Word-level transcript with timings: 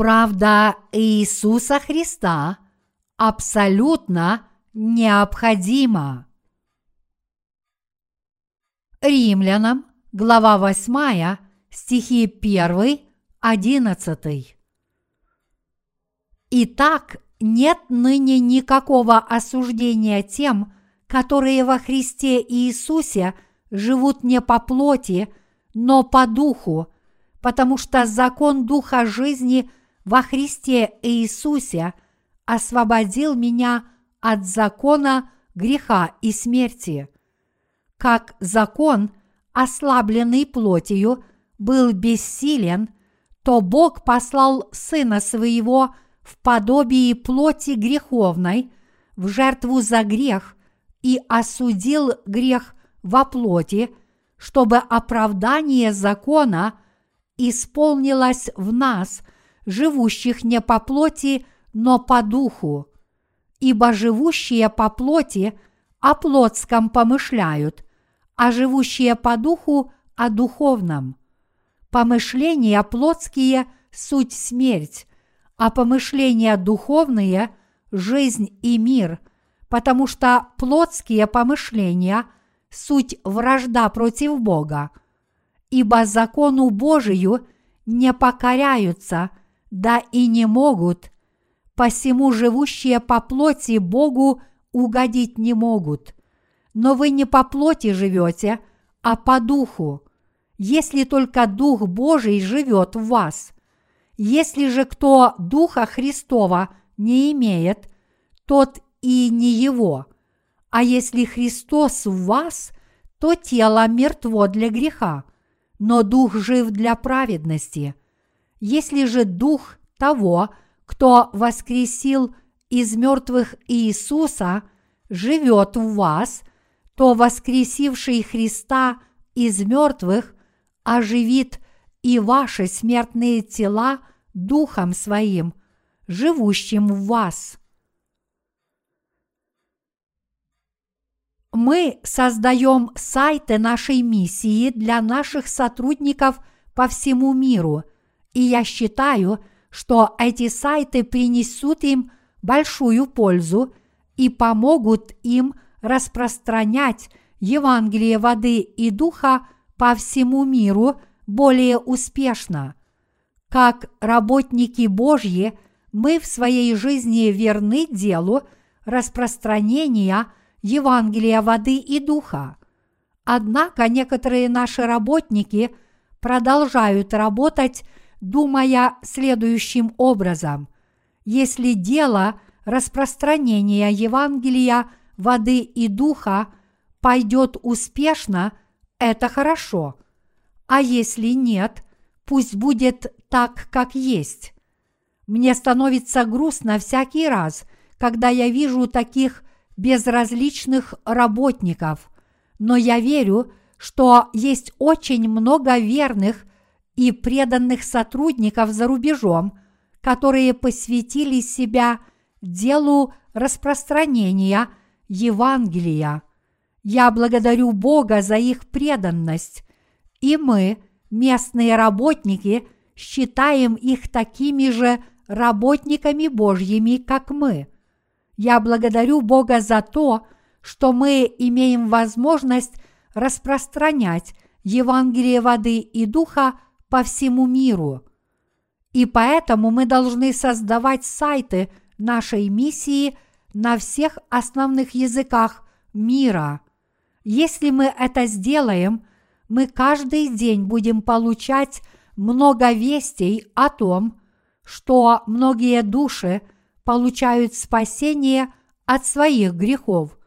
Правда 0.00 0.76
Иисуса 0.92 1.78
Христа 1.78 2.56
абсолютно 3.18 4.48
необходима. 4.72 6.26
Римлянам, 9.02 9.84
глава 10.10 10.56
8, 10.56 11.36
стихи 11.68 12.24
1, 12.24 13.00
11. 13.40 14.56
Итак, 16.50 17.16
нет 17.38 17.78
ныне 17.90 18.38
никакого 18.38 19.18
осуждения 19.18 20.22
тем, 20.22 20.72
которые 21.08 21.62
во 21.62 21.78
Христе 21.78 22.40
Иисусе 22.40 23.34
живут 23.70 24.24
не 24.24 24.40
по 24.40 24.60
плоти, 24.60 25.28
но 25.74 26.04
по 26.04 26.26
духу, 26.26 26.86
потому 27.42 27.76
что 27.76 28.06
закон 28.06 28.64
Духа 28.64 29.04
жизни 29.04 29.70
во 30.10 30.22
Христе 30.22 30.94
Иисусе 31.02 31.94
освободил 32.44 33.36
меня 33.36 33.84
от 34.20 34.44
закона 34.44 35.30
греха 35.54 36.16
и 36.20 36.32
смерти. 36.32 37.08
Как 37.96 38.34
закон, 38.40 39.12
ослабленный 39.52 40.46
плотью, 40.46 41.22
был 41.58 41.92
бессилен, 41.92 42.88
то 43.44 43.60
Бог 43.60 44.02
послал 44.02 44.68
Сына 44.72 45.20
Своего 45.20 45.94
в 46.22 46.38
подобии 46.38 47.12
плоти 47.12 47.76
греховной 47.76 48.72
в 49.14 49.28
жертву 49.28 49.80
за 49.80 50.02
грех 50.02 50.56
и 51.02 51.20
осудил 51.28 52.14
грех 52.26 52.74
во 53.04 53.24
плоти, 53.24 53.94
чтобы 54.36 54.78
оправдание 54.78 55.92
закона 55.92 56.80
исполнилось 57.36 58.50
в 58.56 58.72
нас, 58.72 59.22
живущих 59.70 60.44
не 60.44 60.60
по 60.60 60.80
плоти, 60.80 61.46
но 61.72 61.98
по 61.98 62.22
духу. 62.22 62.88
Ибо 63.60 63.92
живущие 63.92 64.68
по 64.68 64.88
плоти 64.88 65.58
о 66.00 66.14
плотском 66.14 66.90
помышляют, 66.90 67.84
а 68.36 68.52
живущие 68.52 69.14
по 69.16 69.36
духу 69.36 69.92
о 70.16 70.30
духовном. 70.30 71.16
Помышления 71.90 72.82
плотские– 72.82 73.66
суть 73.90 74.32
смерть, 74.32 75.06
а 75.56 75.70
помышления 75.70 76.56
духовные– 76.56 77.50
жизнь 77.92 78.58
и 78.62 78.78
мир, 78.78 79.18
потому 79.68 80.06
что 80.06 80.48
плотские 80.56 81.26
помышления– 81.26 82.26
суть 82.70 83.16
вражда 83.24 83.88
против 83.88 84.40
Бога, 84.40 84.90
ибо 85.70 86.04
закону 86.06 86.70
Божию 86.70 87.46
не 87.84 88.12
покоряются, 88.12 89.30
да 89.70 90.02
и 90.12 90.26
не 90.26 90.46
могут, 90.46 91.10
посему 91.74 92.32
живущие 92.32 93.00
по 93.00 93.20
плоти 93.20 93.78
Богу 93.78 94.42
угодить 94.72 95.38
не 95.38 95.54
могут. 95.54 96.14
Но 96.74 96.94
вы 96.94 97.10
не 97.10 97.24
по 97.24 97.44
плоти 97.44 97.92
живете, 97.92 98.60
а 99.02 99.16
по 99.16 99.40
духу, 99.40 100.02
если 100.58 101.04
только 101.04 101.46
Дух 101.46 101.86
Божий 101.86 102.40
живет 102.40 102.94
в 102.96 103.06
вас– 103.06 103.52
если 104.22 104.68
же 104.68 104.84
кто 104.84 105.34
Духа 105.38 105.86
Христова 105.86 106.68
не 106.98 107.32
имеет, 107.32 107.88
тот 108.44 108.82
и 109.00 109.30
не 109.30 109.50
его. 109.50 110.08
А 110.68 110.82
если 110.82 111.24
Христос 111.24 112.04
в 112.04 112.26
вас, 112.26 112.72
то 113.18 113.34
тело 113.34 113.88
мертво 113.88 114.46
для 114.46 114.68
греха, 114.68 115.24
но 115.78 116.02
Дух 116.02 116.34
жив 116.34 116.68
для 116.68 116.96
праведности. 116.96 117.94
Если 118.60 119.06
же 119.06 119.24
Дух 119.24 119.78
того, 119.98 120.50
кто 120.84 121.30
воскресил 121.32 122.34
из 122.68 122.94
мертвых 122.94 123.54
Иисуса, 123.66 124.62
живет 125.08 125.76
в 125.76 125.94
вас, 125.94 126.42
то 126.94 127.14
воскресивший 127.14 128.22
Христа 128.22 129.00
из 129.34 129.60
мертвых 129.60 130.34
оживит 130.84 131.58
и 132.02 132.18
ваши 132.18 132.66
смертные 132.66 133.40
тела 133.40 134.00
Духом 134.34 134.92
Своим, 134.92 135.54
живущим 136.06 136.88
в 136.88 137.06
вас. 137.06 137.58
Мы 141.52 141.98
создаем 142.04 142.90
сайты 142.94 143.58
нашей 143.58 144.02
миссии 144.02 144.70
для 144.70 145.00
наших 145.00 145.48
сотрудников 145.48 146.38
по 146.74 146.86
всему 146.86 147.32
миру, 147.32 147.84
и 148.32 148.40
я 148.40 148.64
считаю, 148.64 149.38
что 149.70 150.14
эти 150.18 150.48
сайты 150.48 151.04
принесут 151.04 151.84
им 151.84 152.10
большую 152.42 153.06
пользу 153.06 153.74
и 154.16 154.28
помогут 154.28 155.12
им 155.22 155.54
распространять 155.80 157.10
Евангелие 157.38 158.18
воды 158.18 158.60
и 158.60 158.90
духа 158.90 159.46
по 159.76 159.94
всему 159.94 160.44
миру 160.44 161.00
более 161.26 161.78
успешно– 161.78 162.74
как 163.50 163.90
работники 164.00 164.86
Божьи, 164.86 165.58
мы 165.92 166.20
в 166.20 166.26
своей 166.26 166.74
жизни 166.76 167.32
верны 167.32 167.88
делу 167.90 168.42
распространения 168.84 170.28
Евангелия 170.62 171.42
воды 171.42 171.76
и 171.76 171.98
духа. 171.98 172.56
Однако 173.24 173.88
некоторые 173.88 174.48
наши 174.48 174.86
работники 174.86 175.74
продолжают 176.20 177.12
работать, 177.12 177.82
думая 178.20 178.96
следующим 179.02 179.94
образом. 179.96 180.68
Если 181.24 181.74
дело 181.74 182.40
распространения 182.64 183.90
Евангелия 183.90 184.90
воды 185.16 185.60
и 185.60 185.88
духа 185.88 186.48
пойдет 187.00 187.56
успешно, 187.62 188.52
это 188.98 189.28
хорошо. 189.28 189.98
А 190.66 190.80
если 190.80 191.28
нет, 191.28 191.84
пусть 192.24 192.54
будет 192.54 193.12
так, 193.28 193.68
как 193.70 193.94
есть. 193.94 194.52
Мне 195.26 195.54
становится 195.54 196.24
грустно 196.24 196.78
всякий 196.78 197.28
раз, 197.28 197.64
когда 197.98 198.28
я 198.28 198.48
вижу 198.48 198.86
таких 198.86 199.44
безразличных 199.76 200.94
работников, 201.04 202.10
но 202.58 202.76
я 202.76 203.00
верю, 203.00 203.52
что 203.78 204.28
есть 204.32 204.72
очень 204.78 205.28
много 205.28 205.78
верных 205.78 206.44
и 207.00 207.12
преданных 207.12 207.82
сотрудников 207.82 208.70
за 208.70 208.86
рубежом, 208.86 209.58
которые 210.00 210.54
посвятили 210.54 211.40
себя 211.40 212.00
делу 212.42 213.12
распространения 213.32 214.68
Евангелия. 215.08 216.22
Я 216.82 217.10
благодарю 217.10 217.72
Бога 217.72 218.22
за 218.22 218.36
их 218.36 218.66
преданность, 218.66 219.64
и 220.20 220.36
мы, 220.36 220.78
местные 221.10 221.76
работники– 221.76 222.66
считаем 223.00 223.74
их 223.74 224.10
такими 224.10 224.68
же 224.68 225.02
работниками 225.26 226.28
Божьими, 226.28 226.96
как 226.98 227.30
мы. 227.30 227.66
Я 228.36 228.60
благодарю 228.60 229.22
Бога 229.22 229.60
за 229.60 229.80
то, 229.80 230.26
что 230.60 230.92
мы 230.92 231.32
имеем 231.38 231.88
возможность 231.88 232.74
распространять 233.14 234.34
Евангелие 234.62 235.40
воды 235.40 235.78
и 235.78 236.04
духа 236.04 236.60
по 236.90 237.02
всему 237.02 237.46
миру. 237.46 238.04
И 238.92 239.06
поэтому 239.06 239.70
мы 239.70 239.86
должны 239.86 240.32
создавать 240.32 241.04
сайты 241.04 241.70
нашей 241.96 242.48
миссии 242.48 243.16
на 243.54 243.78
всех 243.78 244.18
основных 244.28 244.94
языках 244.94 245.66
мира. 245.92 246.60
Если 247.24 247.70
мы 247.70 247.84
это 247.86 248.26
сделаем, 248.26 249.06
мы 249.48 249.66
каждый 249.66 250.28
день 250.28 250.64
будем 250.64 251.02
получать 251.02 251.82
много 252.16 252.72
вестей 252.72 253.46
о 253.54 253.68
том, 253.68 254.20
что 254.64 255.22
многие 255.26 255.82
души 255.82 256.42
получают 256.84 257.54
спасение 257.54 258.52
от 258.86 259.06
своих 259.06 259.54
грехов. 259.54 260.18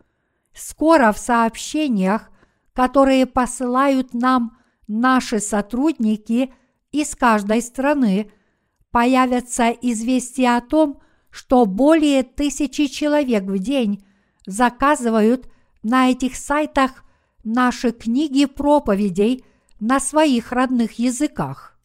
Скоро 0.54 1.12
в 1.12 1.18
сообщениях, 1.18 2.30
которые 2.74 3.26
посылают 3.26 4.14
нам 4.14 4.58
наши 5.00 5.40
сотрудники 5.40 6.54
из 6.92 7.16
каждой 7.16 7.62
страны, 7.62 8.32
появятся 8.92 9.70
известия 9.70 10.58
о 10.58 10.62
том, 10.62 11.00
что 11.32 11.66
более 11.66 12.22
тысячи 12.22 12.86
человек 12.86 13.44
в 13.46 13.58
день 13.58 14.06
заказывают 14.46 15.50
на 15.82 16.12
этих 16.12 16.36
сайтах 16.36 17.04
наши 17.44 17.92
книги 17.92 18.46
проповедей 18.46 19.44
на 19.80 20.00
своих 20.00 20.52
родных 20.52 21.00
языках. 21.00 21.80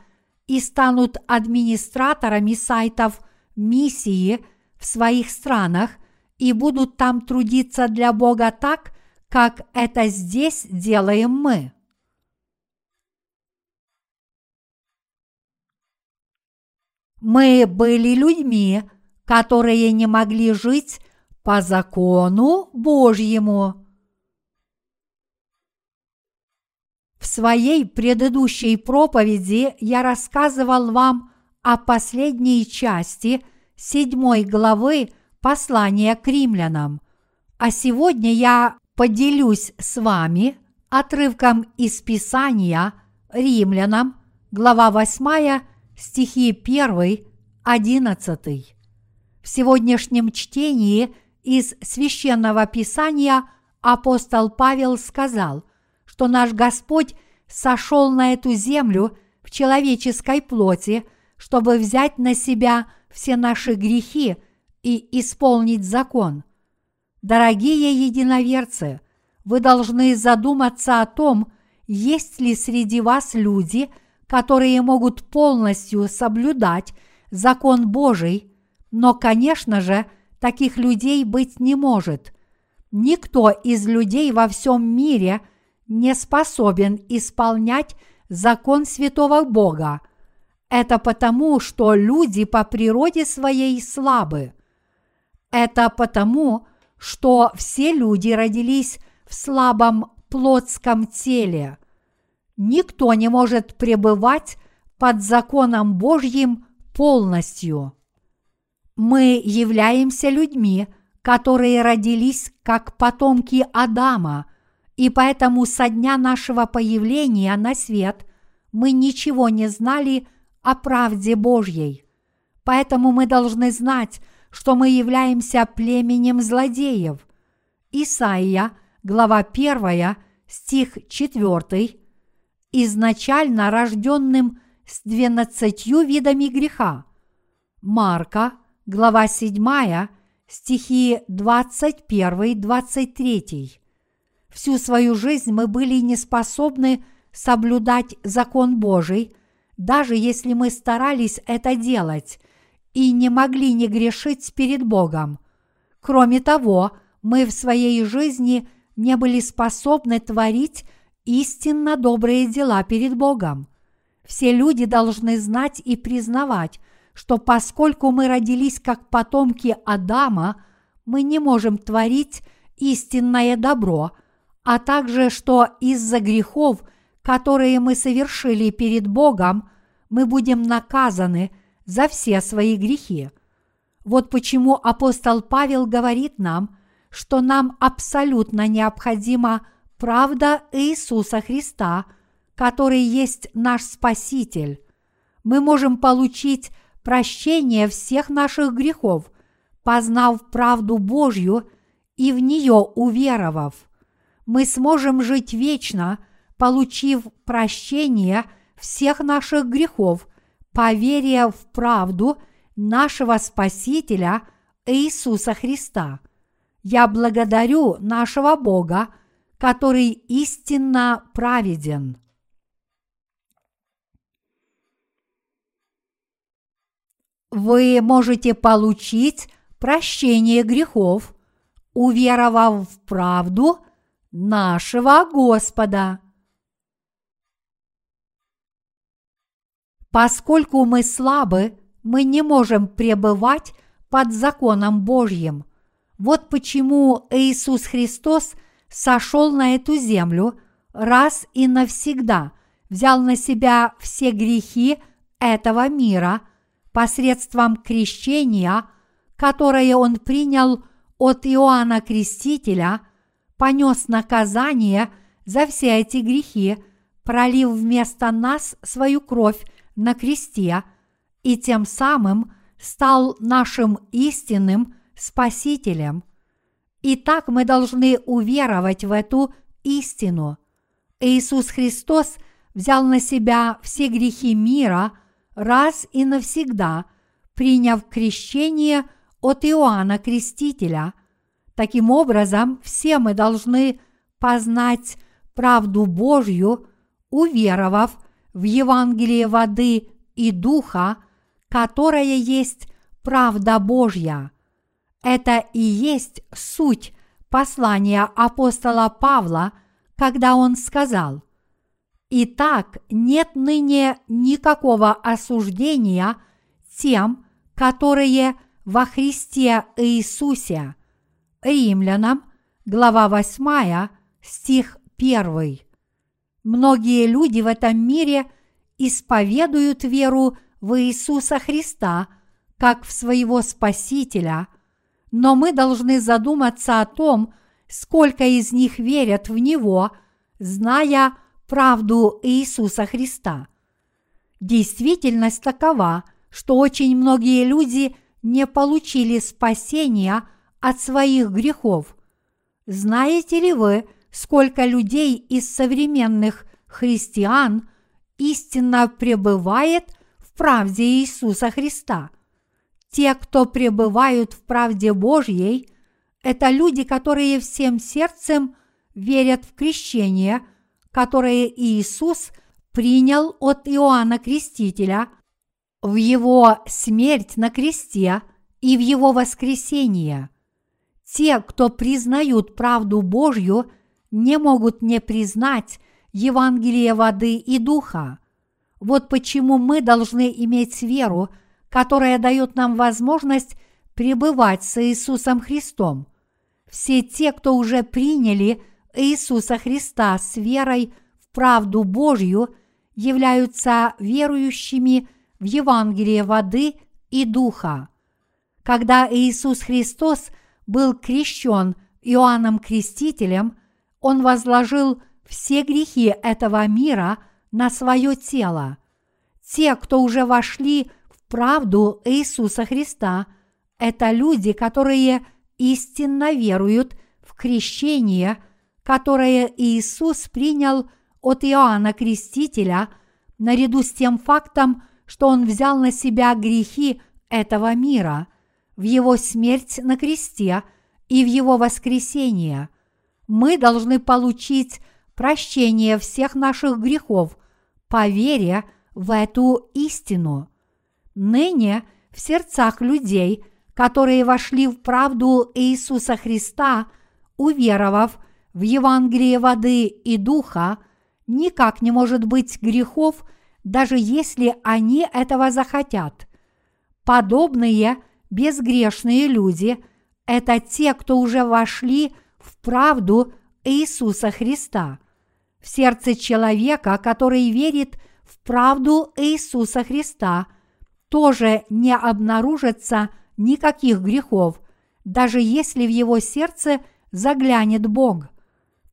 и 0.48 0.60
станут 0.60 1.17
администраторами 1.27 2.53
сайтов 2.53 3.22
миссии 3.55 4.44
в 4.77 4.86
своих 4.86 5.29
странах 5.29 5.91
и 6.38 6.53
будут 6.53 6.98
там 6.98 7.22
трудиться 7.22 7.88
для 7.88 8.12
Бога 8.13 8.51
так, 8.51 8.91
как 9.29 9.62
это 9.74 10.08
здесь 10.08 10.65
делаем 10.70 11.32
мы. 11.32 11.72
Мы 17.22 17.65
были 17.67 18.13
людьми, 18.13 18.84
которые 19.24 19.91
не 19.91 20.05
могли 20.05 20.53
жить 20.53 21.00
по 21.44 21.62
закону 21.62 22.70
Божьему. 22.74 23.85
В 27.25 27.27
своей 27.27 27.88
предыдущей 27.88 28.77
проповеди 28.77 29.74
я 29.79 30.03
рассказывал 30.03 30.91
вам 30.91 31.32
о 31.63 31.75
последней 31.75 32.67
части 32.67 33.44
седьмой 33.75 34.44
главы 34.44 35.10
послания 35.41 36.15
к 36.15 36.27
римлянам, 36.27 37.01
а 37.58 37.72
сегодня 37.72 38.32
я 38.32 38.77
поделюсь 38.96 39.74
с 39.79 40.00
вами 40.00 40.60
отрывком 40.89 41.65
из 41.77 42.00
Писания 42.03 42.94
римлянам, 43.34 44.17
глава 44.51 44.91
8, 44.91 45.62
стихи 45.98 46.51
1, 46.51 47.25
11. 47.63 48.75
В 49.41 49.48
сегодняшнем 49.48 50.32
чтении 50.32 51.12
из 51.41 51.74
священного 51.82 52.67
Писания 52.67 53.46
апостол 53.82 54.51
Павел 54.51 54.96
сказал– 55.00 55.65
что 56.15 56.29
наш 56.29 56.53
Господь 56.53 57.13
сошел 57.45 58.10
на 58.10 58.31
эту 58.31 58.53
землю 58.53 59.17
в 59.43 59.51
человеческой 59.51 60.41
плоти, 60.41 61.03
чтобы 61.36 61.77
взять 61.77 62.17
на 62.17 62.34
себя 62.34 62.88
все 63.12 63.36
наши 63.36 63.74
грехи 63.74 64.38
и 64.81 65.19
исполнить 65.19 65.84
закон. 65.84 66.45
Дорогие 67.22 68.05
единоверцы, 68.07 69.01
вы 69.43 69.60
должны 69.60 70.15
задуматься 70.15 71.01
о 71.01 71.05
том, 71.05 71.51
есть 71.86 72.39
ли 72.39 72.55
среди 72.55 73.01
вас 73.01 73.34
люди, 73.34 73.89
которые 74.25 74.81
могут 74.81 75.22
полностью 75.25 76.07
соблюдать 76.07 76.93
закон 77.29 77.89
Божий, 77.89 78.53
но, 78.89 79.13
конечно 79.13 79.81
же, 79.81 80.05
таких 80.39 80.77
людей 80.77 81.25
быть 81.25 81.60
не 81.60 81.75
может. 81.75 82.34
Никто 82.91 83.50
из 83.50 83.86
людей 83.86 84.31
во 84.31 84.48
всем 84.48 84.95
мире– 84.95 85.41
не 85.88 86.15
способен 86.15 87.00
исполнять 87.10 87.96
закон 88.30 88.86
святого 88.86 89.44
Бога. 89.44 90.01
Это 90.70 90.98
потому, 90.98 91.60
что 91.60 91.94
люди 91.94 92.44
по 92.46 92.63
природе 92.63 93.25
своей 93.25 93.82
слабы. 93.82 94.54
Это 95.51 95.89
потому, 95.89 96.68
что 96.98 97.51
все 97.56 97.94
люди 97.94 98.30
родились 98.30 99.00
в 99.25 99.36
слабом 99.36 100.12
плотском 100.30 101.08
теле. 101.08 101.77
Никто 102.58 103.13
не 103.13 103.30
может 103.30 103.75
пребывать 103.75 104.58
под 104.98 105.22
законом 105.22 105.98
Божьим 105.98 106.65
полностью. 106.94 107.94
Мы 108.96 109.42
являемся 109.44 110.30
людьми, 110.30 110.88
которые 111.22 111.82
родились 111.82 112.54
как 112.63 112.98
потомки 112.98 113.65
Адама, 113.74 114.46
и 114.96 115.10
поэтому 115.10 115.66
со 115.66 115.90
дня 115.90 116.18
нашего 116.18 116.66
появления 116.66 117.56
на 117.58 117.75
свет 117.75 118.25
мы 118.72 118.92
ничего 118.92 119.50
не 119.50 119.68
знали 119.68 120.25
о 120.62 120.75
правде 120.75 121.36
Божьей. 121.36 122.06
Поэтому 122.64 123.12
мы 123.12 123.25
должны 123.28 123.72
знать, 123.72 124.22
что 124.50 124.75
мы 124.75 124.90
являемся 124.90 125.66
племенем 125.66 126.42
злодеев. 126.42 127.28
Исаия, 127.92 128.72
глава 129.04 129.40
1, 129.40 130.16
стих 130.48 130.98
4, 131.10 132.00
изначально 132.72 133.70
рожденным 133.70 134.62
с 134.86 135.02
двенадцатью 135.04 136.00
видами 136.02 136.48
греха. 136.48 137.06
Марка, 137.82 138.54
глава 138.86 139.28
7, 139.28 140.08
стихи 140.48 141.20
21-23. 141.30 143.85
Всю 144.56 144.78
свою 144.78 145.16
жизнь 145.16 145.52
мы 145.52 145.68
были 145.68 145.96
не 145.96 146.16
способны 146.16 147.04
соблюдать 147.34 148.16
закон 148.24 148.80
Божий, 148.80 149.36
даже 149.76 150.16
если 150.16 150.54
мы 150.54 150.70
старались 150.70 151.42
это 151.46 151.76
делать 151.76 152.40
и 152.94 153.12
не 153.12 153.30
могли 153.30 153.74
не 153.74 153.88
грешить 153.88 154.54
перед 154.54 154.82
Богом. 154.82 155.40
Кроме 156.00 156.40
того, 156.40 156.94
мы 157.22 157.46
в 157.46 157.52
своей 157.52 158.06
жизни 158.06 158.70
не 158.96 159.18
были 159.18 159.42
способны 159.42 160.22
творить 160.22 160.86
истинно 161.26 161.98
добрые 161.98 162.48
дела 162.48 162.82
перед 162.84 163.14
Богом. 163.18 163.68
Все 164.24 164.54
люди 164.54 164.86
должны 164.86 165.38
знать 165.38 165.82
и 165.84 165.98
признавать, 165.98 166.80
что 167.14 167.40
поскольку 167.40 168.12
мы 168.12 168.30
родились 168.30 168.80
как 168.80 169.10
потомки 169.10 169.76
Адама, 169.86 170.64
мы 171.06 171.24
не 171.24 171.40
можем 171.40 171.78
творить 171.78 172.42
истинное 172.78 173.58
добро, 173.58 174.14
а 174.65 174.79
также 174.79 175.29
что 175.29 175.67
из-за 175.79 176.19
грехов, 176.19 176.84
которые 177.22 177.79
мы 177.79 177.95
совершили 177.95 178.72
перед 178.72 179.07
Богом, 179.07 179.69
мы 180.10 180.25
будем 180.25 180.63
наказаны 180.63 181.51
за 181.86 182.07
все 182.07 182.41
свои 182.41 182.75
грехи. 182.75 183.29
Вот 184.03 184.31
почему 184.31 184.75
апостол 184.75 185.41
Павел 185.41 185.86
говорит 185.86 186.39
нам, 186.39 186.77
что 187.12 187.41
нам 187.41 187.77
абсолютно 187.79 188.67
необходима 188.67 189.67
правда 189.98 190.63
Иисуса 190.72 191.41
Христа, 191.41 192.05
который 192.55 193.00
есть 193.00 193.48
наш 193.53 193.84
Спаситель. 193.84 194.81
Мы 195.43 195.62
можем 195.62 195.98
получить 195.98 196.72
прощение 197.03 197.88
всех 197.88 198.29
наших 198.29 198.74
грехов, 198.74 199.31
познав 199.84 200.50
правду 200.50 200.98
Божью 200.98 201.69
и 202.17 202.31
в 202.31 202.39
нее 202.39 202.74
уверовав. 202.74 203.75
Мы 204.46 204.66
сможем 204.66 205.22
жить 205.22 205.54
вечно, 205.54 206.20
получив 206.58 207.24
прощение 207.46 208.46
всех 208.75 209.20
наших 209.20 209.68
грехов, 209.68 210.28
поверя 210.72 211.50
в 211.50 211.72
правду 211.72 212.38
нашего 212.75 213.38
Спасителя 213.38 214.44
Иисуса 214.86 215.54
Христа. 215.54 216.20
Я 216.84 217.08
благодарю 217.08 217.98
нашего 218.00 218.56
Бога, 218.56 219.10
который 219.58 220.10
истинно 220.10 221.24
праведен. 221.34 222.18
вы 227.56 228.02
можете 228.02 228.54
получить 228.54 229.48
прощение 229.80 230.64
грехов, 230.64 231.34
уверовав 231.94 232.90
в 232.90 233.00
правду 233.06 233.80
нашего 234.38 235.25
Господа. 235.32 236.20
Поскольку 240.12 240.84
мы 240.84 241.04
слабы, 241.04 241.80
мы 242.04 242.24
не 242.24 242.42
можем 242.42 242.88
пребывать 242.88 243.74
под 244.10 244.34
законом 244.34 245.06
Божьим. 245.06 245.65
Вот 246.18 246.50
почему 246.50 247.27
Иисус 247.32 247.86
Христос 247.86 248.56
сошел 248.89 249.51
на 249.51 249.75
эту 249.75 249.96
землю 249.96 250.60
раз 250.94 251.48
и 251.54 251.68
навсегда, 251.68 252.51
взял 252.89 253.22
на 253.22 253.36
себя 253.36 253.96
все 254.00 254.32
грехи 254.32 255.00
этого 255.39 255.88
мира– 255.89 256.42
посредством 256.96 257.75
крещения, 257.75 258.86
которое 259.36 259.98
он 259.98 260.15
принял 260.15 260.82
от 261.18 261.46
Иоанна 261.46 262.00
Крестителя, 262.00 263.01
понес 263.58 264.08
наказание 264.08 265.10
за 265.46 265.66
все 265.68 266.00
эти 266.00 266.18
грехи, 266.18 266.78
пролив 267.24 267.70
вместо 267.70 268.32
нас 268.32 268.76
свою 268.82 269.22
кровь 269.22 269.64
на 269.96 270.14
кресте 270.14 270.84
и 271.44 271.58
тем 271.58 271.86
самым 271.86 272.52
стал 272.78 273.36
нашим 273.40 274.00
истинным 274.12 274.96
Спасителем. 275.16 276.24
Итак, 277.02 277.48
мы 277.48 277.64
должны 277.64 278.20
уверовать 278.26 279.06
в 279.06 279.12
эту 279.12 279.54
истину. 279.84 280.58
Иисус 281.22 281.70
Христос 281.70 282.36
взял 282.74 283.06
на 283.06 283.20
себя 283.20 283.80
все 283.82 284.10
грехи 284.10 284.54
мира– 284.54 285.14
раз 285.56 286.06
и 286.12 286.26
навсегда 286.26 287.06
приняв 287.56 288.08
крещение 288.08 289.06
от 289.42 289.66
Иоанна 289.66 290.20
Крестителя. 290.20 291.14
Таким 291.75 292.10
образом, 292.10 292.79
все 292.84 293.20
мы 293.20 293.34
должны 293.34 294.00
познать 294.39 295.17
правду 295.53 296.05
Божью, 296.05 296.88
уверовав 297.29 298.17
в 298.53 298.63
Евангелие 298.63 299.48
воды 299.48 300.10
и 300.36 300.51
духа, 300.51 301.17
которое 301.70 302.36
есть 302.38 302.88
правда 303.22 303.79
Божья. 303.79 304.51
Это 305.22 305.65
и 305.74 305.79
есть 305.79 306.41
суть 306.53 307.13
послания 307.50 308.24
апостола 308.36 309.10
Павла, 309.10 309.74
когда 310.15 310.55
он 310.55 310.75
сказал– 310.75 311.44
Итак, 312.29 312.98
нет 313.10 313.50
ныне 313.55 314.17
никакого 314.27 315.13
осуждения 315.13 316.38
тем, 316.98 317.46
которые 317.75 318.55
во 318.84 319.05
Христе 319.05 319.86
Иисусе. 319.96 320.96
Римлянам, 321.65 322.43
глава 322.86 323.27
8, 323.27 324.10
стих 324.39 324.98
1. 325.17 325.79
Многие 326.63 327.25
люди 327.25 327.62
в 327.62 327.65
этом 327.65 327.98
мире 327.98 328.45
исповедуют 329.00 330.03
веру 330.03 330.60
в 330.79 331.01
Иисуса 331.01 331.57
Христа 331.57 332.27
как 332.77 333.03
в 333.03 333.12
своего 333.12 333.63
Спасителя, 333.63 334.67
но 335.31 335.55
мы 335.55 335.74
должны 335.74 336.22
задуматься 336.22 337.01
о 337.01 337.07
том, 337.07 337.51
сколько 337.88 338.43
из 338.43 338.72
них 338.72 339.00
верят 339.00 339.50
в 339.50 339.57
Него, 339.57 340.12
зная, 340.60 341.34
правду 341.67 342.39
Иисуса 342.43 343.07
Христа. 343.07 343.69
Действительность 344.60 345.63
такова, 345.63 346.25
что 346.51 346.77
очень 346.77 347.17
многие 347.17 347.65
люди 347.65 348.15
не 348.43 348.67
получили 348.67 349.39
спасения 349.39 350.43
от 350.86 351.01
своих 351.01 351.50
грехов. 351.50 352.15
Знаете 352.86 353.60
ли 353.60 353.74
вы, 353.74 354.08
сколько 354.32 354.86
людей 354.86 355.36
из 355.36 355.74
современных 355.74 356.65
христиан 356.86 357.89
истинно 358.38 359.08
пребывает 359.08 360.06
в 360.38 360.54
правде 360.54 361.04
Иисуса 361.04 361.72
Христа? 361.72 362.30
Те, 363.10 363.34
кто 363.34 363.65
пребывают 363.65 364.54
в 364.54 364.62
правде 364.63 365.13
Божьей, 365.13 365.89
это 366.44 366.70
люди, 366.70 367.04
которые 367.04 367.60
всем 367.60 368.00
сердцем 368.00 368.75
верят 369.13 369.65
в 369.65 369.74
крещение– 369.74 370.62
которое 371.15 371.68
Иисус 371.68 372.51
принял 372.92 373.56
от 373.62 373.88
Иоанна 373.88 374.38
Крестителя 374.38 375.30
в 376.01 376.15
его 376.15 376.80
смерть 376.88 377.56
на 377.56 377.70
кресте 377.70 378.42
и 378.82 378.98
в 378.98 379.00
его 379.00 379.32
воскресение. 379.32 380.50
Те, 381.25 381.60
кто 381.60 381.89
признают 381.89 382.75
правду 382.75 383.22
Божью, 383.22 383.91
не 384.32 384.58
могут 384.58 385.01
не 385.01 385.20
признать 385.20 386.00
Евангелие 386.32 387.13
воды 387.13 387.55
и 387.55 387.79
духа. 387.79 388.39
Вот 389.00 389.29
почему 389.29 389.77
мы 389.77 390.01
должны 390.01 390.53
иметь 390.55 391.01
веру, 391.01 391.50
которая 391.89 392.38
дает 392.38 392.75
нам 392.75 392.96
возможность 392.96 393.75
пребывать 394.13 394.84
с 394.84 395.01
Иисусом 395.01 395.60
Христом. 395.60 396.27
Все 396.89 397.22
те, 397.22 397.51
кто 397.51 397.75
уже 397.75 398.03
приняли 398.03 398.82
Иисуса 399.13 399.77
Христа 399.77 400.38
с 400.38 400.55
верой 400.55 401.13
в 401.39 401.53
правду 401.53 402.03
Божью, 402.03 402.75
являются 403.15 404.13
верующими 404.20 405.27
в 405.60 405.63
Евангелие 405.63 406.44
воды 406.44 406.96
и 407.29 407.46
духа. 407.46 408.10
Когда 408.84 409.27
Иисус 409.29 409.82
Христос 409.82 410.50
был 410.88 411.13
крещен 411.13 411.96
Иоанном 412.22 412.80
Крестителем, 412.80 413.77
Он 414.20 414.42
возложил 414.42 415.22
все 415.46 415.84
грехи 415.84 416.34
этого 416.42 416.88
мира 416.88 417.38
на 417.72 417.89
свое 417.89 418.36
тело. 418.36 418.98
Те, 419.63 419.96
кто 419.96 420.22
уже 420.22 420.46
вошли 420.46 421.12
в 421.30 421.44
правду 421.48 422.22
Иисуса 422.25 422.86
Христа, 422.86 423.48
это 424.00 424.32
люди, 424.32 424.74
которые 424.74 425.46
истинно 425.77 426.51
веруют 426.51 427.15
в 427.42 427.54
крещение, 427.54 428.58
которое 429.04 429.72
Иисус 429.77 430.50
принял 430.50 431.10
от 431.42 431.63
Иоанна 431.63 432.13
Крестителя, 432.13 433.10
наряду 433.60 434.01
с 434.01 434.12
тем 434.12 434.38
фактом, 434.39 435.04
что 435.25 435.48
Он 435.48 435.65
взял 435.65 435.98
на 435.98 436.12
себя 436.12 436.56
грехи 436.56 437.22
этого 437.50 437.94
мира 437.94 438.48
в 438.96 439.02
Его 439.02 439.38
смерть 439.38 440.00
на 440.04 440.18
кресте 440.18 440.84
и 441.28 441.44
в 441.44 441.48
Его 441.48 441.78
воскресение. 441.78 442.90
Мы 443.48 443.78
должны 443.78 444.20
получить 444.20 445.02
прощение 445.36 446.18
всех 446.18 446.56
наших 446.56 447.00
грехов 447.00 447.58
по 448.08 448.28
в 449.14 449.32
эту 449.32 449.90
истину. 449.94 450.70
Ныне 451.36 452.04
в 452.32 452.40
сердцах 452.40 453.02
людей, 453.02 453.64
которые 453.94 454.44
вошли 454.44 454.88
в 454.88 455.02
правду 455.02 455.72
Иисуса 455.74 456.38
Христа, 456.38 457.08
уверовав 457.58 458.38
в 458.74 458.82
Евангелие 458.82 459.60
воды 459.60 460.06
и 460.06 460.38
духа, 460.38 460.98
никак 461.48 462.02
не 462.02 462.12
может 462.12 462.46
быть 462.46 462.82
грехов, 462.82 463.46
даже 463.84 464.18
если 464.18 464.75
они 464.84 465.25
этого 465.32 465.72
захотят. 465.72 466.48
Подобные 467.24 468.18
безгрешные 468.50 469.48
люди– 469.48 470.04
это 470.46 470.80
те, 470.80 471.14
кто 471.14 471.40
уже 471.40 471.64
вошли 471.64 472.34
в 472.58 472.78
правду 472.78 473.54
Иисуса 473.84 474.52
Христа. 474.52 475.20
В 475.80 475.88
сердце 475.88 476.36
человека, 476.36 477.18
который 477.18 477.70
верит 477.72 478.18
в 478.44 478.60
правду 478.64 479.34
Иисуса 479.38 480.04
Христа, 480.04 480.68
тоже 481.30 481.84
не 481.90 482.16
обнаружится 482.16 483.30
никаких 483.58 484.22
грехов, 484.22 484.80
даже 485.24 485.60
если 485.60 486.06
в 486.06 486.10
его 486.10 486.40
сердце 486.40 487.02
заглянет 487.32 488.06
Бог. 488.08 488.48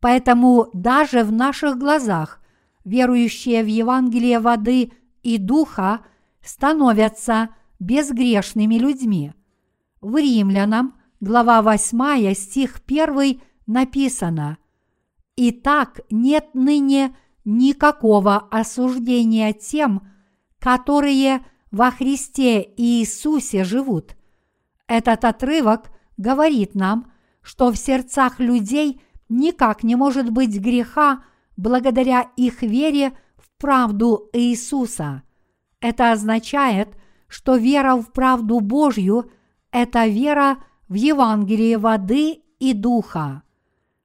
Поэтому 0.00 0.68
даже 0.72 1.24
в 1.24 1.32
наших 1.32 1.78
глазах 1.78 2.40
верующие 2.84 3.62
в 3.62 3.66
Евангелие 3.66 4.40
воды 4.40 4.92
и 5.22 5.38
духа 5.38 6.00
становятся 6.42 7.50
безгрешными 7.82 8.76
людьми. 8.76 9.32
В 10.00 10.16
Римлянам, 10.16 10.94
глава 11.20 11.62
8, 11.62 12.34
стих 12.34 12.80
1 12.86 13.40
написано 13.66 14.58
Итак, 15.36 16.00
нет 16.10 16.50
ныне 16.54 17.16
никакого 17.44 18.36
осуждения 18.36 19.52
тем, 19.52 20.08
которые 20.58 21.44
во 21.70 21.90
Христе 21.90 22.62
Иисусе 22.76 23.64
живут. 23.64 24.14
Этот 24.86 25.24
отрывок 25.24 25.90
говорит 26.16 26.74
нам, 26.74 27.10
что 27.40 27.72
в 27.72 27.76
сердцах 27.76 28.38
людей 28.38 29.00
никак 29.28 29.82
не 29.82 29.96
может 29.96 30.30
быть 30.30 30.56
греха 30.60 31.24
благодаря 31.56 32.30
их 32.36 32.62
вере 32.62 33.12
в 33.36 33.50
правду 33.58 34.28
Иисуса. 34.32 35.22
Это 35.80 36.12
означает, 36.12 36.96
что 37.32 37.56
вера 37.56 37.96
в 37.96 38.12
правду 38.12 38.60
Божью– 38.60 39.30
это 39.72 40.06
вера 40.06 40.58
в 40.88 40.92
Евангелие 40.92 41.78
воды 41.78 42.42
и 42.58 42.74
духа. 42.74 43.42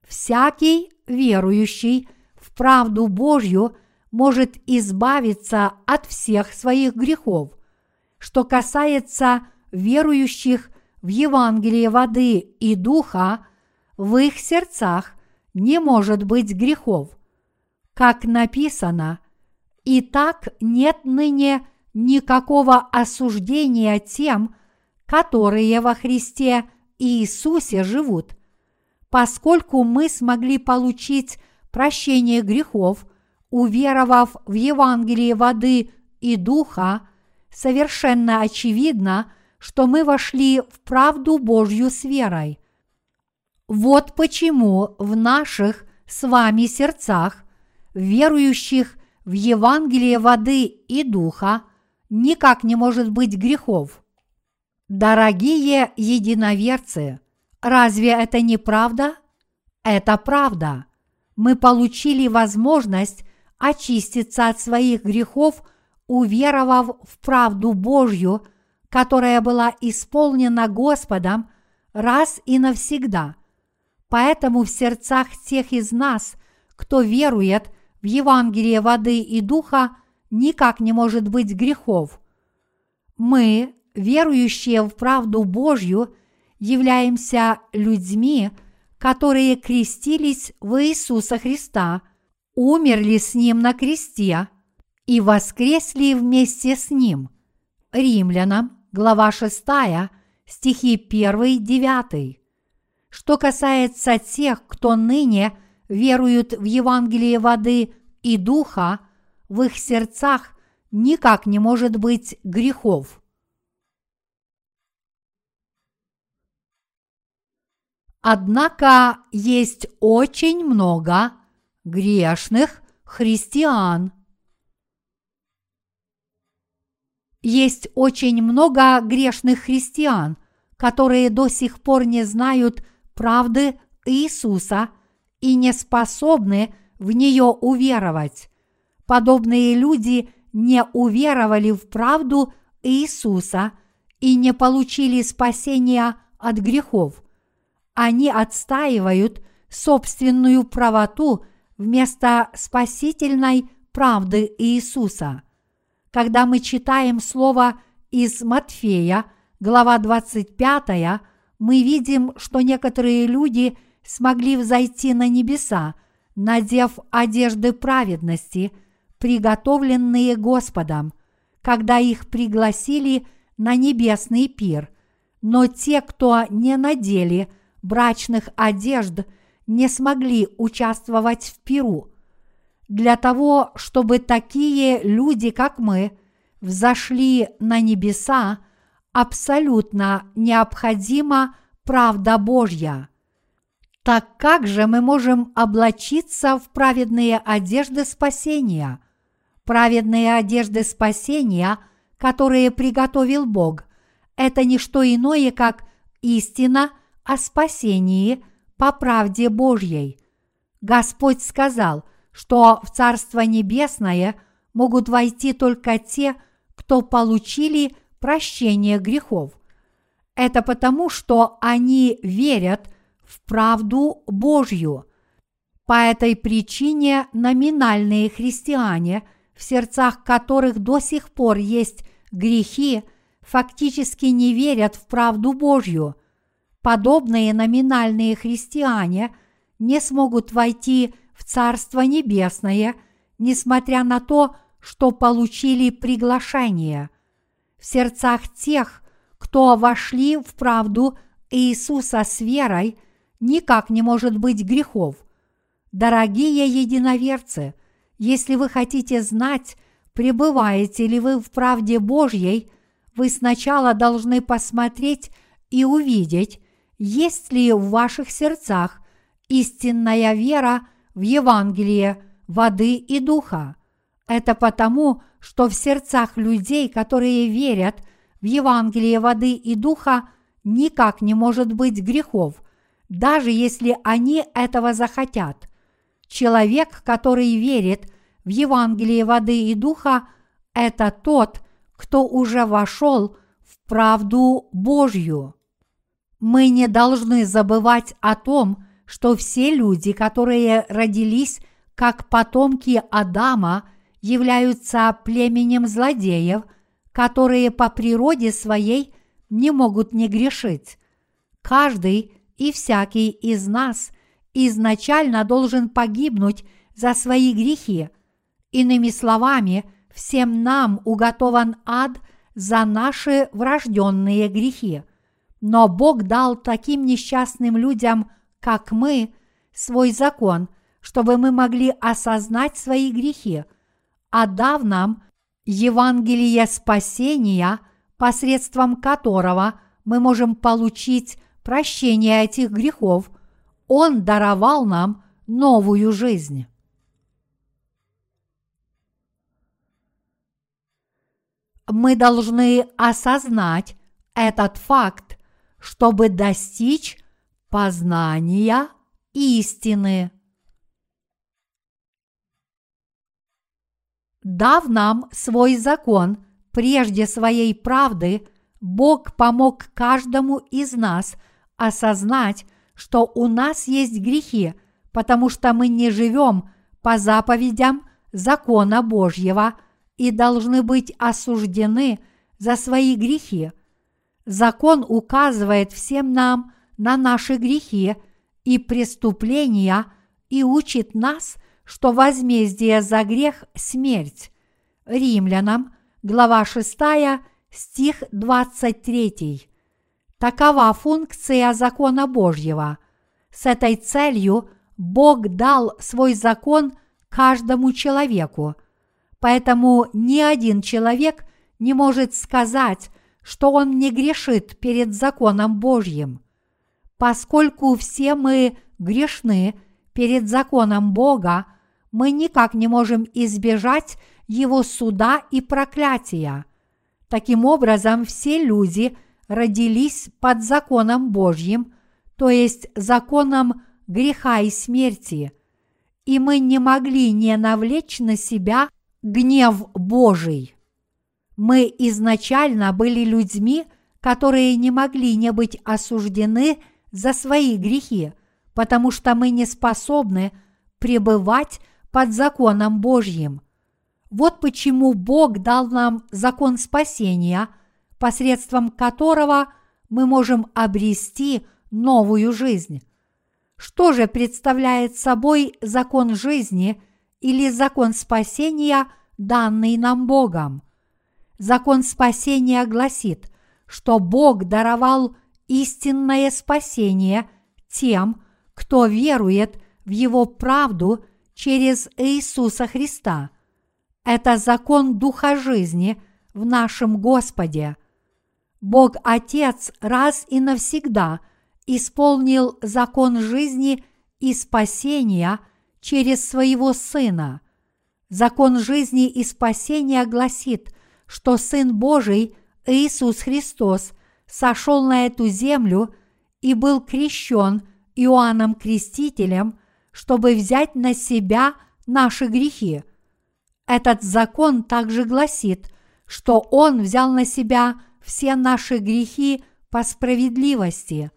Всякий 0.02 0.90
верующий 1.06 2.08
в 2.36 2.54
правду 2.54 3.06
Божью 3.06 3.76
может 4.10 4.56
избавиться 4.66 5.74
от 5.84 6.06
всех 6.06 6.54
своих 6.54 6.94
грехов. 6.94 7.50
Что 8.16 8.44
касается 8.44 9.42
верующих 9.72 10.70
в 11.02 11.08
Евангелие 11.08 11.90
воды 11.90 12.38
и 12.38 12.74
духа, 12.76 13.46
в 13.98 14.16
их 14.16 14.38
сердцах 14.38 15.12
не 15.52 15.80
может 15.80 16.24
быть 16.24 16.54
грехов. 16.54 17.10
Как 17.92 18.24
написано, 18.24 19.18
«И 19.84 20.00
так 20.00 20.48
нет 20.62 21.04
ныне 21.04 21.66
никакого 22.04 22.76
осуждения 22.92 23.98
тем, 23.98 24.54
которые 25.06 25.80
во 25.80 25.94
Христе 25.94 26.64
Иисусе 26.98 27.82
живут, 27.82 28.36
поскольку 29.10 29.82
мы 29.82 30.08
смогли 30.08 30.58
получить 30.58 31.38
прощение 31.70 32.42
грехов, 32.42 33.06
уверовав 33.50 34.36
в 34.46 34.52
Евангелие 34.52 35.34
воды 35.34 35.90
и 36.20 36.36
духа, 36.36 37.08
совершенно 37.50 38.42
очевидно, 38.42 39.32
что 39.58 39.86
мы 39.86 40.04
вошли 40.04 40.60
в 40.60 40.80
правду 40.80 41.38
Божью 41.38 41.90
с 41.90 42.04
верой. 42.04 42.60
Вот 43.66 44.14
почему 44.14 44.94
в 44.98 45.16
наших 45.16 45.84
с 46.06 46.26
вами 46.26 46.66
сердцах, 46.66 47.44
верующих 47.94 48.96
в 49.24 49.32
Евангелие 49.32 50.18
воды 50.18 50.64
и 50.64 51.02
духа, 51.02 51.64
никак 52.10 52.64
не 52.64 52.76
может 52.76 53.10
быть 53.10 53.36
грехов. 53.36 54.02
Дорогие 54.88 55.92
единоверцы, 55.96 57.20
Разве 57.60 58.10
это 58.10 58.40
не 58.40 58.56
правда? 58.56 59.16
Это 59.82 60.16
правда. 60.16 60.86
Мы 61.36 61.56
получили 61.56 62.28
возможность 62.28 63.24
очиститься 63.58 64.48
от 64.48 64.60
своих 64.60 65.04
грехов, 65.04 65.62
уверовав 66.06 66.98
в 67.02 67.18
правду 67.18 67.72
Божью, 67.72 68.46
которая 68.88 69.40
была 69.40 69.74
исполнена 69.80 70.68
Господом 70.68 71.50
раз 71.92 72.40
и 72.46 72.58
навсегда. 72.58 73.34
Поэтому 74.08 74.62
в 74.62 74.70
сердцах 74.70 75.28
тех 75.44 75.72
из 75.72 75.92
нас, 75.92 76.34
кто 76.76 77.02
верует 77.02 77.70
в 78.00 78.06
Евангелие 78.06 78.80
воды 78.80 79.20
и 79.20 79.40
духа, 79.40 79.96
никак 80.30 80.80
не 80.80 80.92
может 80.92 81.28
быть 81.28 81.52
грехов. 81.54 82.20
Мы, 83.16 83.74
верующие 83.94 84.82
в 84.82 84.90
правду 84.90 85.44
Божью, 85.44 86.14
являемся 86.58 87.58
людьми, 87.72 88.50
которые 88.98 89.56
крестились 89.56 90.52
в 90.60 90.82
Иисуса 90.82 91.38
Христа, 91.38 92.02
умерли 92.54 93.18
с 93.18 93.34
Ним 93.34 93.60
на 93.60 93.72
кресте 93.72 94.48
и 95.06 95.20
воскресли 95.20 96.14
вместе 96.14 96.76
с 96.76 96.90
Ним. 96.90 97.30
Римлянам, 97.92 98.78
глава 98.92 99.30
6, 99.32 99.64
стихи 100.46 100.96
1-9. 100.96 102.36
Что 103.08 103.38
касается 103.38 104.18
тех, 104.18 104.66
кто 104.66 104.96
ныне 104.96 105.56
веруют 105.88 106.52
в 106.52 106.64
Евангелие 106.64 107.38
воды 107.38 107.94
и 108.22 108.36
духа, 108.36 109.00
в 109.48 109.62
их 109.62 109.78
сердцах 109.78 110.56
никак 110.90 111.46
не 111.46 111.58
может 111.58 111.96
быть 111.96 112.38
грехов. 112.44 113.22
Однако 118.20 119.18
есть 119.32 119.86
очень 120.00 120.64
много 120.64 121.32
грешных 121.84 122.82
христиан. 123.04 124.12
Есть 127.40 127.88
очень 127.94 128.42
много 128.42 129.00
грешных 129.00 129.60
христиан, 129.60 130.36
которые 130.76 131.30
до 131.30 131.48
сих 131.48 131.80
пор 131.80 132.04
не 132.04 132.24
знают 132.24 132.84
правды 133.14 133.80
Иисуса 134.04 134.90
и 135.40 135.54
не 135.54 135.72
способны 135.72 136.74
в 136.98 137.12
нее 137.12 137.44
уверовать. 137.44 138.50
Подобные 139.08 139.74
люди 139.74 140.28
не 140.52 140.84
уверовали 140.92 141.72
в 141.72 141.88
правду 141.88 142.52
Иисуса 142.84 143.72
и 144.20 144.36
не 144.36 144.52
получили 144.54 145.22
спасения 145.22 146.14
от 146.38 146.58
грехов– 146.58 147.24
они 148.00 148.30
отстаивают 148.30 149.42
собственную 149.68 150.62
правоту 150.62 151.44
вместо 151.78 152.48
спасительной 152.54 153.68
правды 153.90 154.54
Иисуса. 154.56 155.42
Когда 156.12 156.46
мы 156.46 156.60
читаем 156.60 157.18
слово 157.18 157.80
из 158.12 158.40
Матфея, 158.42 159.24
глава 159.58 159.98
25, 159.98 161.20
мы 161.58 161.82
видим, 161.82 162.34
что 162.36 162.60
некоторые 162.60 163.26
люди 163.26 163.76
смогли 164.04 164.56
взойти 164.56 165.12
на 165.12 165.26
небеса, 165.26 165.96
надев 166.36 167.00
одежды 167.10 167.72
праведности, 167.72 168.70
приготовленные 169.18 170.36
Господом, 170.36 171.12
когда 171.62 171.98
их 171.98 172.28
пригласили 172.28 173.26
на 173.56 173.74
небесный 173.76 174.48
пир. 174.48 174.90
Но 175.42 175.66
те, 175.66 176.00
кто 176.00 176.44
не 176.50 176.76
надели 176.76 177.48
брачных 177.82 178.48
одежд, 178.56 179.26
не 179.66 179.88
смогли 179.88 180.48
участвовать 180.56 181.44
в 181.44 181.60
пиру. 181.60 182.10
Для 182.88 183.16
того, 183.16 183.72
чтобы 183.74 184.18
такие 184.18 185.02
люди, 185.02 185.50
как 185.50 185.78
мы, 185.78 186.18
взошли 186.60 187.48
на 187.60 187.80
небеса, 187.80 188.60
абсолютно 189.12 190.24
необходима 190.34 191.54
правда 191.84 192.38
Божья. 192.38 193.08
Так 194.02 194.38
как 194.38 194.66
же 194.66 194.86
мы 194.86 195.02
можем 195.02 195.52
облачиться 195.54 196.58
в 196.58 196.70
праведные 196.70 197.38
одежды 197.38 198.06
спасения? 198.06 199.00
Праведные 199.68 200.34
одежды 200.34 200.82
спасения, 200.82 201.78
которые 202.16 202.70
приготовил 202.70 203.44
Бог, 203.44 203.84
это 204.34 204.64
не 204.64 204.78
что 204.78 205.02
иное, 205.04 205.50
как 205.50 205.84
истина 206.22 206.92
о 207.22 207.36
спасении 207.36 208.42
по 208.78 208.92
правде 208.92 209.50
Божьей. 209.50 210.18
Господь 210.80 211.42
сказал, 211.42 212.06
что 212.32 212.80
в 212.82 212.90
Царство 212.90 213.40
Небесное 213.40 214.36
могут 214.72 215.10
войти 215.10 215.52
только 215.52 215.98
те, 215.98 216.36
кто 216.74 217.02
получили 217.02 217.94
прощение 218.20 218.98
грехов. 218.98 219.52
Это 220.34 220.62
потому, 220.62 221.10
что 221.10 221.58
они 221.60 222.18
верят 222.22 222.90
в 223.22 223.42
правду 223.42 224.22
Божью. 224.26 225.04
По 225.84 226.06
этой 226.10 226.36
причине 226.36 227.26
номинальные 227.34 228.30
христиане, 228.30 229.28
в 229.58 229.62
сердцах 229.64 230.22
которых 230.22 230.78
до 230.78 231.00
сих 231.00 231.32
пор 231.32 231.56
есть 231.56 232.04
грехи, 232.30 233.02
фактически 233.40 234.26
не 234.26 234.54
верят 234.54 234.94
в 234.94 235.08
правду 235.08 235.52
Божью. 235.52 236.14
Подобные 236.80 237.52
номинальные 237.52 238.36
христиане 238.36 239.34
не 239.80 240.00
смогут 240.00 240.52
войти 240.52 241.12
в 241.34 241.42
Царство 241.42 242.02
Небесное, 242.02 242.94
несмотря 243.38 244.04
на 244.04 244.20
то, 244.20 244.54
что 244.78 245.10
получили 245.10 245.90
приглашение. 245.90 247.10
В 247.80 247.84
сердцах 247.84 248.54
тех, 248.54 249.02
кто 249.38 249.74
вошли 249.74 250.36
в 250.36 250.54
правду 250.54 251.18
Иисуса 251.50 252.22
с 252.22 252.40
верой, 252.40 252.96
никак 253.40 253.90
не 253.90 254.02
может 254.02 254.38
быть 254.38 254.62
грехов. 254.62 255.16
Дорогие 255.90 256.64
единоверцы, 256.66 257.74
если 258.18 258.56
вы 258.56 258.68
хотите 258.68 259.22
знать, 259.22 259.76
пребываете 260.12 261.06
ли 261.06 261.20
вы 261.20 261.40
в 261.40 261.50
правде 261.50 261.98
Божьей, 261.98 262.70
вы 263.16 263.28
сначала 263.28 263.94
должны 263.94 264.40
посмотреть 264.40 265.30
и 265.70 265.84
увидеть, 265.84 266.60
есть 266.98 267.52
ли 267.52 267.72
в 267.72 267.90
ваших 267.90 268.30
сердцах 268.30 269.00
истинная 269.48 270.34
вера 270.34 270.88
в 271.14 271.20
Евангелие 271.20 272.22
воды 272.46 272.96
и 272.96 273.20
духа. 273.20 273.76
Это 274.26 274.54
потому, 274.54 275.22
что 275.40 275.68
в 275.68 275.74
сердцах 275.74 276.36
людей, 276.36 276.88
которые 276.88 277.48
верят 277.48 278.02
в 278.40 278.46
Евангелие 278.46 279.20
воды 279.20 279.52
и 279.52 279.74
духа, 279.74 280.28
никак 280.64 281.20
не 281.22 281.34
может 281.34 281.72
быть 281.72 282.00
грехов, 282.00 282.62
даже 283.08 283.50
если 283.50 283.96
они 284.04 284.44
этого 284.54 284.92
захотят. 284.92 285.67
Человек, 286.28 287.02
который 287.04 287.56
верит 287.56 288.10
в 288.44 288.50
Евангелие 288.50 289.24
воды 289.24 289.70
и 289.70 289.74
духа, 289.74 290.28
это 290.74 291.10
тот, 291.10 291.60
кто 291.96 292.24
уже 292.26 292.64
вошел 292.64 293.36
в 293.60 293.88
правду 293.88 294.68
Божью. 294.72 295.54
Мы 296.38 296.68
не 296.68 296.86
должны 296.86 297.44
забывать 297.44 298.14
о 298.20 298.36
том, 298.36 298.84
что 299.04 299.34
все 299.34 299.74
люди, 299.74 300.12
которые 300.12 300.86
родились 300.88 301.60
как 301.96 302.28
потомки 302.28 303.02
Адама– 303.10 303.88
являются 304.20 305.16
племенем 305.24 305.86
злодеев, 305.86 306.62
которые 307.12 307.70
по 307.70 307.88
природе 307.88 308.52
своей 308.52 309.14
не 309.50 309.70
могут 309.70 310.12
не 310.12 310.28
грешить. 310.28 310.98
Каждый 311.62 312.32
и 312.56 312.72
всякий 312.72 313.30
из 313.30 313.66
нас 313.66 314.10
изначально 314.66 315.44
должен 315.44 315.88
погибнуть 315.88 316.64
за 316.94 317.14
свои 317.14 317.52
грехи. 317.52 318.08
Иными 318.72 319.10
словами, 319.10 319.84
всем 320.12 320.62
нам 320.62 321.00
уготован 321.04 321.76
ад 321.86 322.20
за 322.54 322.84
наши 322.84 323.48
врожденные 323.52 324.48
грехи. 324.48 325.04
Но 325.60 325.88
Бог 325.88 326.24
дал 326.24 326.56
таким 326.56 327.06
несчастным 327.06 327.76
людям, 327.76 328.30
как 328.60 328.90
мы, 328.90 329.32
свой 329.72 330.10
закон, 330.10 330.68
чтобы 331.00 331.36
мы 331.36 331.52
могли 331.52 331.94
осознать 332.00 332.76
свои 332.76 333.12
грехи– 333.12 333.64
отдав 334.30 334.84
нам 334.84 335.22
Евангелие 335.64 336.66
спасения, 336.66 337.80
посредством 338.16 338.96
которого 338.96 339.80
мы 340.04 340.20
можем 340.20 340.54
получить 340.54 341.38
прощение 341.62 342.44
этих 342.44 342.70
грехов, 342.70 343.30
Он 343.88 344.24
даровал 344.24 344.84
нам 344.84 345.24
новую 345.46 346.12
жизнь. 346.12 346.66
Мы 351.90 352.16
должны 352.16 352.82
осознать 352.98 353.96
этот 354.34 354.76
факт, 354.76 355.38
чтобы 355.78 356.28
достичь 356.28 357.18
познания 357.70 358.88
истины. 359.32 360.30
Дав 364.42 364.88
нам 364.88 365.28
свой 365.32 365.76
закон 365.76 366.44
прежде 366.72 367.26
своей 367.26 367.74
правды, 367.74 368.46
Бог 368.80 369.34
помог 369.36 369.86
каждому 369.94 370.58
из 370.58 370.92
нас 370.92 371.36
осознать, 371.76 372.66
что 372.98 373.30
у 373.34 373.46
нас 373.46 373.86
есть 373.88 374.18
грехи, 374.18 374.74
потому 375.12 375.48
что 375.48 375.72
мы 375.72 375.88
не 375.88 376.10
живем 376.10 376.68
по 377.00 377.16
заповедям 377.16 378.02
закона 378.32 379.02
Божьего 379.02 379.74
и 380.16 380.30
должны 380.30 380.82
быть 380.82 381.14
осуждены 381.18 382.18
за 382.58 382.76
свои 382.76 383.14
грехи. 383.14 383.72
Закон 384.44 385.04
указывает 385.08 385.92
всем 385.92 386.32
нам 386.32 386.72
на 386.96 387.16
наши 387.16 387.56
грехи 387.56 388.16
и 388.64 388.78
преступления 388.78 390.06
и 390.50 390.62
учит 390.62 391.14
нас– 391.14 391.56
что 391.88 392.12
возмездие 392.12 393.00
за 393.00 393.24
грех– 393.24 393.64
смерть. 393.74 394.52
Римлянам, 395.06 395.94
глава 396.22 396.66
6, 396.66 396.98
стих 397.70 398.22
23. 398.30 399.67
Такова 400.38 400.92
функция 400.92 401.72
закона 401.72 402.28
Божьего. 402.28 402.98
С 403.50 403.66
этой 403.66 403.96
целью 403.96 404.70
Бог 404.96 405.48
дал 405.48 405.96
свой 405.98 406.34
закон 406.34 406.92
каждому 407.28 407.92
человеку. 407.92 408.76
Поэтому 409.40 410.06
ни 410.12 410.40
один 410.40 410.80
человек 410.80 411.44
не 411.80 411.92
может 411.92 412.34
сказать, 412.34 413.10
что 413.42 413.72
он 413.72 413.98
не 413.98 414.10
грешит 414.10 414.78
перед 414.78 415.12
законом 415.12 415.80
Божьим. 415.80 416.40
Поскольку 417.16 417.96
все 417.96 418.36
мы 418.36 418.76
грешны 418.98 419.74
перед 420.12 420.48
законом 420.48 421.14
Бога, 421.14 421.66
мы 422.12 422.30
никак 422.30 422.74
не 422.74 422.86
можем 422.86 423.26
избежать 423.34 424.18
его 424.46 424.84
суда 424.84 425.42
и 425.50 425.60
проклятия. 425.60 426.64
Таким 427.28 427.64
образом, 427.64 428.24
все 428.24 428.64
люди 428.64 429.16
родились 429.48 430.28
под 430.40 430.62
законом 430.62 431.32
Божьим, 431.32 431.92
то 432.36 432.48
есть 432.48 432.88
законом 432.94 433.82
греха 434.06 434.60
и 434.60 434.70
смерти, 434.70 435.52
и 436.24 436.38
мы 436.38 436.58
не 436.58 436.78
могли 436.78 437.32
не 437.32 437.56
навлечь 437.56 438.20
на 438.20 438.36
себя 438.36 438.88
гнев 439.22 439.90
Божий. 439.94 440.74
Мы 441.56 441.92
изначально 441.98 442.92
были 442.92 443.24
людьми, 443.24 443.86
которые 444.20 444.76
не 444.76 444.90
могли 444.90 445.34
не 445.36 445.52
быть 445.52 445.78
осуждены 445.84 446.78
за 447.10 447.32
свои 447.32 447.76
грехи, 447.76 448.32
потому 448.74 449.10
что 449.10 449.34
мы 449.34 449.50
не 449.50 449.66
способны 449.66 450.52
пребывать 450.98 451.80
под 452.10 452.32
законом 452.32 453.00
Божьим. 453.00 453.62
Вот 454.30 454.60
почему 454.60 455.14
Бог 455.14 455.60
дал 455.60 455.88
нам 455.88 456.24
закон 456.30 456.76
спасения, 456.76 457.68
посредством 458.18 458.90
которого 458.90 459.72
мы 460.08 460.26
можем 460.26 460.66
обрести 460.74 461.66
новую 461.90 462.52
жизнь. 462.52 463.02
Что 463.76 464.12
же 464.12 464.26
представляет 464.26 465.16
собой 465.16 465.74
закон 465.80 466.34
жизни 466.34 467.00
или 467.40 467.70
закон 467.70 468.12
спасения, 468.12 469.06
данный 469.36 469.96
нам 469.96 470.26
Богом? 470.26 470.82
Закон 471.58 472.02
спасения 472.02 472.84
гласит, 472.86 473.50
что 473.86 474.18
Бог 474.18 474.64
даровал 474.64 475.36
истинное 475.68 476.50
спасение 476.50 477.48
тем, 477.88 478.42
кто 478.74 479.06
верует 479.06 479.80
в 480.04 480.10
Его 480.10 480.44
правду 480.44 481.24
через 481.54 482.08
Иисуса 482.16 482.86
Христа. 482.86 483.50
Это 484.24 484.56
закон 484.56 485.18
Духа 485.18 485.56
жизни 485.56 486.20
в 486.54 486.64
нашем 486.64 487.20
Господе. 487.20 487.96
Бог 488.80 489.16
Отец 489.24 489.92
раз 490.00 490.46
и 490.48 490.60
навсегда 490.60 491.40
исполнил 491.86 492.78
закон 492.82 493.40
жизни 493.40 494.04
и 494.40 494.54
спасения 494.54 495.58
через 496.00 496.48
своего 496.48 496.92
Сына. 496.92 497.60
Закон 498.28 498.78
жизни 498.78 499.28
и 499.28 499.42
спасения 499.42 500.24
гласит, 500.26 500.94
что 501.26 501.56
Сын 501.56 501.96
Божий 501.96 502.54
Иисус 502.86 503.38
Христос 503.38 504.12
сошел 504.46 505.04
на 505.04 505.26
эту 505.26 505.48
землю 505.48 506.14
и 506.60 506.74
был 506.74 507.00
крещен 507.00 507.82
Иоанном 508.14 508.74
Крестителем, 508.74 509.78
чтобы 510.10 510.54
взять 510.54 510.94
на 510.94 511.14
себя 511.14 511.74
наши 512.06 512.46
грехи. 512.46 513.02
Этот 513.86 514.22
закон 514.22 514.82
также 514.82 515.24
гласит, 515.24 515.90
что 516.26 516.58
Он 516.58 517.02
взял 517.02 517.32
на 517.32 517.44
себя 517.44 518.00
все 518.28 518.56
наши 518.56 518.98
грехи 518.98 519.64
по 519.88 520.04
справедливости. 520.04 521.30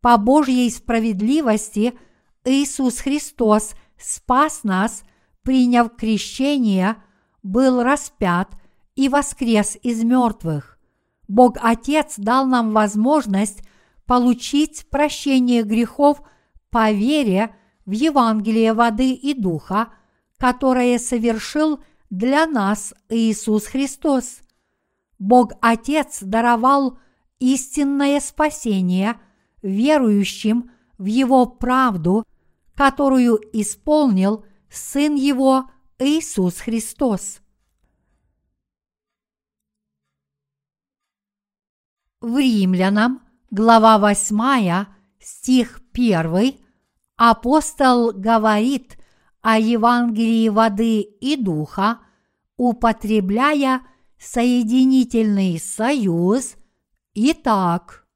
По 0.00 0.16
Божьей 0.16 0.70
справедливости 0.70 1.98
Иисус 2.44 3.00
Христос 3.00 3.74
спас 3.98 4.62
нас, 4.62 5.02
приняв 5.42 5.96
крещение, 5.96 6.96
был 7.42 7.82
распят 7.82 8.52
и 8.94 9.08
воскрес 9.08 9.76
из 9.82 10.04
мертвых. 10.04 10.78
Бог 11.26 11.56
Отец 11.60 12.14
дал 12.16 12.46
нам 12.46 12.70
возможность 12.70 13.64
получить 14.06 14.86
прощение 14.88 15.64
грехов 15.64 16.22
по 16.70 16.92
вере 16.92 17.56
в 17.86 17.90
Евангелие 17.90 18.72
воды 18.72 19.14
и 19.14 19.34
духа, 19.34 19.88
которое 20.38 21.00
совершил 21.00 21.82
для 22.08 22.46
нас 22.46 22.94
Иисус 23.08 23.66
Христос. 23.66 24.42
Бог 25.20 25.52
Отец 25.60 26.20
даровал 26.22 26.98
истинное 27.38 28.20
спасение 28.20 29.20
верующим 29.60 30.70
в 30.96 31.04
Его 31.04 31.44
правду, 31.46 32.24
которую 32.74 33.38
исполнил 33.52 34.46
Сын 34.70 35.14
Его 35.14 35.70
Иисус 35.98 36.60
Христос. 36.60 37.40
В 42.22 42.38
Римлянам, 42.38 43.20
глава 43.50 43.98
8, 43.98 44.86
стих 45.18 45.82
1, 45.92 46.58
апостол 47.16 48.12
говорит 48.12 48.98
о 49.42 49.58
Евангелии 49.58 50.48
воды 50.48 51.00
и 51.00 51.36
духа, 51.36 52.00
употребляя 52.56 53.82
соединительный 54.20 55.58
союз 55.58 56.56
Итак, 57.14 58.06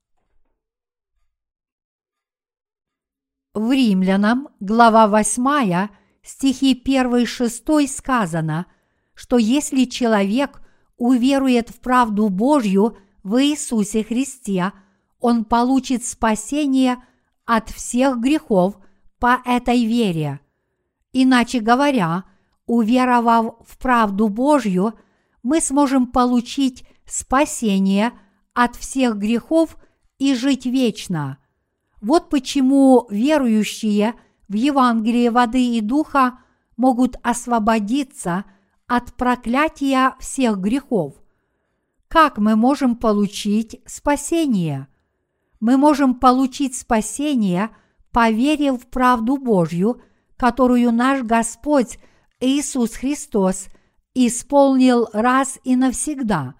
В 3.54 3.72
Римлянам, 3.72 4.48
глава 4.60 5.08
8, 5.08 5.88
стихи 6.22 6.80
1-6 6.84 7.88
сказано, 7.88 8.66
что 9.14 9.38
если 9.38 9.84
человек 9.84 10.60
уверует 10.98 11.70
в 11.70 11.80
правду 11.80 12.28
Божью 12.28 12.98
в 13.22 13.42
Иисусе 13.42 14.04
Христе, 14.04 14.72
он 15.20 15.44
получит 15.44 16.04
спасение 16.04 16.98
от 17.46 17.70
всех 17.70 18.18
грехов 18.18 18.76
по 19.18 19.40
этой 19.44 19.86
вере. 19.86 20.40
Иначе 21.12 21.60
говоря, 21.60 22.24
уверовав 22.66 23.56
в 23.66 23.78
правду 23.78 24.28
Божью, 24.28 24.94
мы 25.44 25.60
сможем 25.60 26.08
получить 26.08 26.84
спасение 27.06 28.12
от 28.54 28.74
всех 28.74 29.16
грехов 29.16 29.76
и 30.18 30.34
жить 30.34 30.66
вечно. 30.66 31.38
Вот 32.00 32.30
почему 32.30 33.06
верующие 33.10 34.14
в 34.48 34.54
Евангелие 34.54 35.30
воды 35.30 35.76
и 35.76 35.80
духа 35.80 36.38
могут 36.76 37.16
освободиться 37.22 38.44
от 38.86 39.14
проклятия 39.14 40.14
всех 40.18 40.58
грехов. 40.58 41.14
Как 42.08 42.38
мы 42.38 42.56
можем 42.56 42.96
получить 42.96 43.80
спасение? 43.86 44.88
Мы 45.60 45.76
можем 45.76 46.14
получить 46.14 46.76
спасение, 46.76 47.70
поверив 48.12 48.82
в 48.82 48.86
правду 48.86 49.36
Божью, 49.36 50.00
которую 50.36 50.92
наш 50.92 51.22
Господь 51.22 51.98
Иисус 52.40 52.94
Христос 52.94 53.68
исполнил 54.14 55.08
раз 55.12 55.58
и 55.64 55.76
навсегда. 55.76 56.54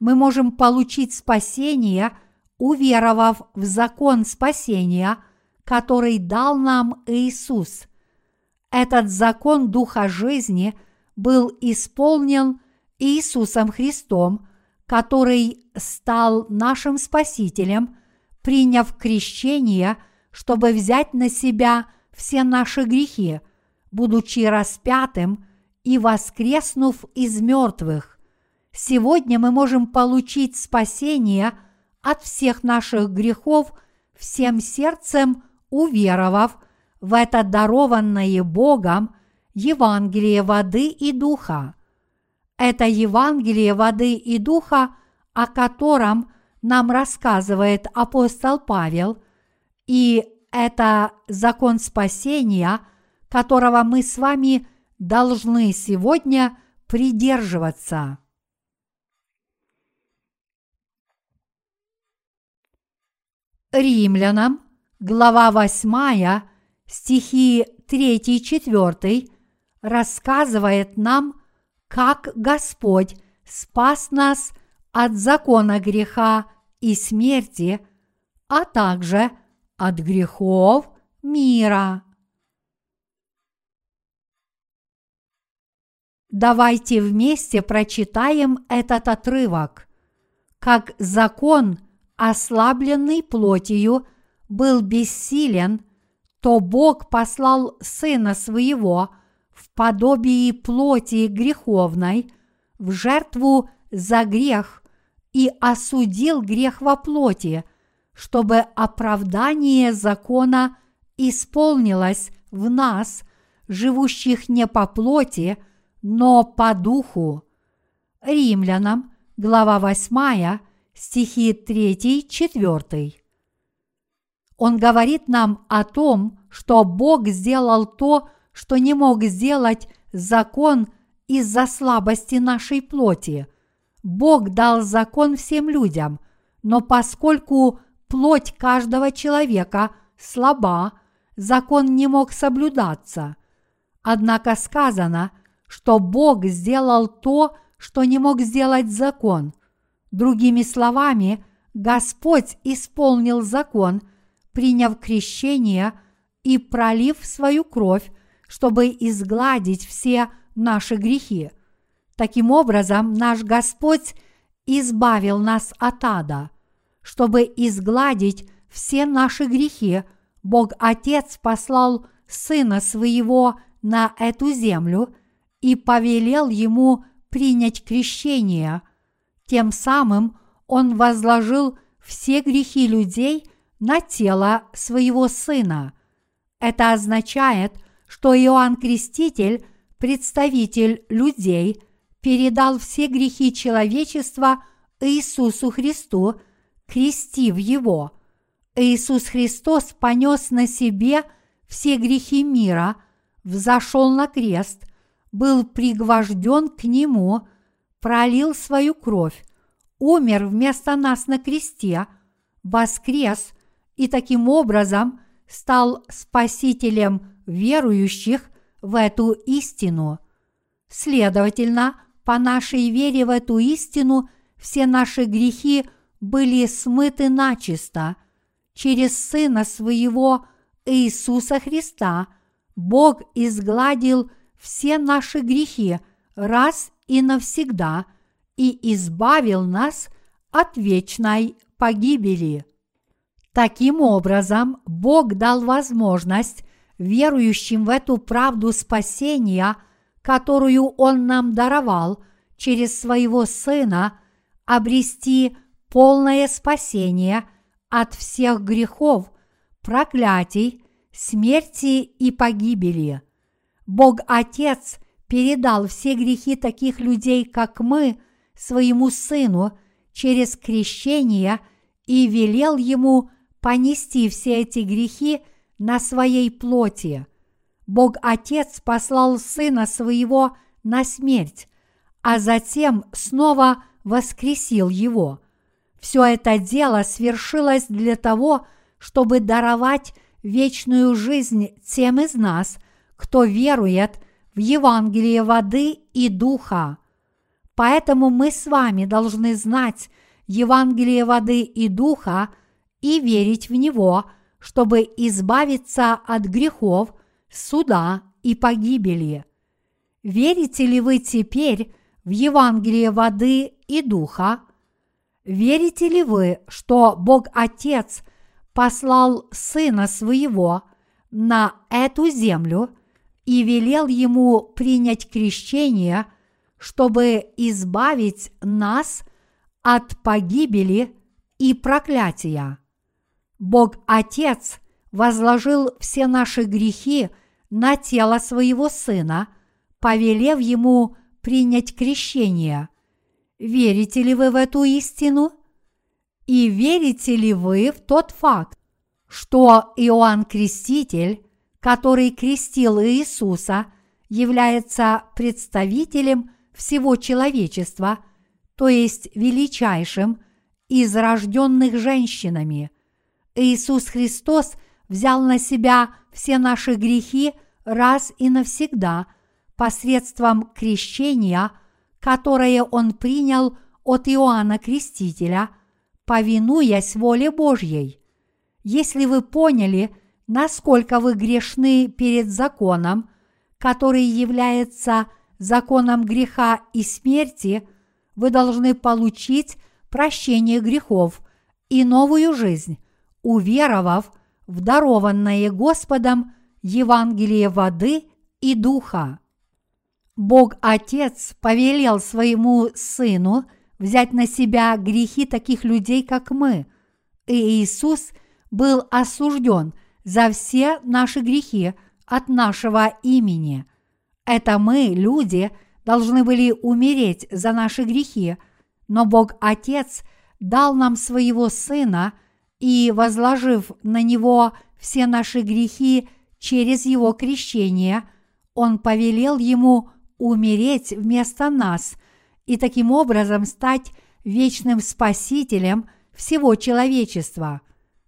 Мы 0.00 0.14
можем 0.14 0.52
получить 0.52 1.14
спасение, 1.14 2.12
уверовав 2.58 3.42
в 3.54 3.64
закон 3.64 4.24
спасения, 4.24 5.18
который 5.64 6.18
дал 6.18 6.56
нам 6.56 7.02
Иисус. 7.06 7.84
Этот 8.70 9.10
закон 9.10 9.70
Духа 9.70 10.08
жизни 10.08 10.74
был 11.16 11.50
исполнен 11.60 12.60
Иисусом 12.98 13.70
Христом– 13.70 14.46
который 14.92 15.64
стал 15.74 16.44
нашим 16.50 16.98
Спасителем, 16.98 17.96
приняв 18.42 18.94
крещение, 18.94 19.96
чтобы 20.30 20.72
взять 20.72 21.14
на 21.14 21.30
себя 21.30 21.86
все 22.12 22.42
наши 22.42 22.82
грехи, 22.84 23.40
будучи 23.90 24.40
распятым 24.40 25.46
и 25.84 25.98
воскреснув 25.98 27.04
из 27.14 27.40
мертвых. 27.40 28.18
Сегодня 28.72 29.38
мы 29.38 29.50
можем 29.50 29.86
получить 29.86 30.56
спасение 30.56 31.52
от 32.02 32.22
всех 32.22 32.62
наших 32.62 33.10
грехов 33.10 33.72
всем 34.14 34.60
сердцем 34.60 35.42
уверовав 35.70 36.58
в 37.00 37.14
это 37.14 37.42
дарованное 37.42 38.42
Богом 38.42 39.14
Евангелие 39.54 40.42
воды 40.42 40.88
и 40.88 41.12
духа. 41.12 41.74
Это 42.56 42.84
Евангелие 42.84 43.74
воды 43.74 44.14
и 44.14 44.38
духа, 44.38 44.94
о 45.34 45.46
котором 45.46 46.30
нам 46.62 46.90
рассказывает 46.90 47.86
апостол 47.92 48.60
Павел, 48.60 49.18
и 49.86 50.24
это 50.52 51.12
закон 51.26 51.78
спасения, 51.78 52.80
которого 53.28 53.82
мы 53.82 54.02
с 54.02 54.16
вами 54.16 54.66
должны 55.02 55.72
сегодня 55.72 56.56
придерживаться. 56.86 58.18
Римлянам, 63.72 64.60
глава 65.00 65.50
8, 65.50 66.42
стихи 66.86 67.66
3-4 67.88 69.28
рассказывает 69.80 70.96
нам 70.96 71.34
как 71.88 72.28
Господь 72.36 73.16
спас 73.44 74.12
нас 74.12 74.52
от 74.92 75.14
закона 75.14 75.80
греха 75.80 76.46
и 76.80 76.94
смерти, 76.94 77.80
а 78.46 78.64
также 78.64 79.32
от 79.76 79.96
грехов 79.98 80.88
мира. 81.24 82.04
Давайте 86.32 87.00
вместе 87.00 87.62
прочитаем 87.62 88.66
этот 88.68 89.06
отрывок. 89.06 89.86
Как 90.58 90.94
закон, 90.98 91.78
ослабленный 92.16 93.22
плотью, 93.22 94.06
был 94.48 94.80
бессилен, 94.80 95.82
то 96.40 96.58
Бог 96.58 97.08
послал 97.08 97.76
Сына 97.80 98.34
Своего– 98.34 99.10
в 99.52 99.70
подобии 99.70 100.50
плоти 100.50 101.26
греховной 101.26 102.32
в 102.78 102.90
жертву 102.90 103.70
за 103.90 104.24
грех 104.24 104.82
и 105.32 105.50
осудил 105.60 106.42
грех 106.42 106.80
во 106.80 106.96
плоти, 106.96 107.64
чтобы 108.12 108.58
оправдание 108.58 109.92
закона 109.92 110.76
исполнилось 111.16 112.30
в 112.50 112.68
нас, 112.68 113.22
живущих 113.68 114.48
не 114.48 114.66
по 114.66 114.86
плоти, 114.86 115.58
но 116.02 116.44
по 116.44 116.74
духу. 116.74 117.44
Римлянам, 118.20 119.12
глава 119.36 119.78
8, 119.78 120.58
стихи 120.94 121.52
3-4. 121.52 123.12
Он 124.56 124.76
говорит 124.76 125.28
нам 125.28 125.64
о 125.68 125.84
том, 125.84 126.38
что 126.48 126.84
Бог 126.84 127.28
сделал 127.28 127.86
то, 127.86 128.28
что 128.52 128.76
не 128.76 128.94
мог 128.94 129.24
сделать 129.24 129.88
закон 130.12 130.88
из-за 131.26 131.66
слабости 131.66 132.36
нашей 132.36 132.82
плоти. 132.82 133.46
Бог 134.02 134.50
дал 134.50 134.82
закон 134.82 135.36
всем 135.36 135.68
людям, 135.68 136.20
но 136.62 136.80
поскольку 136.80 137.80
плоть 138.08 138.54
каждого 138.56 139.10
человека 139.10 139.90
слаба, 140.18 140.92
закон 141.36 141.96
не 141.96 142.06
мог 142.06 142.32
соблюдаться. 142.32 143.36
Однако 144.02 144.54
сказано, 144.54 145.30
что 145.72 145.98
Бог 145.98 146.44
сделал 146.44 147.08
то, 147.08 147.56
что 147.78 148.04
не 148.04 148.18
мог 148.18 148.42
сделать 148.42 148.92
закон. 148.92 149.54
Другими 150.10 150.60
словами, 150.60 151.42
Господь 151.72 152.58
исполнил 152.62 153.40
закон, 153.40 154.02
приняв 154.52 154.98
крещение 155.00 155.94
и 156.42 156.58
пролив 156.58 157.24
свою 157.24 157.64
кровь, 157.64 158.12
чтобы 158.46 158.88
изгладить 158.88 159.86
все 159.86 160.28
наши 160.54 160.96
грехи. 160.96 161.50
Таким 162.16 162.50
образом, 162.50 163.14
наш 163.14 163.42
Господь 163.42 164.14
избавил 164.66 165.38
нас 165.38 165.72
от 165.78 166.04
ада. 166.04 166.50
Чтобы 167.00 167.50
изгладить 167.56 168.46
все 168.68 169.06
наши 169.06 169.46
грехи, 169.46 170.02
Бог 170.42 170.74
Отец 170.78 171.38
послал 171.40 172.04
Сына 172.26 172.82
Своего 172.82 173.58
на 173.80 174.12
эту 174.18 174.52
землю 174.52 175.14
и 175.62 175.74
повелел 175.74 176.50
Ему 176.50 177.04
принять 177.30 177.82
крещение. 177.82 178.82
Тем 179.46 179.72
самым 179.72 180.38
Он 180.66 180.98
возложил 180.98 181.78
все 181.98 182.42
грехи 182.42 182.86
людей 182.86 183.46
на 183.80 184.00
тело 184.00 184.64
Своего 184.74 185.28
Сына. 185.28 185.94
Это 186.60 186.92
означает, 186.92 187.72
что 188.06 188.34
Иоанн 188.34 188.76
Креститель, 188.76 189.64
представитель 189.96 191.06
людей, 191.08 191.82
передал 192.20 192.78
все 192.78 193.06
грехи 193.06 193.54
человечества 193.54 194.62
Иисусу 195.00 195.70
Христу, 195.70 196.34
крестив 196.86 197.56
Его– 197.56 198.12
Иисус 198.74 199.26
Христос 199.26 199.94
понес 199.98 200.50
на 200.50 200.66
себе 200.66 201.24
все 201.68 201.96
грехи 201.96 202.42
мира, 202.42 202.96
взошел 203.44 204.10
на 204.10 204.26
крест, 204.26 204.84
был 205.32 205.64
пригвожден 205.64 206.68
к 206.68 206.84
Нему, 206.84 207.48
пролил 208.00 208.54
свою 208.54 208.94
кровь, 208.94 209.44
умер 209.98 210.46
вместо 210.46 210.96
нас 210.96 211.26
на 211.26 211.38
кресте, 211.38 212.06
воскрес 212.62 213.52
и 213.96 214.08
таким 214.08 214.48
образом 214.48 215.20
стал 215.48 216.04
спасителем 216.08 217.32
верующих 217.46 218.50
в 218.80 218.94
эту 218.94 219.32
истину. 219.32 220.18
Следовательно, 220.88 221.96
по 222.24 222.38
нашей 222.38 222.90
вере 222.90 223.24
в 223.24 223.30
эту 223.30 223.58
истину 223.58 224.28
все 224.56 224.86
наши 224.86 225.24
грехи 225.24 225.84
были 226.20 226.66
смыты 226.66 227.28
начисто– 227.28 228.16
через 228.74 229.16
Сына 229.16 229.64
Своего 229.64 230.46
Иисуса 230.84 231.60
Христа 231.60 232.28
Бог 232.74 233.22
изгладил 233.34 234.30
все 234.62 234.98
наши 234.98 235.40
грехи 235.40 235.98
раз 236.36 236.92
и 237.08 237.20
навсегда 237.20 238.06
и 238.56 238.94
избавил 238.94 239.64
нас 239.64 240.08
от 240.52 240.76
вечной 240.76 241.56
погибели. 241.76 242.64
Таким 243.52 244.00
образом, 244.00 244.80
Бог 244.86 245.34
дал 245.34 245.64
возможность 245.64 246.64
верующим 246.96 247.84
в 247.84 247.90
эту 247.90 248.18
правду 248.18 248.72
спасения, 248.72 249.76
которую 250.22 250.84
Он 250.96 251.26
нам 251.26 251.54
даровал 251.54 252.22
через 252.56 252.98
Своего 252.98 253.46
Сына, 253.46 254.20
обрести 254.64 255.56
полное 255.88 256.46
спасение– 256.46 257.44
от 257.92 258.14
всех 258.14 258.62
грехов, 258.62 259.30
проклятий, 259.82 260.82
смерти 261.12 262.00
и 262.00 262.30
погибели. 262.30 263.20
Бог 263.92 264.20
Отец 264.26 264.98
передал 265.26 265.86
все 265.86 266.14
грехи 266.14 266.56
таких 266.56 266.98
людей, 266.98 267.44
как 267.44 267.80
мы, 267.80 268.18
своему 268.56 269.10
Сыну 269.10 269.78
через 270.12 270.56
крещение 270.56 271.60
и 272.06 272.26
велел 272.26 272.76
ему 272.76 273.30
понести 273.60 274.28
все 274.30 274.62
эти 274.62 274.78
грехи 274.78 275.42
на 275.76 276.00
своей 276.00 276.50
плоти. 276.50 277.26
Бог 277.86 278.16
Отец 278.22 278.80
послал 278.80 279.38
Сына 279.38 279.86
Своего 279.86 280.56
на 280.82 281.04
смерть, 281.04 281.68
а 282.22 282.38
затем 282.38 283.04
снова 283.12 283.84
воскресил 284.04 284.88
Его– 284.88 285.40
все 286.00 286.24
это 286.24 286.58
дело 286.58 287.04
свершилось 287.04 287.86
для 287.88 288.16
того, 288.16 288.66
чтобы 288.98 289.38
даровать 289.38 290.14
вечную 290.42 291.14
жизнь 291.14 291.68
тем 291.86 292.20
из 292.20 292.34
нас, 292.34 292.78
кто 293.22 293.44
верует 293.44 294.18
в 294.52 294.58
Евангелие 294.58 295.44
воды 295.44 295.92
и 296.12 296.28
духа. 296.28 296.98
Поэтому 297.76 298.30
мы 298.30 298.50
с 298.50 298.66
вами 298.66 299.04
должны 299.04 299.54
знать 299.54 300.10
Евангелие 300.48 301.24
воды 301.24 301.62
и 301.62 301.86
духа 301.86 302.48
и 303.00 303.20
верить 303.20 303.68
в 303.68 303.74
него, 303.74 304.24
чтобы 304.58 305.08
избавиться 305.16 306.14
от 306.14 306.42
грехов, 306.46 307.14
суда 307.48 308.22
и 308.42 308.56
погибели. 308.56 309.44
Верите 310.24 310.84
ли 310.84 311.00
вы 311.00 311.20
теперь 311.20 311.94
в 312.24 312.30
Евангелие 312.30 313.12
воды 313.12 313.74
и 313.86 314.02
духа? 314.02 314.62
Верите 315.44 316.08
ли 316.08 316.24
вы, 316.24 316.58
что 316.66 317.14
Бог 317.16 317.46
Отец 317.54 318.24
послал 318.74 319.46
Сына 319.52 320.08
Своего 320.08 320.82
на 321.30 321.76
эту 321.88 322.28
землю 322.28 322.90
и 323.44 323.62
велел 323.62 324.06
Ему 324.06 324.60
принять 324.62 325.28
крещение, 325.30 326.26
чтобы 326.78 327.44
избавить 327.56 328.52
нас 328.60 329.22
от 329.82 330.16
погибели 330.22 331.14
и 331.58 331.74
проклятия? 331.74 332.78
Бог 333.58 333.96
Отец 334.06 334.80
возложил 335.12 335.90
все 336.00 336.26
наши 336.26 336.64
грехи 336.64 337.30
на 337.70 337.96
тело 337.96 338.38
Своего 338.38 338.88
Сына, 338.88 339.48
повелев 340.00 340.58
Ему 340.60 341.16
принять 341.40 341.94
крещение– 341.94 342.88
Верите 343.62 344.24
ли 344.24 344.34
вы 344.34 344.50
в 344.50 344.56
эту 344.56 344.82
истину? 344.82 345.52
И 346.46 346.68
верите 346.68 347.36
ли 347.36 347.54
вы 347.54 347.92
в 347.92 348.00
тот 348.00 348.32
факт, 348.32 348.76
что 349.28 349.92
Иоанн 349.96 350.44
Креститель, 350.44 351.46
который 351.82 352.30
крестил 352.30 352.98
Иисуса, 353.02 353.86
является 354.30 355.24
представителем 355.36 356.50
всего 356.72 357.16
человечества, 357.16 358.20
то 358.74 358.88
есть 358.88 359.28
величайшим 359.34 360.40
из 360.88 361.14
рожденных 361.14 361.98
женщинами. 361.98 362.90
Иисус 363.54 364.06
Христос 364.06 364.72
взял 365.10 365.42
на 365.42 365.58
себя 365.58 366.14
все 366.32 366.56
наши 366.56 366.94
грехи 366.94 367.52
раз 367.84 368.32
и 368.38 368.48
навсегда 368.48 369.26
посредством 369.76 370.70
крещения– 370.74 371.72
которое 372.22 372.84
он 372.84 373.12
принял 373.12 373.76
от 374.04 374.28
Иоанна 374.28 374.78
Крестителя, 374.78 375.70
повинуясь 376.24 377.16
воле 377.16 377.50
Божьей. 377.50 378.20
Если 378.84 379.26
вы 379.26 379.42
поняли, 379.42 380.14
насколько 380.52 381.18
вы 381.18 381.32
грешны 381.34 382.08
перед 382.08 382.50
законом, 382.50 383.30
который 383.78 384.22
является 384.22 385.26
законом 385.58 386.24
греха 386.24 386.82
и 386.92 387.02
смерти, 387.02 387.88
вы 388.36 388.50
должны 388.50 388.94
получить 388.94 389.78
прощение 390.10 390.80
грехов 390.80 391.40
и 391.88 392.04
новую 392.04 392.52
жизнь, 392.52 392.98
уверовав 393.40 394.30
в 394.66 394.82
дарованное 394.82 395.70
Господом 395.70 396.52
Евангелие 396.82 397.70
воды 397.70 398.24
и 398.60 398.74
духа. 398.74 399.38
Бог 400.36 400.74
Отец 400.82 401.56
повелел 401.62 402.20
своему 402.20 402.88
Сыну 402.94 403.64
взять 403.98 404.34
на 404.34 404.46
себя 404.46 404.98
грехи 404.98 405.46
таких 405.46 405.84
людей, 405.84 406.22
как 406.22 406.50
мы, 406.50 406.86
и 407.46 407.54
Иисус 407.54 408.32
был 408.70 409.06
осужден 409.10 409.94
за 410.24 410.50
все 410.50 411.00
наши 411.02 411.40
грехи 411.40 411.94
от 412.26 412.48
нашего 412.48 413.14
имени. 413.22 413.84
Это 414.44 414.78
мы, 414.78 415.12
люди, 415.14 415.70
должны 416.04 416.44
были 416.44 416.72
умереть 416.82 417.46
за 417.50 417.72
наши 417.72 418.04
грехи, 418.04 418.56
но 419.08 419.24
Бог 419.24 419.54
Отец 419.60 420.22
дал 420.60 420.94
нам 420.94 421.16
своего 421.16 421.68
Сына 421.68 422.32
и, 422.80 423.12
возложив 423.14 423.92
на 424.02 424.22
Него 424.22 424.72
все 424.98 425.26
наши 425.26 425.60
грехи 425.60 426.28
через 426.58 427.06
Его 427.06 427.32
крещение, 427.32 428.22
Он 428.74 428.98
повелел 428.98 429.58
Ему 429.58 430.10
умереть 430.38 431.10
вместо 431.10 431.70
нас 431.70 432.14
и 432.66 432.76
таким 432.76 433.12
образом 433.12 433.64
стать 433.64 434.12
вечным 434.44 435.00
Спасителем 435.00 436.08
всего 436.32 436.74
человечества. 436.74 437.80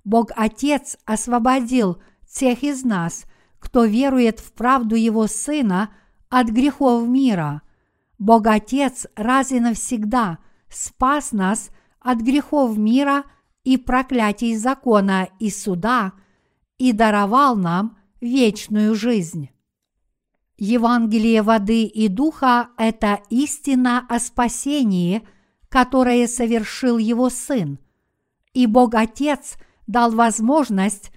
Бог 0.05 0.30
Отец 0.36 0.98
освободил 1.07 1.98
тех 2.28 2.62
из 2.62 2.84
нас, 2.84 3.24
кто 3.59 3.84
верует 3.84 4.38
в 4.38 4.52
правду 4.52 4.94
Его 4.94 5.26
Сына 5.26 5.90
от 6.28 6.48
грехов 6.48 7.09
мира. 7.09 7.62
Бог 8.18 8.46
Отец 8.46 9.07
раз 9.16 9.50
и 9.50 9.61
навсегда 9.61 10.38
спас 10.68 11.32
нас 11.32 11.70
от 12.00 12.20
грехов 12.20 12.76
мира 12.76 13.24
и 13.64 13.78
проклятий 13.78 14.57
закона 14.57 15.28
и 15.38 15.50
суда 15.50 16.12
и 16.76 16.92
даровал 16.92 17.57
нам 17.57 17.96
вечную 18.20 18.94
жизнь. 18.94 19.50
Евангелие 20.59 21.42
воды 21.42 21.84
и 21.84 22.09
духа– 22.09 22.68
это 22.78 23.20
истина 23.30 24.07
о 24.09 24.20
спасении, 24.20 25.26
которое 25.68 26.28
совершил 26.28 26.98
его 26.98 27.30
Сын. 27.30 27.78
И 28.52 28.66
Бог 28.66 28.94
Отец 28.94 29.57
дал 29.87 30.11
возможность 30.11 31.11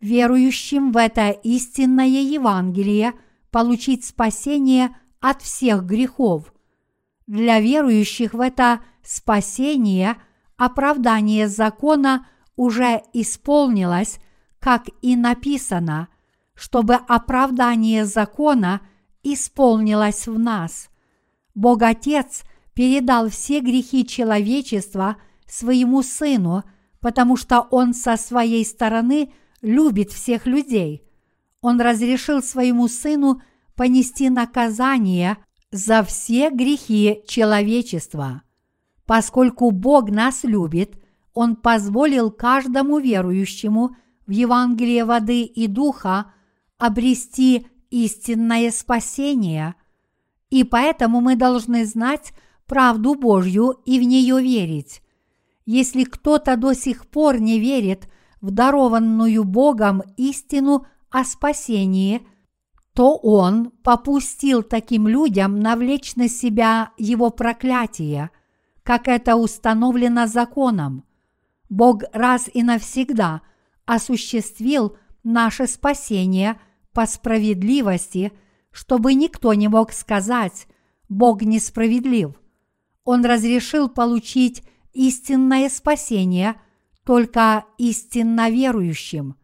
верующим 0.00 0.92
в 0.92 0.96
это 0.96 1.30
истинное 1.30 2.06
Евангелие 2.06 3.12
получить 3.50 4.04
спасение 4.04 4.96
от 5.20 5.42
всех 5.42 5.84
грехов. 5.84 6.52
Для 7.26 7.60
верующих 7.60 8.34
в 8.34 8.40
это 8.40 8.80
спасение 9.02 10.16
оправдание 10.56 11.48
закона 11.48 12.26
уже 12.56 13.02
исполнилось, 13.12 14.18
как 14.58 14.86
и 15.02 15.16
написано, 15.16 16.08
чтобы 16.54 16.94
оправдание 16.94 18.04
закона 18.04 18.80
исполнилось 19.22 20.26
в 20.26 20.38
нас. 20.38 20.90
Бог 21.54 21.82
Отец 21.82 22.42
передал 22.74 23.28
все 23.28 23.60
грехи 23.60 24.06
человечества 24.06 25.16
своему 25.46 26.02
Сыну, 26.02 26.64
потому 27.00 27.36
что 27.36 27.60
Он 27.70 27.94
со 27.94 28.16
своей 28.16 28.64
стороны 28.64 29.32
любит 29.62 30.12
всех 30.12 30.46
людей. 30.46 31.02
Он 31.60 31.80
разрешил 31.80 32.42
своему 32.42 32.88
Сыну 32.88 33.42
понести 33.74 34.30
наказание 34.30 35.38
за 35.70 36.02
все 36.02 36.50
грехи 36.50 37.22
человечества. 37.26 38.42
Поскольку 39.06 39.70
Бог 39.70 40.10
нас 40.10 40.44
любит, 40.44 41.00
Он 41.34 41.56
позволил 41.56 42.30
каждому 42.30 42.98
верующему 42.98 43.96
в 44.26 44.30
Евангелие 44.30 45.04
воды 45.04 45.42
и 45.42 45.66
духа 45.66 46.32
обрести 46.78 47.66
истинное 47.90 48.70
спасение. 48.70 49.74
И 50.48 50.64
поэтому 50.64 51.20
мы 51.20 51.36
должны 51.36 51.84
знать 51.84 52.32
правду 52.66 53.14
Божью 53.14 53.80
и 53.84 53.98
в 53.98 54.02
нее 54.02 54.40
верить. 54.40 55.02
Если 55.72 56.02
кто-то 56.02 56.56
до 56.56 56.74
сих 56.74 57.06
пор 57.06 57.38
не 57.38 57.60
верит 57.60 58.08
в 58.40 58.50
дарованную 58.50 59.44
Богом 59.44 60.02
истину 60.16 60.84
о 61.10 61.22
спасении, 61.22 62.26
то 62.92 63.16
он 63.16 63.70
попустил 63.84 64.64
таким 64.64 65.06
людям 65.06 65.60
навлечь 65.60 66.16
на 66.16 66.28
себя 66.28 66.90
его 66.98 67.30
проклятие, 67.30 68.30
как 68.82 69.06
это 69.06 69.36
установлено 69.36 70.26
законом. 70.26 71.04
Бог 71.68 72.02
раз 72.12 72.50
и 72.52 72.64
навсегда 72.64 73.42
осуществил 73.86 74.96
наше 75.22 75.68
спасение 75.68 76.60
по 76.92 77.06
справедливости, 77.06 78.32
чтобы 78.72 79.14
никто 79.14 79.54
не 79.54 79.68
мог 79.68 79.92
сказать 79.92 80.66
«Бог 81.08 81.42
несправедлив». 81.42 82.32
Он 83.04 83.24
разрешил 83.24 83.88
получить 83.88 84.64
истинное 84.92 85.68
спасение 85.68 86.60
только 87.04 87.64
истинно 87.78 88.50
верующим. 88.50 89.36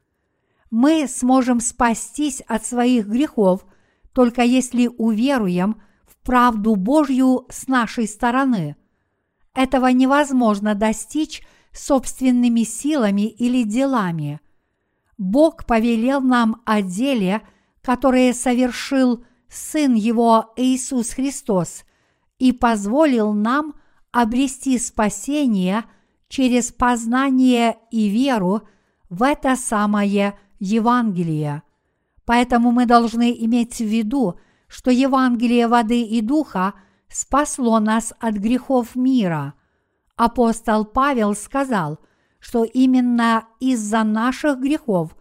Мы 0.70 1.06
сможем 1.08 1.60
спастись 1.60 2.42
от 2.46 2.64
своих 2.64 3.06
грехов 3.06 3.64
только 4.12 4.42
если 4.42 4.88
уверуем 4.88 5.80
в 6.06 6.16
правду 6.24 6.74
Божью 6.74 7.46
с 7.50 7.68
нашей 7.68 8.08
стороны. 8.08 8.76
Этого 9.54 9.86
невозможно 9.88 10.74
достичь 10.74 11.42
собственными 11.72 12.62
силами 12.62 13.28
или 13.28 13.62
делами. 13.62 14.40
Бог 15.18 15.66
повелел 15.66 16.20
нам 16.20 16.62
о 16.64 16.82
деле, 16.82 17.42
которое 17.82 18.32
совершил 18.32 19.24
Сын 19.48 19.94
Его 19.94 20.52
Иисус 20.56 21.10
Христос– 21.10 21.84
и 22.38 22.52
позволил 22.52 23.32
нам 23.32 23.74
обрести 24.16 24.78
спасение 24.78 25.84
через 26.28 26.72
познание 26.72 27.76
и 27.90 28.08
веру 28.08 28.62
в 29.10 29.22
это 29.22 29.56
самое 29.56 30.38
Евангелие. 30.58 31.62
Поэтому 32.24 32.72
мы 32.72 32.86
должны 32.86 33.36
иметь 33.44 33.76
в 33.76 33.84
виду, 33.84 34.40
что 34.68 34.90
Евангелие 34.90 35.68
воды 35.68 36.00
и 36.00 36.22
духа 36.22 36.72
спасло 37.10 37.78
нас 37.78 38.14
от 38.18 38.36
грехов 38.36 38.96
мира. 38.96 39.52
Апостол 40.16 40.86
Павел 40.86 41.34
сказал, 41.34 41.98
что 42.38 42.64
именно 42.64 43.44
из-за 43.60 44.02
наших 44.02 44.60
грехов 44.60 45.14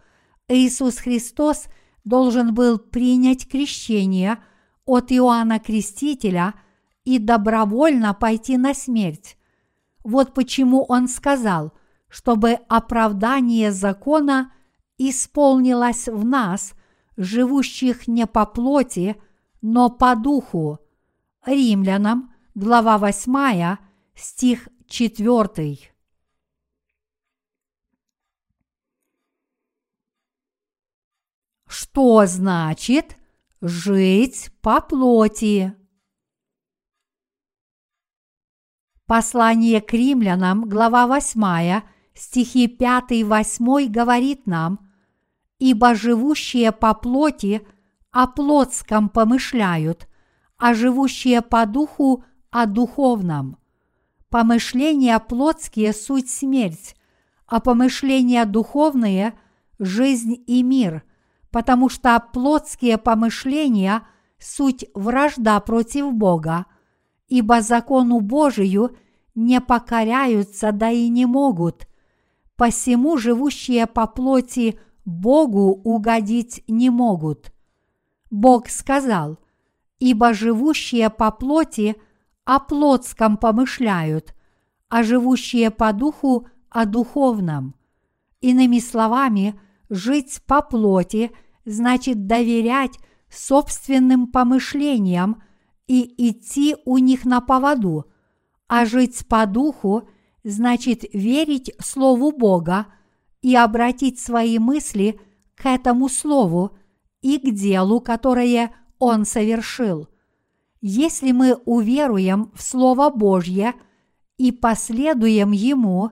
Иисус 0.48 0.96
Христос 0.96 1.66
должен 2.04 2.54
был 2.54 2.78
принять 2.78 3.46
крещение 3.46 4.38
от 4.86 5.12
Иоанна 5.12 5.58
Крестителя– 5.58 6.54
и 7.06 7.20
добровольно 7.20 8.12
пойти 8.12 8.58
на 8.58 8.74
смерть. 8.74 9.38
Вот 10.04 10.34
почему 10.34 10.84
он 10.84 11.08
сказал, 11.08 11.72
чтобы 12.08 12.54
оправдание 12.68 13.70
закона 13.72 14.52
исполнилось 14.98 16.08
в 16.08 16.24
нас, 16.24 16.74
живущих 17.16 18.08
не 18.08 18.26
по 18.26 18.44
плоти, 18.44 19.16
но 19.62 19.88
по 19.88 20.16
духу. 20.16 20.80
Римлянам, 21.44 22.34
глава 22.56 22.98
8, 22.98 23.76
стих 24.16 24.68
4. 24.88 25.78
Что 31.68 32.26
значит 32.26 33.16
жить 33.60 34.50
по 34.60 34.80
плоти? 34.80 35.85
Послание 39.06 39.80
к 39.80 39.92
римлянам, 39.92 40.68
глава 40.68 41.06
8, 41.06 41.82
стихи 42.12 42.66
5-8 42.66 43.86
говорит 43.86 44.46
нам, 44.48 44.80
«Ибо 45.60 45.94
живущие 45.94 46.72
по 46.72 46.92
плоти 46.92 47.64
о 48.10 48.26
плотском 48.26 49.08
помышляют, 49.08 50.08
а 50.58 50.74
живущие 50.74 51.40
по 51.40 51.66
духу 51.66 52.24
о 52.50 52.66
духовном. 52.66 53.58
Помышления 54.28 55.20
плотские– 55.20 55.92
суть 55.94 56.28
смерть, 56.28 56.96
а 57.46 57.60
помышления 57.60 58.44
духовные– 58.44 59.38
жизнь 59.78 60.42
и 60.48 60.64
мир, 60.64 61.04
потому 61.52 61.88
что 61.90 62.18
плотские 62.32 62.98
помышления– 62.98 64.02
суть 64.40 64.84
вражда 64.94 65.60
против 65.60 66.12
Бога– 66.12 66.66
ибо 67.28 67.60
закону 67.60 68.20
Божию 68.20 68.96
не 69.34 69.60
покоряются, 69.60 70.72
да 70.72 70.90
и 70.90 71.08
не 71.08 71.26
могут. 71.26 71.86
Посему 72.56 73.18
живущие 73.18 73.86
по 73.86 74.06
плоти 74.06 74.78
Богу 75.04 75.80
угодить 75.84 76.64
не 76.68 76.90
могут. 76.90 77.52
Бог 78.30 78.68
сказал, 78.68 79.38
ибо 79.98 80.34
живущие 80.34 81.10
по 81.10 81.30
плоти 81.30 81.96
о 82.44 82.60
плотском 82.60 83.36
помышляют, 83.36 84.34
а 84.88 85.02
живущие 85.02 85.70
по 85.70 85.92
духу 85.92 86.46
о 86.70 86.86
духовном. 86.86 87.74
Иными 88.40 88.78
словами, 88.78 89.58
жить 89.88 90.42
по 90.46 90.62
плоти 90.62 91.32
значит 91.64 92.26
доверять 92.26 92.98
собственным 93.28 94.28
помышлениям 94.28 95.42
и 95.86 96.30
идти 96.30 96.76
у 96.84 96.98
них 96.98 97.24
на 97.24 97.40
поводу, 97.40 98.06
а 98.68 98.84
жить 98.84 99.26
по 99.28 99.46
духу 99.46 100.08
значит 100.44 101.04
верить 101.12 101.72
Слову 101.78 102.32
Бога 102.32 102.86
и 103.42 103.54
обратить 103.54 104.18
свои 104.18 104.58
мысли 104.58 105.20
к 105.54 105.66
этому 105.66 106.08
Слову 106.08 106.76
и 107.20 107.38
к 107.38 107.54
делу, 107.54 108.00
которое 108.00 108.72
Он 108.98 109.24
совершил. 109.24 110.08
Если 110.80 111.32
мы 111.32 111.54
уверуем 111.54 112.50
в 112.54 112.62
Слово 112.62 113.10
Божье 113.10 113.74
и 114.36 114.52
последуем 114.52 115.52
Ему, 115.52 116.10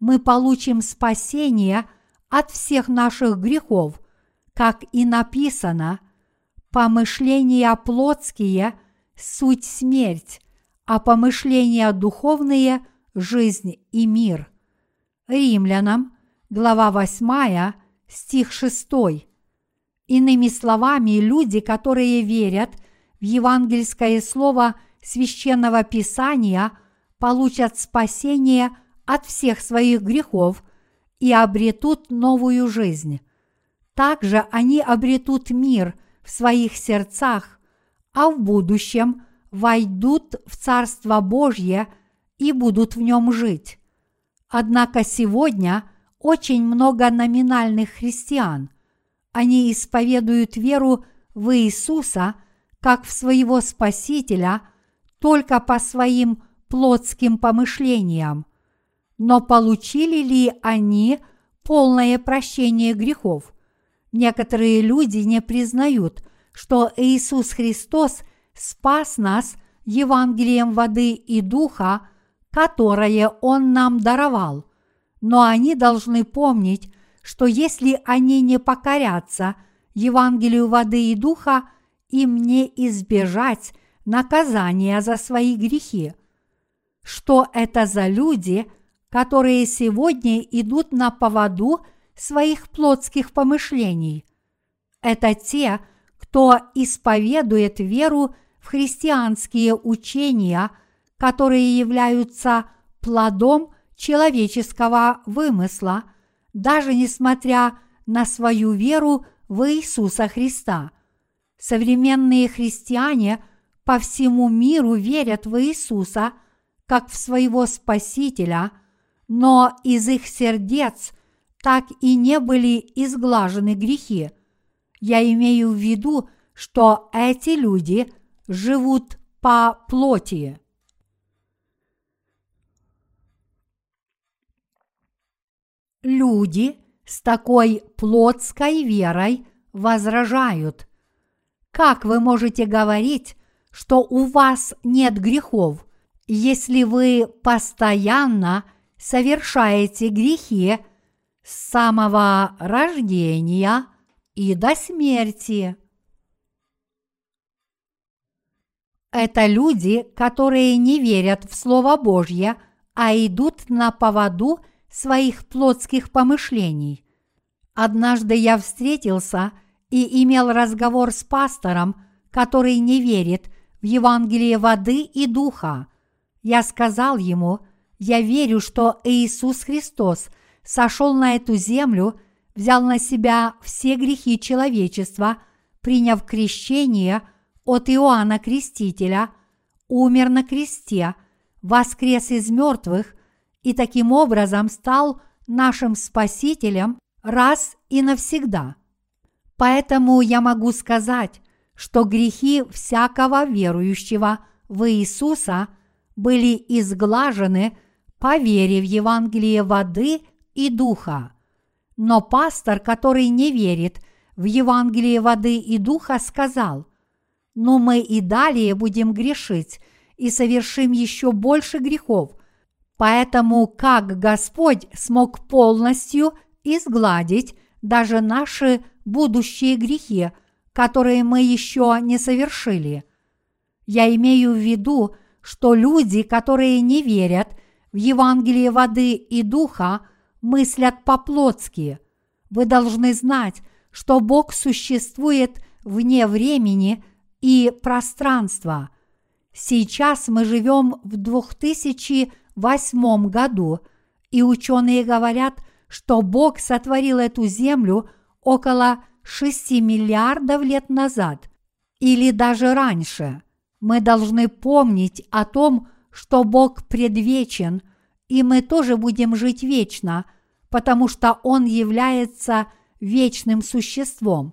мы 0.00 0.18
получим 0.18 0.82
спасение 0.82 1.86
от 2.28 2.50
всех 2.50 2.88
наших 2.88 3.38
грехов, 3.38 4.00
как 4.54 4.84
и 4.92 5.04
написано, 5.04 6.00
помышления 6.70 7.74
плотские– 7.74 8.74
суть 9.16 9.64
смерть, 9.64 10.40
а 10.84 10.98
помышления 10.98 11.92
духовные– 11.92 12.86
жизнь 13.14 13.76
и 13.92 14.06
мир. 14.06 14.50
Римлянам, 15.26 16.16
глава 16.50 16.90
8, 16.90 17.72
стих 18.06 18.52
6. 18.52 18.88
Иными 20.06 20.48
словами, 20.48 21.18
люди, 21.18 21.60
которые 21.60 22.22
верят 22.22 22.70
в 23.20 23.24
евангельское 23.24 24.20
слово 24.20 24.74
священного 25.02 25.82
писания, 25.82 26.72
получат 27.18 27.78
спасение 27.78 28.70
от 29.06 29.24
всех 29.24 29.60
своих 29.60 30.02
грехов 30.02 30.62
и 31.18 31.32
обретут 31.32 32.10
новую 32.10 32.68
жизнь. 32.68 33.20
Также 33.94 34.46
они 34.52 34.80
обретут 34.80 35.50
мир 35.50 35.94
в 36.22 36.30
своих 36.30 36.76
сердцах, 36.76 37.55
а 38.16 38.30
в 38.30 38.40
будущем 38.40 39.22
войдут 39.50 40.36
в 40.46 40.56
Царство 40.56 41.20
Божье 41.20 41.86
и 42.38 42.50
будут 42.50 42.96
в 42.96 43.00
нем 43.02 43.30
жить. 43.30 43.78
Однако 44.48 45.04
сегодня 45.04 45.84
очень 46.18 46.64
много 46.64 47.10
номинальных 47.10 47.90
христиан. 47.90 48.70
Они 49.32 49.70
исповедуют 49.70 50.56
веру 50.56 51.04
в 51.34 51.54
Иисуса 51.54 52.36
как 52.80 53.04
в 53.04 53.12
своего 53.12 53.60
Спасителя 53.60 54.62
только 55.18 55.60
по 55.60 55.78
своим 55.78 56.42
плотским 56.68 57.36
помышлениям. 57.36 58.46
Но 59.18 59.42
получили 59.42 60.26
ли 60.26 60.52
они 60.62 61.18
полное 61.62 62.18
прощение 62.18 62.94
грехов? 62.94 63.52
Некоторые 64.10 64.80
люди 64.80 65.18
не 65.18 65.42
признают, 65.42 66.25
что 66.56 66.90
Иисус 66.96 67.50
Христос 67.50 68.22
спас 68.54 69.18
нас 69.18 69.56
Евангелием 69.84 70.72
воды 70.72 71.12
и 71.12 71.42
духа, 71.42 72.08
которое 72.50 73.28
Он 73.42 73.74
нам 73.74 74.00
даровал. 74.00 74.64
Но 75.20 75.42
они 75.42 75.74
должны 75.74 76.24
помнить, 76.24 76.90
что 77.20 77.44
если 77.44 78.00
они 78.06 78.40
не 78.40 78.58
покорятся 78.58 79.56
Евангелию 79.92 80.68
воды 80.68 81.12
и 81.12 81.14
духа, 81.14 81.68
им 82.08 82.38
не 82.38 82.72
избежать 82.74 83.74
наказания 84.06 85.02
за 85.02 85.18
свои 85.18 85.56
грехи. 85.56 86.14
Что 87.02 87.48
это 87.52 87.84
за 87.84 88.08
люди, 88.08 88.64
которые 89.10 89.66
сегодня 89.66 90.40
идут 90.40 90.90
на 90.90 91.10
поводу 91.10 91.84
своих 92.14 92.70
плотских 92.70 93.32
помышлений? 93.32 94.24
Это 95.02 95.34
те, 95.34 95.80
кто 96.36 96.60
исповедует 96.74 97.80
веру 97.80 98.34
в 98.60 98.66
христианские 98.66 99.74
учения– 99.74 100.70
которые 101.18 101.78
являются 101.78 102.66
плодом 103.00 103.72
человеческого 103.96 105.22
вымысла, 105.24 106.04
даже 106.52 106.94
несмотря 106.94 107.78
на 108.04 108.26
свою 108.26 108.72
веру 108.72 109.24
в 109.48 109.66
Иисуса 109.70 110.28
Христа. 110.28 110.90
Современные 111.58 112.48
христиане 112.48 113.42
по 113.84 113.98
всему 113.98 114.50
миру 114.50 114.94
верят 114.94 115.46
в 115.46 115.58
Иисуса 115.58 116.34
как 116.84 117.08
в 117.08 117.16
своего 117.16 117.64
Спасителя, 117.64 118.72
но 119.26 119.74
из 119.84 120.06
их 120.06 120.26
сердец 120.26 121.12
так 121.62 121.86
и 122.02 122.14
не 122.14 122.40
были 122.40 122.84
изглажены 122.94 123.74
грехи. 123.74 124.32
Я 125.00 125.22
имею 125.32 125.70
в 125.70 125.76
виду, 125.76 126.28
что 126.54 127.10
эти 127.12 127.50
люди 127.50 128.12
живут 128.48 129.18
по 129.40 129.78
плоти. 129.88 130.58
Люди 136.02 136.78
с 137.04 137.20
такой 137.20 137.82
плотской 137.96 138.84
верой 138.84 139.46
возражают. 139.72 140.88
Как 141.70 142.04
вы 142.04 142.20
можете 142.20 142.64
говорить, 142.64 143.36
что 143.70 143.98
у 143.98 144.24
вас 144.24 144.74
нет 144.82 145.18
грехов, 145.18 145.84
если 146.26 146.84
вы 146.84 147.26
постоянно 147.42 148.64
совершаете 148.96 150.08
грехи 150.08 150.78
с 151.42 151.70
самого 151.70 152.56
рождения 152.58 153.86
и 154.36 154.54
до 154.54 154.76
смерти? 154.76 155.76
Это 159.10 159.46
люди, 159.46 160.04
которые 160.14 160.76
не 160.76 161.00
верят 161.00 161.50
в 161.50 161.56
Слово 161.56 161.96
Божье, 161.96 162.56
а 162.94 163.12
идут 163.12 163.68
на 163.68 163.90
поводу– 163.90 164.60
своих 164.96 165.46
плотских 165.46 166.10
помышлений. 166.10 167.04
Однажды 167.74 168.34
я 168.34 168.56
встретился 168.56 169.52
и 169.90 170.22
имел 170.22 170.50
разговор 170.50 171.12
с 171.12 171.22
пастором, 171.22 172.02
который 172.30 172.78
не 172.78 173.02
верит 173.02 173.50
в 173.82 173.84
Евангелие 173.84 174.56
воды 174.56 175.02
и 175.02 175.26
духа. 175.26 175.88
Я 176.42 176.62
сказал 176.62 177.18
ему, 177.18 177.60
я 177.98 178.22
верю, 178.22 178.58
что 178.60 179.02
Иисус 179.04 179.64
Христос 179.64 180.28
сошел 180.64 181.12
на 181.12 181.34
эту 181.34 181.56
землю, 181.56 182.18
взял 182.56 182.82
на 182.82 182.98
себя 182.98 183.54
все 183.62 183.96
грехи 183.96 184.40
человечества, 184.40 185.38
приняв 185.82 186.24
крещение 186.24 187.22
от 187.64 187.88
Иоанна 187.88 188.38
Крестителя, 188.38 189.30
умер 189.88 190.30
на 190.30 190.42
кресте, 190.42 191.14
воскрес 191.62 192.30
из 192.30 192.50
мертвых 192.50 193.14
и 193.62 193.72
таким 193.72 194.10
образом 194.10 194.68
стал 194.68 195.20
нашим 195.46 195.94
Спасителем 195.94 196.98
раз 197.22 197.76
и 197.88 198.02
навсегда. 198.02 198.76
Поэтому 199.56 200.20
я 200.20 200.40
могу 200.40 200.72
сказать, 200.72 201.40
что 201.74 202.04
грехи 202.04 202.64
всякого 202.70 203.44
верующего 203.44 204.40
в 204.68 204.90
Иисуса 204.90 205.68
были 206.14 206.64
изглажены 206.68 207.76
по 208.18 208.38
вере 208.38 208.80
в 208.80 208.84
Евангелие 208.84 209.62
воды 209.62 210.22
и 210.54 210.70
духа. 210.70 211.35
Но 211.96 212.20
пастор, 212.20 212.80
который 212.80 213.28
не 213.28 213.52
верит 213.52 214.00
в 214.36 214.44
Евангелие 214.44 215.20
воды 215.20 215.56
и 215.56 215.78
духа, 215.78 216.18
сказал, 216.18 216.86
«Но 217.54 217.78
мы 217.78 218.00
и 218.00 218.20
далее 218.20 218.74
будем 218.74 219.12
грешить 219.12 219.80
и 220.16 220.30
совершим 220.30 220.92
еще 220.92 221.32
больше 221.32 221.78
грехов– 221.78 222.32
Поэтому 222.96 223.66
как 223.66 224.18
Господь 224.18 224.86
смог 224.94 225.46
полностью 225.46 226.32
изгладить 226.64 227.54
даже 227.82 228.20
наши 228.20 228.82
будущие 229.04 229.76
грехи, 229.76 230.30
которые 230.72 231.24
мы 231.24 231.42
еще 231.42 231.98
не 232.00 232.18
совершили. 232.18 233.04
Я 233.86 234.12
имею 234.14 234.52
в 234.52 234.56
виду, 234.56 235.14
что 235.42 235.74
люди, 235.74 236.22
которые 236.22 236.80
не 236.80 237.02
верят 237.02 237.48
в 237.92 237.96
Евангелие 237.96 238.70
воды 238.70 239.14
и 239.14 239.42
духа, 239.42 240.06
мыслят 240.46 241.04
по-плотски. 241.04 241.98
Вы 242.50 242.66
должны 242.66 243.12
знать, 243.14 243.62
что 243.90 244.20
Бог 244.20 244.52
существует 244.52 245.60
вне 245.82 246.28
времени 246.28 247.02
и 247.40 247.72
пространства. 247.82 248.90
Сейчас 249.52 250.28
мы 250.28 250.44
живем 250.44 251.00
в 251.02 251.16
2000 251.16 252.32
восьмом 252.54 253.28
году, 253.28 253.80
и 254.30 254.42
ученые 254.42 255.02
говорят, 255.02 255.54
что 255.88 256.22
Бог 256.22 256.60
сотворил 256.60 257.18
эту 257.18 257.46
землю 257.46 258.08
около 258.40 259.04
6 259.22 259.72
миллиардов 259.80 260.62
лет 260.62 260.88
назад 260.88 261.50
или 261.98 262.30
даже 262.30 262.72
раньше. 262.72 263.42
Мы 263.80 264.00
должны 264.00 264.46
помнить 264.46 265.26
о 265.32 265.44
том, 265.44 265.88
что 266.12 266.44
Бог 266.44 266.86
предвечен, 266.86 267.82
и 268.28 268.44
мы 268.44 268.62
тоже 268.62 268.96
будем 268.96 269.34
жить 269.34 269.64
вечно, 269.64 270.24
потому 270.76 271.08
что 271.08 271.40
Он 271.42 271.64
является 271.64 272.66
вечным 273.00 273.62
существом. 273.62 274.52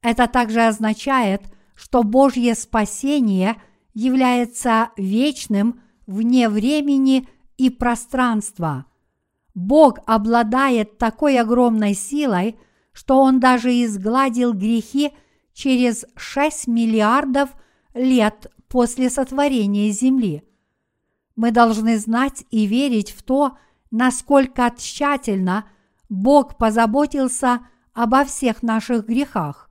Это 0.00 0.28
также 0.28 0.60
означает, 0.60 1.42
что 1.74 2.04
Божье 2.04 2.54
спасение 2.54 3.60
является 3.92 4.90
вечным 4.96 5.80
вне 6.06 6.48
времени 6.48 7.26
и 7.56 7.68
пространства. 7.68 8.86
Бог 9.52 9.98
обладает 10.06 10.98
такой 10.98 11.36
огромной 11.36 11.94
силой, 11.94 12.56
что 12.92 13.20
Он 13.20 13.40
даже 13.40 13.70
изгладил 13.70 14.52
грехи 14.52 15.10
через 15.52 16.04
6 16.14 16.68
миллиардов 16.68 17.50
лет 17.92 18.46
после 18.68 19.10
сотворения 19.10 19.90
земли. 19.90 20.44
Мы 21.34 21.50
должны 21.50 21.98
знать 21.98 22.44
и 22.52 22.66
верить 22.66 23.10
в 23.10 23.24
то, 23.24 23.58
насколько 23.90 24.72
тщательно 24.76 25.66
Бог 26.08 26.56
позаботился 26.56 27.60
обо 27.92 28.24
всех 28.24 28.62
наших 28.62 29.06
грехах. 29.06 29.70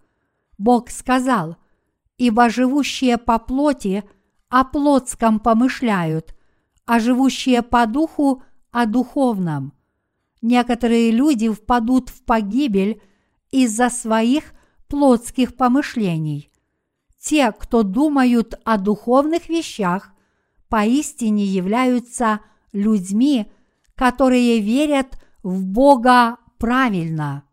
Бог 0.58 0.90
сказал, 0.90 1.58
«Ибо 2.18 2.50
живущие 2.50 3.18
по 3.18 3.40
плоти 3.40 4.04
о 4.50 4.66
плотском 4.66 5.40
помышляют, 5.40 6.36
а 6.86 7.00
живущие 7.00 7.62
по 7.62 7.86
духу 7.86 8.44
о 8.72 8.86
духовном». 8.86 9.74
Некоторые 10.42 11.12
люди 11.12 11.50
впадут 11.50 12.10
в 12.10 12.24
погибель 12.24 13.02
из-за 13.52 13.90
своих 13.90 14.54
плотских 14.88 15.56
помышлений. 15.56 16.52
Те, 17.20 17.52
кто 17.52 17.84
думают 17.84 18.60
о 18.64 18.78
духовных 18.78 19.50
вещах, 19.50 20.14
поистине 20.70 21.44
являются 21.44 22.40
людьми, 22.72 23.52
которые 24.00 24.62
верят 24.62 25.20
в 25.44 25.66
Бога 25.66 26.38
правильно. 26.58 27.44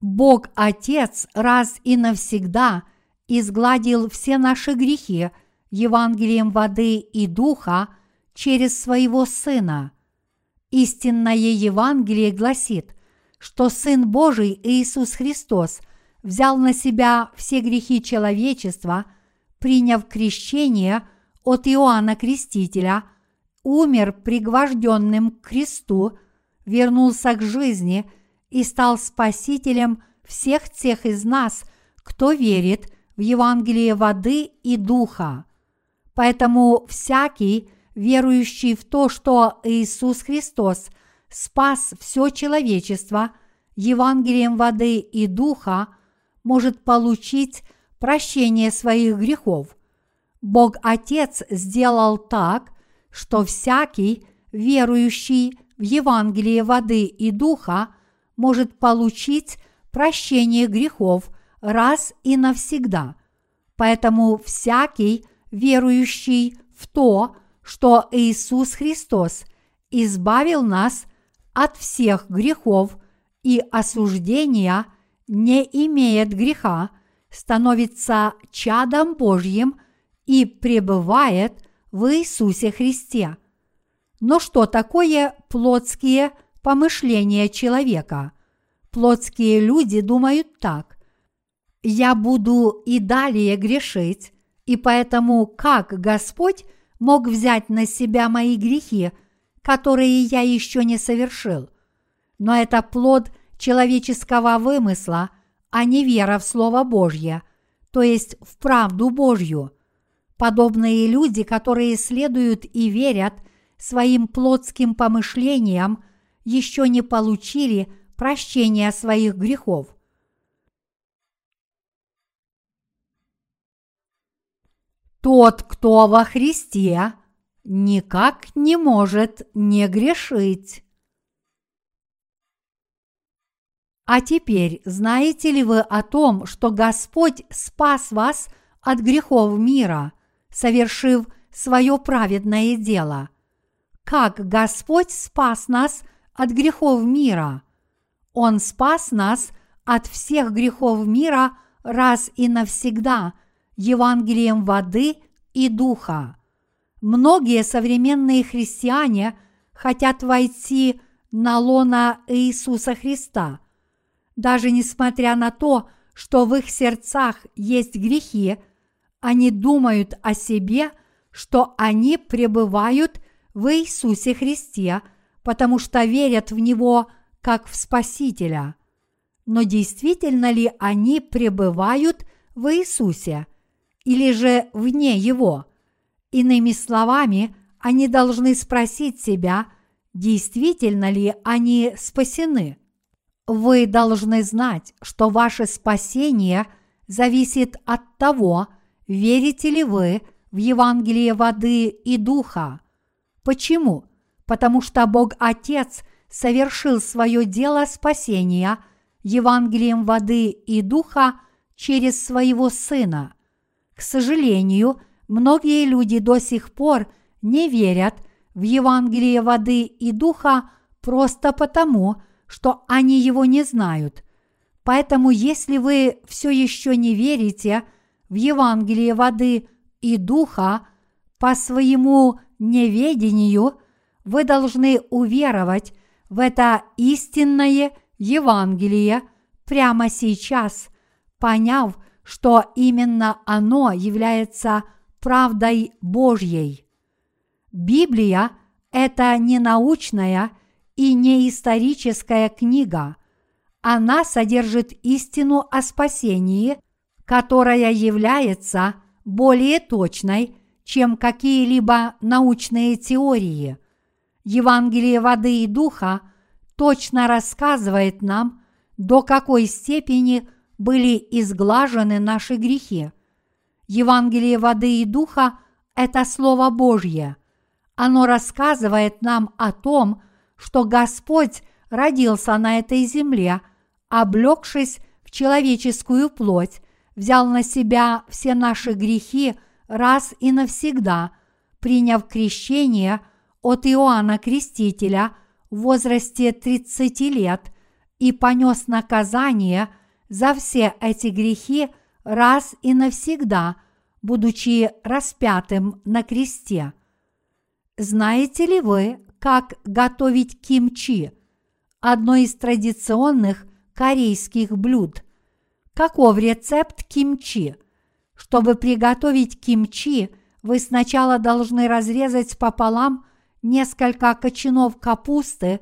Бог 0.00 0.48
Отец 0.54 1.26
раз 1.34 1.78
и 1.84 1.98
навсегда 1.98 2.84
изгладил 3.28 4.08
все 4.08 4.38
наши 4.38 4.72
грехи 4.72 5.28
Евангелием 5.70 6.52
воды 6.52 6.96
и 6.96 7.26
духа 7.26 7.88
через 8.32 8.80
своего 8.82 9.26
Сына. 9.26 9.92
Истинное 10.70 11.34
Евангелие 11.34 12.30
гласит, 12.30 12.94
что 13.38 13.68
Сын 13.68 14.10
Божий 14.10 14.58
Иисус 14.62 15.12
Христос 15.12 15.82
взял 16.22 16.56
на 16.56 16.72
себя 16.72 17.30
все 17.36 17.60
грехи 17.60 18.02
человечества, 18.02 19.04
приняв 19.58 20.08
крещение 20.08 21.06
от 21.42 21.68
Иоанна 21.68 22.16
Крестителя, 22.16 23.04
умер 23.64 24.12
пригвожденным 24.24 25.32
к 25.32 25.48
кресту, 25.48 26.18
вернулся 26.64 27.34
к 27.34 27.42
жизни 27.42 28.08
и 28.50 28.62
стал 28.62 28.98
спасителем 28.98 30.02
всех 30.22 30.70
тех 30.70 31.04
из 31.04 31.24
нас, 31.24 31.64
кто 31.96 32.32
верит 32.32 32.92
в 33.16 33.20
Евангелие 33.20 33.94
воды 33.94 34.44
и 34.62 34.76
духа. 34.76 35.46
Поэтому 36.14 36.86
всякий, 36.88 37.68
верующий 37.94 38.76
в 38.76 38.84
то, 38.84 39.08
что 39.08 39.60
Иисус 39.64 40.22
Христос 40.22 40.90
спас 41.28 41.94
все 41.98 42.28
человечество 42.28 43.32
Евангелием 43.76 44.56
воды 44.56 44.98
и 44.98 45.26
духа, 45.26 45.88
может 46.44 46.84
получить 46.84 47.62
прощение 47.98 48.70
своих 48.70 49.16
грехов. 49.16 49.76
Бог 50.42 50.76
Отец 50.82 51.42
сделал 51.50 52.18
так, 52.18 52.73
что 53.14 53.44
всякий, 53.44 54.26
верующий 54.50 55.56
в 55.78 55.82
Евангелие 55.82 56.64
воды 56.64 57.04
и 57.04 57.30
духа, 57.30 57.94
может 58.36 58.76
получить 58.80 59.58
прощение 59.92 60.66
грехов 60.66 61.30
раз 61.60 62.12
и 62.24 62.36
навсегда. 62.36 63.14
Поэтому 63.76 64.36
всякий, 64.44 65.24
верующий 65.52 66.58
в 66.76 66.88
то, 66.88 67.36
что 67.62 68.08
Иисус 68.10 68.74
Христос 68.74 69.44
избавил 69.92 70.62
нас 70.64 71.04
от 71.52 71.76
всех 71.76 72.28
грехов 72.28 72.98
и 73.44 73.62
осуждения, 73.70 74.86
не 75.28 75.62
имеет 75.62 76.30
греха, 76.30 76.90
становится 77.30 78.34
чадом 78.50 79.14
Божьим 79.14 79.78
и 80.26 80.44
пребывает 80.44 81.64
в 81.94 82.12
Иисусе 82.12 82.72
Христе. 82.72 83.36
Но 84.18 84.40
что 84.40 84.66
такое 84.66 85.36
плотские 85.48 86.32
помышления 86.60 87.48
человека? 87.48 88.32
Плотские 88.90 89.60
люди 89.60 90.00
думают 90.00 90.58
так. 90.58 90.98
Я 91.84 92.16
буду 92.16 92.82
и 92.84 92.98
далее 92.98 93.54
грешить, 93.54 94.32
и 94.66 94.76
поэтому 94.76 95.46
как 95.46 96.00
Господь 96.00 96.64
мог 96.98 97.28
взять 97.28 97.68
на 97.68 97.86
себя 97.86 98.28
мои 98.28 98.56
грехи, 98.56 99.12
которые 99.62 100.24
я 100.24 100.40
еще 100.40 100.84
не 100.84 100.98
совершил. 100.98 101.70
Но 102.40 102.56
это 102.56 102.82
плод 102.82 103.30
человеческого 103.56 104.58
вымысла, 104.58 105.30
а 105.70 105.84
не 105.84 106.04
вера 106.04 106.40
в 106.40 106.44
Слово 106.44 106.82
Божье, 106.82 107.44
то 107.92 108.02
есть 108.02 108.34
в 108.40 108.58
правду 108.58 109.10
Божью. 109.10 109.73
Подобные 110.36 111.06
люди, 111.06 111.42
которые 111.42 111.96
следуют 111.96 112.64
и 112.64 112.88
верят 112.88 113.34
своим 113.78 114.26
плотским 114.26 114.94
помышлениям, 114.94 116.04
еще 116.44 116.88
не 116.88 117.02
получили 117.02 117.92
прощения 118.16 118.90
своих 118.92 119.36
грехов. 119.36 119.94
Тот, 125.20 125.62
кто 125.62 126.06
во 126.06 126.24
Христе, 126.24 127.14
никак 127.64 128.54
не 128.54 128.76
может 128.76 129.48
не 129.54 129.88
грешить. 129.88 130.84
А 134.06 134.20
теперь 134.20 134.82
знаете 134.84 135.50
ли 135.50 135.64
вы 135.64 135.80
о 135.80 136.02
том, 136.02 136.44
что 136.44 136.70
Господь 136.70 137.42
спас 137.48 138.12
вас 138.12 138.48
от 138.82 138.98
грехов 138.98 139.58
мира, 139.58 140.12
совершив 140.54 141.26
свое 141.52 141.98
праведное 141.98 142.78
дело? 142.78 143.28
Как 144.04 144.48
Господь 144.48 145.10
спас 145.10 145.68
нас 145.68 146.02
от 146.32 146.50
грехов 146.50 147.02
мира? 147.04 147.62
Он 148.32 148.58
спас 148.58 149.10
нас 149.10 149.50
от 149.84 150.06
всех 150.06 150.52
грехов 150.52 151.06
мира 151.06 151.58
раз 151.82 152.30
и 152.36 152.48
навсегда– 152.48 153.34
Евангелием 153.76 154.64
воды 154.64 155.16
и 155.52 155.68
духа. 155.68 156.36
Многие 157.00 157.62
современные 157.64 158.44
христиане 158.44 159.36
хотят 159.72 160.22
войти 160.22 161.00
на 161.30 161.58
лона 161.58 162.20
Иисуса 162.26 162.94
Христа, 162.94 163.60
даже 164.36 164.70
несмотря 164.70 165.36
на 165.36 165.50
то, 165.50 165.88
что 166.14 166.44
в 166.46 166.54
их 166.54 166.70
сердцах 166.70 167.44
есть 167.56 167.96
грехи, 167.96 168.58
они 169.24 169.50
думают 169.50 170.14
о 170.22 170.34
себе, 170.34 170.92
что 171.30 171.74
они 171.78 172.16
пребывают 172.16 173.20
в 173.54 173.72
Иисусе 173.74 174.34
Христе, 174.34 175.02
потому 175.42 175.78
что 175.78 176.04
верят 176.04 176.52
в 176.52 176.58
Него 176.58 177.08
как 177.40 177.66
в 177.66 177.74
Спасителя. 177.74 178.76
Но 179.46 179.62
действительно 179.62 180.52
ли 180.52 180.70
они 180.78 181.20
пребывают 181.20 182.24
в 182.54 182.72
Иисусе? 182.72 183.46
или 184.04 184.32
же 184.32 184.68
вне 184.72 185.16
его. 185.16 185.66
Иными 186.30 186.72
словами, 186.72 187.54
они 187.78 188.08
должны 188.08 188.54
спросить 188.54 189.20
себя, 189.20 189.66
действительно 190.12 191.10
ли 191.10 191.34
они 191.44 191.94
спасены. 191.98 192.78
Вы 193.46 193.86
должны 193.86 194.42
знать, 194.42 194.94
что 195.02 195.28
ваше 195.28 195.66
спасение 195.66 196.66
зависит 197.08 197.76
от 197.84 198.00
того, 198.16 198.68
верите 199.06 199.70
ли 199.70 199.84
вы 199.84 200.22
в 200.50 200.56
Евангелие 200.56 201.34
воды 201.34 201.88
и 201.88 202.16
духа. 202.16 202.80
Почему? 203.42 204.04
Потому 204.46 204.80
что 204.80 205.06
Бог 205.06 205.34
Отец 205.38 206.02
совершил 206.28 207.00
свое 207.00 207.44
дело 207.44 207.84
спасения 207.86 208.78
Евангелием 209.22 210.04
воды 210.04 210.50
и 210.50 210.82
духа 210.82 211.40
через 211.76 212.24
своего 212.24 212.70
Сына– 212.70 213.34
к 213.94 214.02
сожалению, 214.02 215.00
многие 215.28 215.86
люди 215.86 216.18
до 216.18 216.38
сих 216.38 216.72
пор 216.72 217.06
не 217.42 217.68
верят 217.68 218.14
в 218.54 218.62
Евангелие 218.62 219.40
воды 219.40 219.82
и 219.82 220.12
духа 220.12 220.70
просто 221.00 221.52
потому, 221.52 222.16
что 222.46 222.84
они 222.88 223.20
его 223.20 223.44
не 223.44 223.62
знают. 223.62 224.24
Поэтому, 224.82 225.30
если 225.30 225.78
вы 225.78 226.18
все 226.26 226.50
еще 226.50 226.96
не 226.96 227.14
верите 227.14 227.84
в 228.28 228.34
Евангелие 228.34 229.14
воды 229.14 229.68
и 230.00 230.16
духа 230.16 230.86
по 231.38 231.54
своему 231.54 232.40
неведению, 232.58 233.80
вы 234.24 234.44
должны 234.44 235.00
уверовать 235.10 235.92
в 236.28 236.38
это 236.38 236.82
истинное 236.96 237.92
Евангелие 238.18 239.22
прямо 239.64 240.08
сейчас, 240.08 240.88
поняв, 241.38 241.98
что 242.22 242.72
именно 242.74 243.38
оно 243.44 243.92
является 243.92 244.84
правдой 245.20 245.92
Божьей. 246.00 246.86
Библия– 247.72 248.52
это 248.92 249.36
не 249.38 249.58
научная 249.58 250.52
и 250.96 251.12
не 251.14 251.48
историческая 251.48 252.48
книга. 252.48 253.16
Она 253.82 254.24
содержит 254.24 254.92
истину 255.02 255.66
о 255.70 255.82
спасении, 255.82 256.78
которая 257.24 257.92
является 257.92 258.96
более 259.24 259.80
точной, 259.80 260.56
чем 260.84 261.16
какие-либо 261.16 262.14
научные 262.20 262.96
теории. 262.96 263.78
Евангелие 264.44 265.20
воды 265.20 265.64
и 265.64 265.66
духа 265.66 266.20
точно 266.76 267.26
рассказывает 267.26 268.20
нам, 268.20 268.62
до 268.96 269.22
какой 269.22 269.66
степени 269.66 270.48
были 270.76 271.16
изглажены 271.30 272.20
наши 272.20 272.56
грехи. 272.56 273.10
Евангелие 273.86 274.58
воды 274.58 275.00
и 275.00 275.04
духа– 275.04 275.58
это 275.94 276.24
Слово 276.24 276.70
Божье. 276.70 277.36
Оно 277.96 278.26
рассказывает 278.26 279.22
нам 279.22 279.54
о 279.56 279.72
том, 279.72 280.22
что 280.56 280.84
Господь 280.84 281.62
родился 281.90 282.56
на 282.58 282.78
этой 282.78 283.04
земле, 283.04 283.60
облегшись 284.08 284.98
в 285.22 285.30
человеческую 285.30 286.28
плоть, 286.28 286.80
взял 287.16 287.46
на 287.46 287.62
себя 287.62 288.24
все 288.28 288.54
наши 288.54 288.92
грехи 288.92 289.54
раз 289.88 290.34
и 290.40 290.52
навсегда, 290.52 291.32
приняв 291.80 292.26
крещение 292.26 293.20
от 293.62 293.86
Иоанна 293.86 294.38
Крестителя 294.38 295.36
в 295.70 295.80
возрасте 295.80 296.52
30 296.52 297.20
лет 297.20 297.72
и 298.18 298.32
понес 298.32 298.86
наказание 298.86 299.88
за 300.28 300.54
все 300.54 300.94
эти 301.00 301.28
грехи 301.28 301.88
раз 302.24 302.74
и 302.82 302.94
навсегда, 302.94 303.76
будучи 304.22 304.90
распятым 305.02 306.00
на 306.04 306.22
кресте. 306.22 306.92
Знаете 307.96 308.66
ли 308.66 308.80
вы, 308.80 309.20
как 309.38 309.74
готовить 309.84 310.60
кимчи, 310.60 311.32
одно 312.00 312.34
из 312.34 312.54
традиционных 312.54 313.66
корейских 313.92 314.76
блюд? 314.76 315.22
Каков 315.94 316.38
рецепт 316.38 317.04
кимчи? 317.04 317.76
Чтобы 318.34 318.74
приготовить 318.74 319.60
кимчи, 319.60 320.30
вы 320.62 320.80
сначала 320.80 321.38
должны 321.38 321.86
разрезать 321.86 322.58
пополам 322.58 323.24
несколько 323.62 324.34
кочанов 324.34 324.98
капусты 324.98 325.78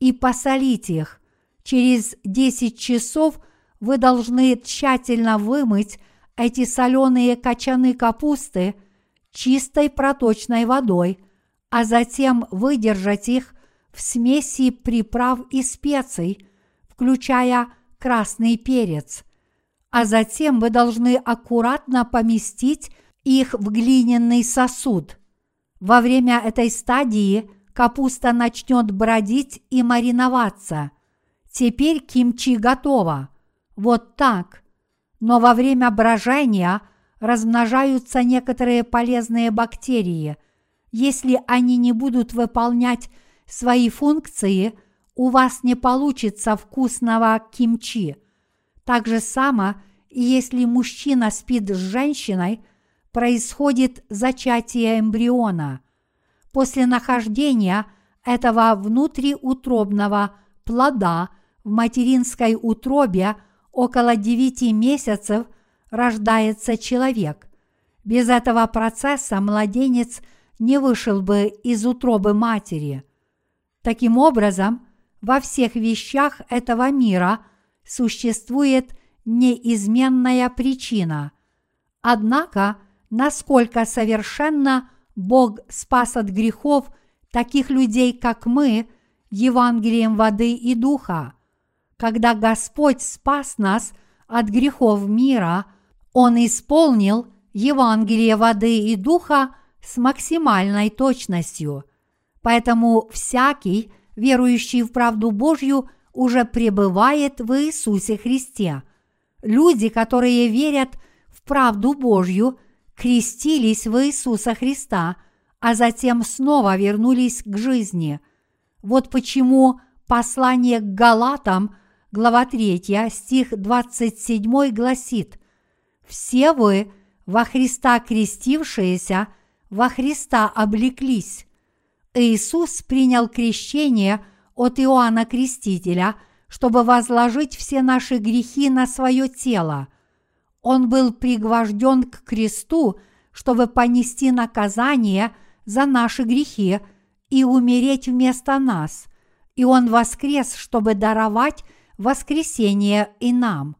и 0.00 0.12
посолить 0.12 0.88
их. 0.88 1.20
Через 1.64 2.16
10 2.24 2.78
часов 2.78 3.38
вы 3.78 3.98
должны 3.98 4.56
тщательно 4.56 5.36
вымыть 5.36 5.98
эти 6.36 6.64
соленые 6.64 7.36
кочаны 7.36 7.92
капусты 7.92 8.74
чистой 9.32 9.90
проточной 9.90 10.64
водой, 10.64 11.18
а 11.68 11.84
затем 11.84 12.46
выдержать 12.50 13.28
их 13.28 13.54
в 13.92 14.00
смеси 14.00 14.70
приправ 14.70 15.40
и 15.50 15.62
специй, 15.62 16.48
включая 16.88 17.68
красный 17.98 18.56
перец– 18.56 19.24
а 19.92 20.06
затем 20.06 20.58
вы 20.58 20.70
должны 20.70 21.16
аккуратно 21.16 22.04
поместить 22.06 22.90
их 23.24 23.52
в 23.52 23.70
глиняный 23.70 24.42
сосуд. 24.42 25.18
Во 25.80 26.00
время 26.00 26.40
этой 26.40 26.70
стадии 26.70 27.50
капуста 27.74 28.32
начнет 28.32 28.90
бродить 28.90 29.62
и 29.68 29.82
мариноваться. 29.82 30.92
Теперь 31.52 32.00
кимчи 32.00 32.56
готово. 32.56 33.28
Вот 33.76 34.16
так. 34.16 34.62
Но 35.20 35.38
во 35.38 35.52
время 35.52 35.90
брожения 35.90 36.80
размножаются 37.20 38.22
некоторые 38.22 38.84
полезные 38.84 39.50
бактерии. 39.50 40.38
Если 40.90 41.38
они 41.46 41.76
не 41.76 41.92
будут 41.92 42.32
выполнять 42.32 43.10
свои 43.46 43.90
функции, 43.90 44.72
у 45.14 45.28
вас 45.28 45.62
не 45.62 45.74
получится 45.74 46.56
вкусного 46.56 47.40
кимчи. 47.52 48.21
Так 48.84 49.06
же 49.06 49.20
само, 49.20 49.74
если 50.10 50.64
мужчина 50.64 51.30
спит 51.30 51.70
с 51.70 51.76
женщиной, 51.76 52.60
происходит 53.12 54.04
зачатие 54.08 54.98
эмбриона. 54.98 55.80
После 56.52 56.86
нахождения 56.86 57.86
этого 58.24 58.74
внутриутробного 58.74 60.34
плода 60.64 61.30
в 61.64 61.70
материнской 61.70 62.56
утробе 62.60 63.36
около 63.70 64.16
9 64.16 64.72
месяцев 64.72 65.46
рождается 65.90 66.76
человек. 66.76 67.48
Без 68.04 68.28
этого 68.28 68.66
процесса 68.66 69.40
младенец 69.40 70.20
не 70.58 70.78
вышел 70.78 71.22
бы 71.22 71.46
из 71.46 71.86
утробы 71.86 72.34
матери. 72.34 73.04
Таким 73.82 74.18
образом, 74.18 74.86
во 75.20 75.40
всех 75.40 75.76
вещах 75.76 76.40
этого 76.48 76.90
мира– 76.90 77.40
существует 77.84 78.94
неизменная 79.24 80.48
причина. 80.50 81.32
Однако, 82.00 82.78
насколько 83.10 83.84
совершенно 83.84 84.90
Бог 85.14 85.60
спас 85.68 86.16
от 86.16 86.26
грехов 86.26 86.90
таких 87.30 87.70
людей, 87.70 88.12
как 88.12 88.46
мы, 88.46 88.88
Евангелием 89.30 90.16
воды 90.16 90.54
и 90.54 90.74
духа. 90.74 91.34
Когда 91.96 92.34
Господь 92.34 93.00
спас 93.00 93.56
нас 93.58 93.92
от 94.26 94.46
грехов 94.46 95.08
мира, 95.08 95.66
Он 96.12 96.36
исполнил 96.44 97.28
Евангелие 97.52 98.36
воды 98.36 98.78
и 98.78 98.96
духа 98.96 99.54
с 99.82 99.96
максимальной 99.96 100.90
точностью. 100.90 101.84
Поэтому 102.42 103.08
всякий, 103.12 103.92
верующий 104.16 104.82
в 104.82 104.92
правду 104.92 105.30
Божью– 105.30 105.88
уже 106.12 106.44
пребывает 106.44 107.40
в 107.40 107.52
Иисусе 107.60 108.16
Христе. 108.16 108.82
Люди, 109.42 109.88
которые 109.88 110.48
верят 110.48 110.98
в 111.28 111.42
правду 111.42 111.94
Божью, 111.94 112.58
крестились 112.94 113.86
в 113.86 114.06
Иисуса 114.06 114.54
Христа, 114.54 115.16
а 115.60 115.74
затем 115.74 116.22
снова 116.22 116.76
вернулись 116.76 117.42
к 117.44 117.56
жизни. 117.56 118.20
Вот 118.82 119.10
почему 119.10 119.80
послание 120.06 120.80
к 120.80 120.94
Галатам, 120.94 121.74
глава 122.10 122.44
3, 122.44 123.08
стих 123.10 123.56
27 123.56 124.70
гласит 124.70 125.40
«Все 126.06 126.52
вы, 126.52 126.92
во 127.26 127.44
Христа 127.44 128.00
крестившиеся, 128.00 129.28
во 129.70 129.88
Христа 129.88 130.48
облеклись». 130.48 131.46
Иисус 132.14 132.82
принял 132.82 133.28
крещение– 133.28 134.24
от 134.54 134.78
Иоанна 134.78 135.24
Крестителя, 135.24 136.16
чтобы 136.48 136.82
возложить 136.82 137.56
все 137.56 137.82
наши 137.82 138.18
грехи 138.18 138.68
на 138.70 138.86
свое 138.86 139.28
тело. 139.28 139.88
Он 140.60 140.88
был 140.88 141.12
пригвожден 141.12 142.04
к 142.04 142.22
кресту, 142.22 142.98
чтобы 143.32 143.66
понести 143.66 144.30
наказание 144.30 145.32
за 145.64 145.86
наши 145.86 146.24
грехи 146.24 146.80
и 147.30 147.44
умереть 147.44 148.08
вместо 148.08 148.58
нас. 148.58 149.06
И 149.56 149.64
Он 149.64 149.88
воскрес, 149.88 150.54
чтобы 150.54 150.94
даровать 150.94 151.64
воскресение 151.98 153.10
и 153.20 153.32
нам. 153.32 153.76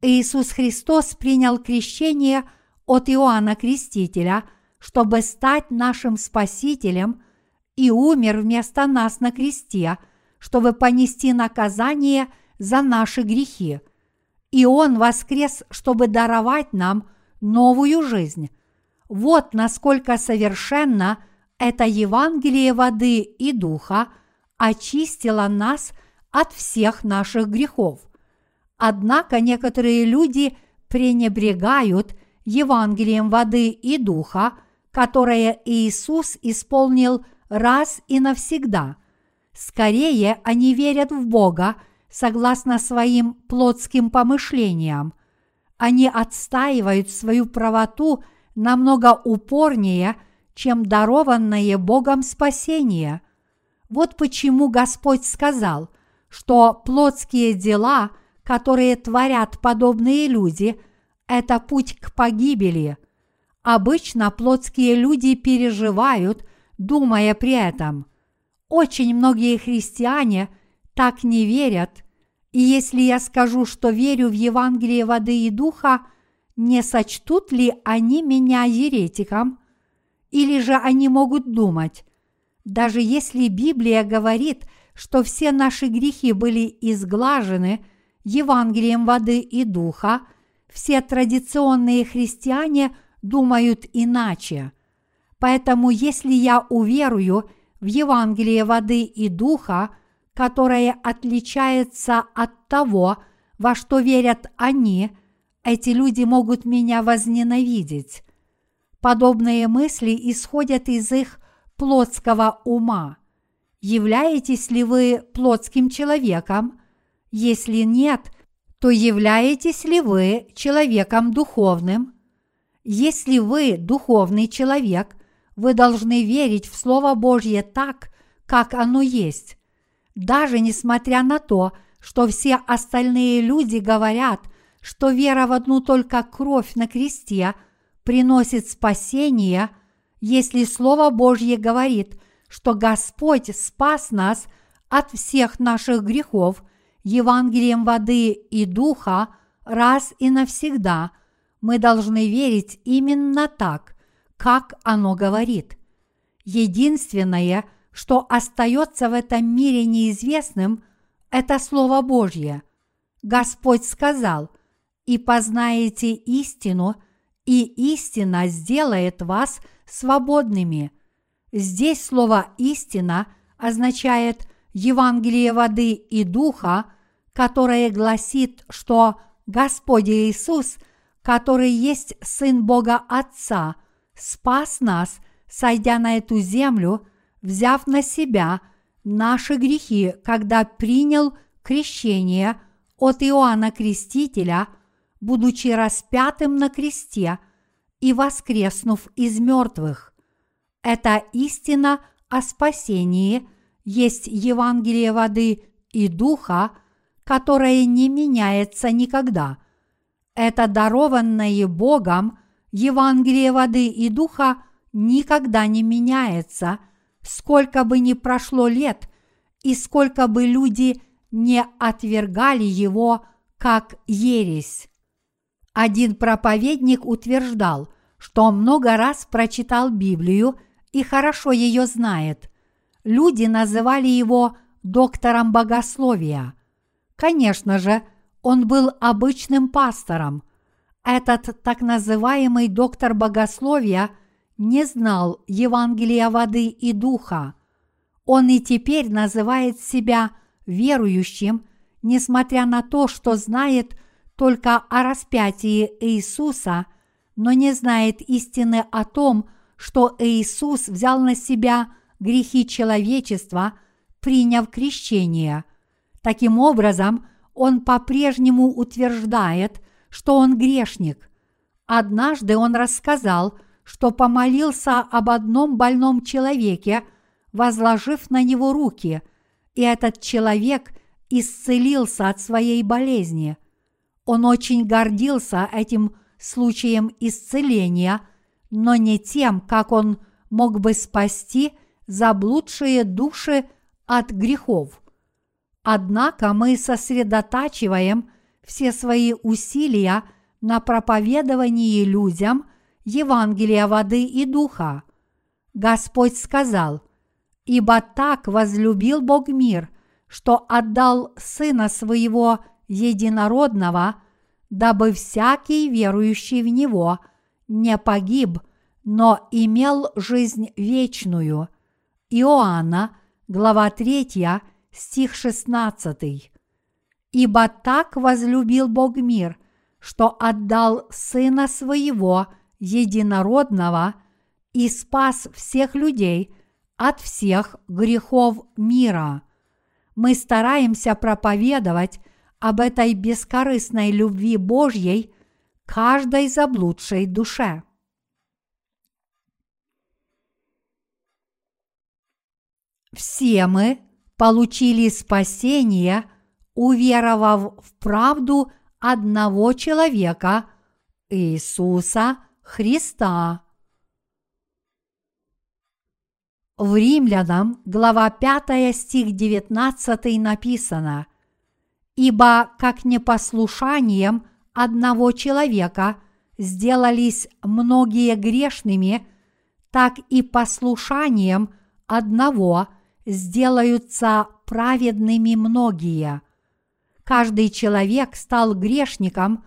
Иисус 0.00 0.50
Христос 0.50 1.14
принял 1.14 1.58
крещение 1.58 2.44
от 2.86 3.08
Иоанна 3.08 3.56
Крестителя, 3.56 4.44
чтобы 4.78 5.22
стать 5.22 5.70
нашим 5.70 6.16
Спасителем 6.16 7.22
и 7.76 7.90
умер 7.90 8.38
вместо 8.38 8.86
нас 8.86 9.20
на 9.20 9.30
кресте, 9.32 9.98
чтобы 10.38 10.72
понести 10.72 11.32
наказание 11.32 12.28
за 12.58 12.82
наши 12.82 13.22
грехи. 13.22 13.80
И 14.50 14.64
Он 14.64 14.98
воскрес, 14.98 15.62
чтобы 15.70 16.06
даровать 16.06 16.72
нам 16.72 17.08
новую 17.40 18.02
жизнь. 18.02 18.50
Вот 19.08 19.54
насколько 19.54 20.16
совершенно 20.16 21.18
это 21.58 21.84
Евангелие 21.84 22.72
воды 22.72 23.20
и 23.20 23.52
духа 23.52 24.08
очистило 24.56 25.48
нас 25.48 25.92
от 26.30 26.52
всех 26.52 27.04
наших 27.04 27.48
грехов. 27.48 28.00
Однако 28.76 29.40
некоторые 29.40 30.04
люди 30.04 30.56
пренебрегают 30.88 32.16
Евангелием 32.44 33.28
воды 33.28 33.68
и 33.70 33.98
духа, 33.98 34.52
которое 34.90 35.60
Иисус 35.64 36.38
исполнил 36.42 37.24
раз 37.48 38.00
и 38.08 38.20
навсегда– 38.20 38.96
Скорее 39.58 40.38
они 40.44 40.72
верят 40.72 41.10
в 41.10 41.26
Бога 41.26 41.74
согласно 42.08 42.78
своим 42.78 43.34
плотским 43.34 44.08
помышлениям. 44.08 45.14
Они 45.78 46.08
отстаивают 46.08 47.10
свою 47.10 47.44
правоту 47.44 48.22
намного 48.54 49.20
упорнее, 49.24 50.14
чем 50.54 50.86
дарованное 50.86 51.76
Богом 51.76 52.22
спасение. 52.22 53.20
Вот 53.88 54.16
почему 54.16 54.68
Господь 54.68 55.24
сказал, 55.24 55.90
что 56.28 56.72
плотские 56.72 57.54
дела, 57.54 58.10
которые 58.44 58.94
творят 58.94 59.60
подобные 59.60 60.28
люди, 60.28 60.80
это 61.26 61.58
путь 61.58 61.98
к 61.98 62.14
погибели. 62.14 62.96
Обычно 63.64 64.30
плотские 64.30 64.94
люди 64.94 65.34
переживают, 65.34 66.46
думая 66.78 67.34
при 67.34 67.54
этом– 67.54 68.06
очень 68.68 69.14
многие 69.14 69.56
христиане 69.56 70.48
так 70.94 71.24
не 71.24 71.46
верят, 71.46 72.04
и 72.52 72.60
если 72.60 73.02
я 73.02 73.20
скажу, 73.20 73.64
что 73.64 73.90
верю 73.90 74.28
в 74.28 74.32
Евангелие 74.32 75.04
воды 75.04 75.46
и 75.46 75.50
духа, 75.50 76.06
не 76.56 76.82
сочтут 76.82 77.52
ли 77.52 77.72
они 77.84 78.22
меня 78.22 78.64
еретиком? 78.64 79.58
или 80.30 80.60
же 80.60 80.74
они 80.74 81.08
могут 81.08 81.50
думать, 81.50 82.04
даже 82.64 83.00
если 83.00 83.48
Библия 83.48 84.04
говорит, 84.04 84.66
что 84.94 85.22
все 85.22 85.52
наши 85.52 85.86
грехи 85.86 86.32
были 86.32 86.76
изглажены 86.80 87.84
Евангелием 88.24 89.06
воды 89.06 89.40
и 89.40 89.64
духа, 89.64 90.22
все 90.68 91.00
традиционные 91.00 92.04
христиане 92.04 92.94
думают 93.22 93.86
иначе. 93.92 94.72
Поэтому 95.38 95.90
если 95.90 96.32
я 96.32 96.66
уверую 96.68 97.48
в 97.80 97.86
Евангелие 97.86 98.64
воды 98.64 99.02
и 99.02 99.28
духа, 99.28 99.90
которое 100.34 100.96
отличается 101.02 102.24
от 102.34 102.68
того, 102.68 103.18
во 103.58 103.74
что 103.74 103.98
верят 103.98 104.50
они, 104.56 105.10
эти 105.64 105.90
люди 105.90 106.24
могут 106.24 106.64
меня 106.64 107.02
возненавидеть. 107.02 108.22
Подобные 109.00 109.68
мысли 109.68 110.16
исходят 110.30 110.88
из 110.88 111.12
их 111.12 111.40
плотского 111.76 112.60
ума. 112.64 113.18
Являетесь 113.80 114.70
ли 114.70 114.82
вы 114.82 115.22
плотским 115.32 115.88
человеком? 115.88 116.80
Если 117.30 117.82
нет, 117.82 118.32
то 118.80 118.90
являетесь 118.90 119.84
ли 119.84 120.00
вы 120.00 120.48
человеком 120.54 121.32
духовным? 121.32 122.14
Если 122.82 123.38
вы 123.38 123.76
духовный 123.76 124.48
человек, 124.48 125.16
вы 125.58 125.74
должны 125.74 126.24
верить 126.24 126.66
в 126.66 126.74
Слово 126.74 127.14
Божье 127.14 127.62
так, 127.62 128.10
как 128.46 128.72
оно 128.72 129.02
есть. 129.02 129.58
Даже 130.14 130.60
несмотря 130.60 131.22
на 131.22 131.38
то, 131.38 131.72
что 132.00 132.26
все 132.26 132.58
остальные 132.66 133.42
люди 133.42 133.76
говорят, 133.76 134.40
что 134.80 135.10
вера 135.10 135.46
в 135.46 135.52
одну 135.52 135.80
только 135.80 136.22
кровь 136.22 136.74
на 136.76 136.88
кресте 136.88 137.54
приносит 138.04 138.70
спасение– 138.70 139.68
если 140.20 140.64
Слово 140.64 141.10
Божье 141.10 141.56
говорит, 141.56 142.18
что 142.48 142.74
Господь 142.74 143.54
спас 143.56 144.10
нас 144.10 144.46
от 144.88 145.12
всех 145.12 145.60
наших 145.60 146.02
грехов 146.02 146.64
Евангелием 147.04 147.84
воды 147.84 148.32
и 148.32 148.64
духа 148.64 149.28
раз 149.64 150.12
и 150.18 150.30
навсегда, 150.30 151.12
мы 151.60 151.78
должны 151.78 152.28
верить 152.28 152.80
именно 152.84 153.48
так, 153.48 153.94
как 154.38 154.72
оно 154.84 155.14
говорит. 155.14 155.76
Единственное, 156.44 157.66
что 157.90 158.24
остается 158.30 159.10
в 159.10 159.12
этом 159.12 159.44
мире 159.44 159.84
неизвестным, 159.84 160.82
это 161.30 161.58
Слово 161.58 162.00
Божье. 162.00 162.62
Господь 163.22 163.84
сказал, 163.84 164.50
«И 165.04 165.18
познаете 165.18 166.14
истину, 166.14 166.94
и 167.44 167.64
истина 167.92 168.48
сделает 168.48 169.20
вас– 169.20 169.60
свободными. 169.88 170.92
Здесь 171.52 172.04
слово 172.04 172.48
«истина» 172.58 173.28
означает 173.56 174.46
Евангелие 174.72 175.52
воды 175.52 175.92
и 175.92 176.24
духа, 176.24 176.86
которое 177.32 177.90
гласит, 177.90 178.64
что 178.68 179.20
Господь 179.46 180.08
Иисус, 180.08 180.76
который 181.22 181.70
есть 181.70 182.14
Сын 182.20 182.64
Бога 182.64 183.02
Отца, 183.08 183.76
спас 184.18 184.80
нас, 184.80 185.20
сойдя 185.48 185.98
на 185.98 186.16
эту 186.16 186.38
землю, 186.38 187.06
взяв 187.42 187.86
на 187.86 188.02
себя 188.02 188.60
наши 189.04 189.56
грехи, 189.56 190.14
когда 190.24 190.64
принял 190.64 191.36
крещение 191.62 192.60
от 192.96 193.22
Иоанна 193.22 193.70
Крестителя, 193.70 194.68
будучи 195.20 195.68
распятым 195.68 196.56
на 196.56 196.68
кресте– 196.68 197.38
и 198.00 198.12
воскреснув 198.12 199.08
из 199.16 199.38
мертвых. 199.40 200.12
Эта 200.82 201.22
истина 201.32 202.00
о 202.28 202.42
спасении 202.42 203.48
есть 203.84 204.26
Евангелие 204.26 205.12
воды 205.12 205.64
и 205.90 206.08
духа, 206.08 206.72
которое 207.24 207.84
не 207.84 208.08
меняется 208.08 208.90
никогда. 208.92 209.58
Это 210.34 210.68
дарованное 210.68 211.66
Богом 211.66 212.38
Евангелие 212.70 213.52
воды 213.52 213.88
и 213.88 214.08
духа 214.08 214.62
никогда 214.92 215.66
не 215.66 215.82
меняется, 215.82 216.78
сколько 217.22 217.84
бы 217.84 217.98
ни 217.98 218.12
прошло 218.12 218.68
лет 218.68 219.08
и 219.62 219.74
сколько 219.74 220.28
бы 220.28 220.46
люди 220.46 221.00
не 221.30 221.64
отвергали 221.78 222.64
его 222.64 223.24
как 223.58 223.96
ересь. 224.06 224.88
Один 225.72 226.14
проповедник 226.14 227.04
утверждал, 227.04 227.88
что 228.18 228.50
много 228.50 228.96
раз 228.96 229.28
прочитал 229.30 229.90
Библию 229.90 230.58
и 230.92 231.02
хорошо 231.02 231.52
ее 231.52 231.86
знает. 231.86 232.50
Люди 233.04 233.44
называли 233.44 234.08
его 234.08 234.56
доктором 234.82 235.52
богословия. 235.52 236.54
Конечно 237.16 237.78
же, 237.78 238.02
он 238.42 238.66
был 238.66 238.90
обычным 239.00 239.68
пастором. 239.68 240.42
Этот 241.04 241.62
так 241.62 241.80
называемый 241.80 242.68
доктор 242.68 243.14
богословия 243.14 244.10
не 244.56 244.84
знал 244.84 245.42
Евангелия 245.46 246.30
воды 246.30 246.68
и 246.68 246.92
духа. 246.92 247.54
Он 248.24 248.48
и 248.48 248.60
теперь 248.60 249.10
называет 249.10 249.80
себя 249.80 250.32
верующим, 250.66 251.64
несмотря 252.02 252.66
на 252.66 252.82
то, 252.82 253.08
что 253.08 253.36
знает– 253.36 253.96
только 254.38 254.76
о 254.76 255.02
распятии 255.02 255.90
Иисуса, 256.00 256.86
но 257.34 257.52
не 257.52 257.72
знает 257.72 258.22
истины 258.22 258.84
о 258.92 259.04
том, 259.04 259.48
что 259.76 260.14
Иисус 260.20 260.86
взял 260.86 261.18
на 261.20 261.34
себя 261.34 261.88
грехи 262.20 262.64
человечества, 262.64 263.72
приняв 264.20 264.70
крещение. 264.70 265.64
Таким 266.22 266.60
образом, 266.60 267.26
он 267.52 267.80
по-прежнему 267.80 268.68
утверждает, 268.68 269.82
что 270.08 270.36
он 270.36 270.58
грешник. 270.58 271.30
Однажды 271.86 272.56
он 272.56 272.74
рассказал, 272.74 273.58
что 273.84 274.10
помолился 274.10 275.00
об 275.00 275.30
одном 275.30 275.76
больном 275.76 276.22
человеке, 276.22 277.04
возложив 277.52 278.30
на 278.30 278.42
него 278.42 278.72
руки, 278.72 279.22
и 279.74 279.82
этот 279.82 280.20
человек 280.20 280.92
исцелился 281.30 282.28
от 282.28 282.40
своей 282.40 282.82
болезни– 282.82 283.56
он 284.28 284.44
очень 284.44 284.86
гордился 284.86 285.70
этим 285.72 286.14
случаем 286.38 287.10
исцеления, 287.18 288.20
но 288.68 288.94
не 288.94 289.18
тем, 289.18 289.62
как 289.62 289.90
он 289.90 290.18
мог 290.50 290.80
бы 290.80 290.92
спасти 290.92 291.72
заблудшие 292.06 293.04
души 293.04 293.64
от 294.04 294.30
грехов. 294.30 295.00
Однако 295.82 296.52
мы 296.52 296.76
сосредотачиваем 296.76 298.28
все 298.68 298.92
свои 298.92 299.32
усилия 299.42 300.24
на 300.60 300.78
проповедовании 300.80 302.04
людям 302.04 302.66
Евангелия 303.04 303.88
воды 303.88 304.24
и 304.24 304.44
духа. 304.44 305.04
Господь 305.72 306.36
сказал, 306.36 307.00
«Ибо 307.64 308.02
так 308.02 308.46
возлюбил 308.46 309.22
Бог 309.22 309.48
мир, 309.48 309.88
что 310.26 310.66
отдал 310.68 311.32
Сына 311.38 311.88
Своего 311.88 312.58
единородного, 312.88 314.16
дабы 314.68 315.12
всякий 315.12 315.88
верующий 315.88 316.62
в 316.62 316.68
Него 316.68 317.20
не 317.68 317.96
погиб, 317.96 318.58
но 319.02 319.48
имел 319.50 320.10
жизнь 320.14 320.72
вечную. 320.76 321.68
Иоанна, 322.28 323.16
глава 323.46 323.88
3, 323.88 324.60
стих 324.92 325.34
16. 325.34 326.52
Ибо 327.38 327.68
так 327.68 328.16
возлюбил 328.16 328.88
Бог 328.88 329.16
мир, 329.16 329.56
что 330.00 330.36
отдал 330.40 331.06
Сына 331.12 331.68
Своего 331.68 332.48
единородного 332.80 334.16
и 334.72 334.88
спас 334.88 335.46
всех 335.54 335.94
людей 335.94 336.52
от 336.96 337.20
всех 337.20 337.76
грехов 337.86 338.66
мира. 338.76 339.42
Мы 340.16 340.34
стараемся 340.34 341.14
проповедовать 341.14 342.18
об 342.58 342.80
этой 342.80 343.14
бескорыстной 343.14 344.10
любви 344.10 344.56
Божьей 344.56 345.32
каждой 345.86 346.48
заблудшей 346.48 347.26
душе. 347.26 347.84
Все 353.12 353.68
мы 353.68 354.00
получили 354.36 355.08
спасение, 355.08 356.28
уверовав 356.78 357.74
в 357.82 357.92
правду 357.98 358.70
одного 359.00 359.72
человека, 359.72 360.64
Иисуса 361.30 362.38
Христа. 362.62 363.62
В 366.76 366.96
Римлянам, 366.96 367.82
глава 367.84 368.30
5, 368.30 368.94
стих 368.96 369.32
19 369.32 370.38
написано– 370.40 371.26
Ибо 372.18 372.70
как 372.80 373.04
непослушанием 373.04 374.44
одного 374.74 375.30
человека 375.30 376.16
сделались 376.58 377.46
многие 377.62 378.34
грешными, 378.34 379.24
так 379.92 380.14
и 380.28 380.42
послушанием 380.42 381.72
одного 382.08 382.88
сделаются 383.24 384.48
праведными 384.66 385.54
многие. 385.54 386.42
Каждый 387.28 387.68
человек 387.68 388.36
стал 388.36 388.74
грешником 388.74 389.62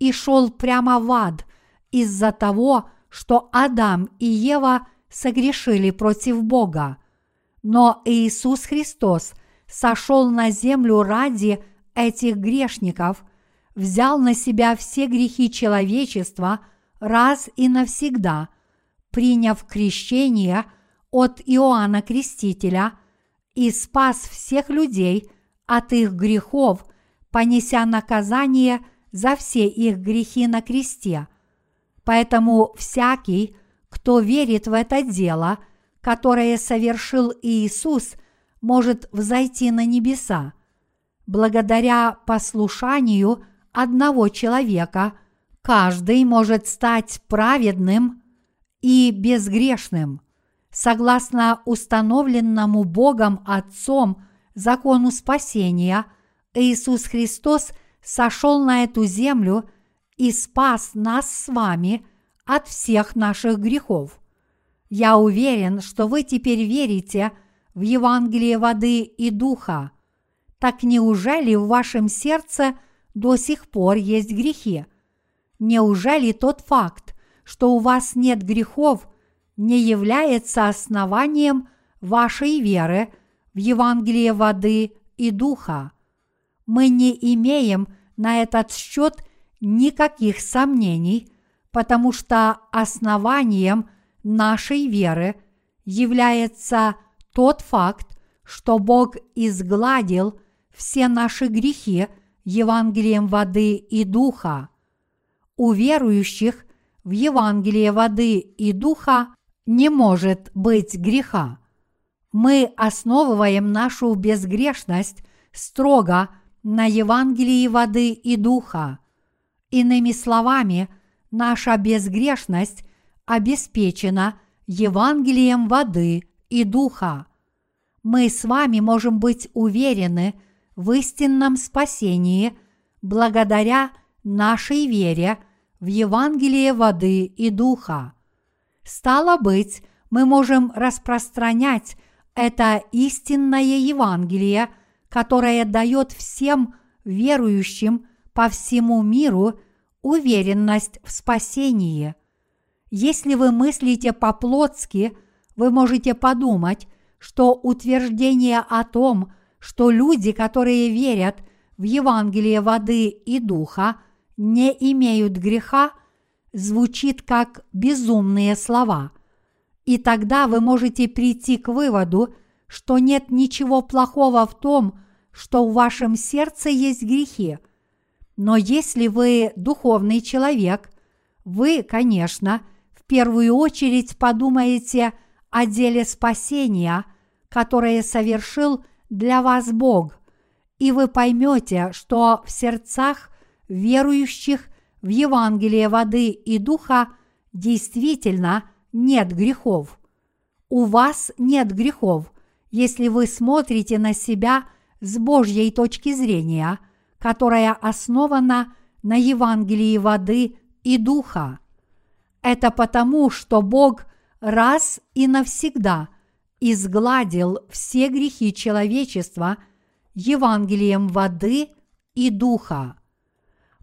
и 0.00 0.10
шел 0.10 0.50
прямо 0.50 0.98
в 0.98 1.12
ад 1.12 1.46
из-за 1.92 2.32
того, 2.32 2.90
что 3.08 3.50
Адам 3.52 4.10
и 4.18 4.26
Ева 4.26 4.88
согрешили 5.08 5.92
против 5.92 6.42
Бога. 6.42 6.96
Но 7.62 8.02
Иисус 8.04 8.64
Христос 8.64 9.34
сошел 9.68 10.28
на 10.28 10.50
землю 10.50 11.04
ради 11.04 11.62
этих 11.94 12.34
грешников, 12.34 13.22
взял 13.76 14.18
на 14.18 14.34
себя 14.34 14.74
все 14.74 15.06
грехи 15.06 15.52
человечества 15.52 16.62
раз 16.98 17.48
и 17.54 17.68
навсегда, 17.68 18.48
приняв 19.10 19.64
крещение 19.68 20.64
от 21.12 21.40
Иоанна 21.46 22.02
Крестителя 22.02 22.94
и 23.54 23.70
спас 23.70 24.16
всех 24.16 24.68
людей 24.68 25.30
от 25.66 25.92
их 25.92 26.10
грехов, 26.10 26.84
понеся 27.34 27.84
наказание 27.84 28.80
за 29.10 29.34
все 29.34 29.66
их 29.66 29.98
грехи 29.98 30.46
на 30.46 30.62
кресте. 30.62 31.26
Поэтому 32.04 32.72
всякий, 32.76 33.56
кто 33.88 34.20
верит 34.20 34.68
в 34.68 34.72
это 34.72 35.02
дело, 35.02 35.58
которое 36.00 36.56
совершил 36.56 37.32
Иисус, 37.42 38.14
может 38.60 39.08
взойти 39.10 39.72
на 39.72 39.84
небеса. 39.84 40.52
Благодаря 41.26 42.18
послушанию 42.24 43.44
одного 43.72 44.28
человека 44.28 45.14
каждый 45.60 46.24
может 46.24 46.68
стать 46.68 47.20
праведным 47.26 48.22
и 48.80 49.10
безгрешным. 49.10 50.20
Согласно 50.70 51.62
установленному 51.64 52.84
Богом 52.84 53.42
Отцом 53.44 54.22
закону 54.54 55.10
спасения, 55.10 56.04
Иисус 56.54 57.04
Христос 57.04 57.72
сошел 58.02 58.64
на 58.64 58.84
эту 58.84 59.04
землю 59.04 59.68
и 60.16 60.30
спас 60.30 60.90
нас 60.94 61.30
с 61.30 61.48
вами 61.48 62.06
от 62.44 62.68
всех 62.68 63.16
наших 63.16 63.58
грехов. 63.58 64.20
Я 64.88 65.18
уверен, 65.18 65.80
что 65.80 66.06
вы 66.06 66.22
теперь 66.22 66.62
верите 66.62 67.32
в 67.74 67.80
Евангелие 67.80 68.58
воды 68.58 69.00
и 69.00 69.30
духа. 69.30 69.90
Так 70.58 70.84
неужели 70.84 71.56
в 71.56 71.66
вашем 71.66 72.08
сердце 72.08 72.74
до 73.14 73.36
сих 73.36 73.68
пор 73.68 73.96
есть 73.96 74.30
грехи? 74.30 74.86
Неужели 75.58 76.32
тот 76.32 76.60
факт, 76.60 77.16
что 77.42 77.74
у 77.74 77.78
вас 77.80 78.14
нет 78.14 78.42
грехов, 78.42 79.08
не 79.56 79.80
является 79.80 80.68
основанием 80.68 81.68
вашей 82.00 82.60
веры 82.60 83.12
в 83.52 83.58
Евангелие 83.58 84.32
воды 84.32 84.92
и 85.16 85.30
духа? 85.30 85.93
Мы 86.66 86.88
не 86.88 87.16
имеем 87.34 87.88
на 88.16 88.42
этот 88.42 88.72
счет 88.72 89.24
никаких 89.60 90.40
сомнений, 90.40 91.32
потому 91.70 92.12
что 92.12 92.58
основанием 92.72 93.88
нашей 94.22 94.88
веры 94.88 95.36
является 95.84 96.96
тот 97.32 97.60
факт, 97.60 98.18
что 98.44 98.78
Бог 98.78 99.16
изгладил 99.34 100.40
все 100.70 101.08
наши 101.08 101.46
грехи 101.46 102.08
Евангелием 102.44 103.26
воды 103.26 103.76
и 103.76 104.04
духа. 104.04 104.68
У 105.56 105.72
верующих 105.72 106.64
в 107.04 107.10
Евангелие 107.10 107.92
воды 107.92 108.38
и 108.38 108.72
духа 108.72 109.34
не 109.66 109.88
может 109.88 110.50
быть 110.54 110.94
греха. 110.94 111.58
Мы 112.32 112.72
основываем 112.76 113.72
нашу 113.72 114.14
безгрешность 114.14 115.22
строго 115.52 116.30
на 116.64 116.86
Евангелии 116.86 117.68
воды 117.68 118.12
и 118.12 118.36
духа. 118.36 118.98
Иными 119.70 120.12
словами, 120.12 120.88
наша 121.30 121.76
безгрешность 121.76 122.84
обеспечена 123.26 124.40
Евангелием 124.66 125.68
воды 125.68 126.24
и 126.48 126.64
духа. 126.64 127.26
Мы 128.02 128.30
с 128.30 128.44
вами 128.44 128.80
можем 128.80 129.20
быть 129.20 129.48
уверены 129.52 130.34
в 130.74 130.90
истинном 130.92 131.56
спасении 131.56 132.56
благодаря 133.02 133.90
нашей 134.24 134.86
вере 134.86 135.38
в 135.80 135.86
Евангелие 135.86 136.72
воды 136.72 137.26
и 137.26 137.50
духа. 137.50 138.14
Стало 138.84 139.36
быть, 139.36 139.82
мы 140.08 140.24
можем 140.24 140.72
распространять 140.74 141.96
это 142.34 142.82
истинное 142.90 143.76
Евангелие– 143.76 144.70
которая 145.14 145.64
дает 145.64 146.10
всем 146.10 146.74
верующим 147.04 148.04
по 148.32 148.48
всему 148.48 149.00
миру 149.04 149.60
уверенность 150.02 150.98
в 151.04 151.12
спасении. 151.12 152.16
Если 152.90 153.34
вы 153.36 153.52
мыслите 153.52 154.12
по-плотски, 154.12 155.16
вы 155.54 155.70
можете 155.70 156.14
подумать, 156.14 156.88
что 157.18 157.54
утверждение 157.54 158.58
о 158.58 158.82
том, 158.82 159.32
что 159.60 159.88
люди, 159.88 160.32
которые 160.32 160.90
верят 160.90 161.44
в 161.76 161.84
Евангелие 161.84 162.60
воды 162.60 163.06
и 163.06 163.38
духа, 163.38 163.98
не 164.36 164.76
имеют 164.80 165.34
греха, 165.34 165.92
звучит 166.52 167.22
как 167.22 167.64
безумные 167.72 168.56
слова. 168.56 169.12
И 169.84 169.96
тогда 169.98 170.48
вы 170.48 170.60
можете 170.60 171.06
прийти 171.06 171.56
к 171.56 171.68
выводу, 171.68 172.34
что 172.66 172.98
нет 172.98 173.30
ничего 173.30 173.80
плохого 173.80 174.44
в 174.44 174.58
том, 174.58 174.98
что 175.34 175.66
в 175.66 175.72
вашем 175.72 176.16
сердце 176.16 176.70
есть 176.70 177.02
грехи. 177.02 177.58
Но 178.36 178.56
если 178.56 179.08
вы 179.08 179.52
духовный 179.56 180.20
человек, 180.20 180.90
вы, 181.44 181.82
конечно, 181.82 182.62
в 182.92 183.04
первую 183.04 183.54
очередь 183.54 184.16
подумаете 184.16 185.12
о 185.50 185.66
деле 185.66 186.04
спасения, 186.04 187.04
которое 187.48 188.02
совершил 188.02 188.84
для 189.10 189.42
вас 189.42 189.70
Бог, 189.72 190.18
и 190.78 190.92
вы 190.92 191.08
поймете, 191.08 191.90
что 191.92 192.42
в 192.46 192.50
сердцах 192.50 193.30
верующих 193.68 194.68
в 195.02 195.08
Евангелие 195.08 195.88
воды 195.88 196.30
и 196.30 196.58
духа 196.58 197.08
действительно 197.52 198.64
нет 198.92 199.34
грехов. 199.34 199.98
У 200.68 200.84
вас 200.84 201.30
нет 201.38 201.72
грехов, 201.72 202.32
если 202.70 203.08
вы 203.08 203.26
смотрите 203.26 203.98
на 203.98 204.14
себя 204.14 204.64
с 205.04 205.18
Божьей 205.18 205.70
точки 205.70 206.14
зрения, 206.14 206.78
которая 207.18 207.72
основана 207.72 208.74
на 209.02 209.16
Евангелии 209.16 209.98
воды 209.98 210.56
и 210.82 210.98
духа. 210.98 211.58
Это 212.42 212.70
потому, 212.70 213.30
что 213.30 213.62
Бог 213.62 214.06
раз 214.40 215.00
и 215.14 215.26
навсегда 215.26 216.08
изгладил 216.60 217.58
все 217.68 218.08
грехи 218.08 218.52
человечества 218.52 219.58
Евангелием 220.14 221.08
воды 221.08 221.68
и 222.14 222.30
духа. 222.30 222.96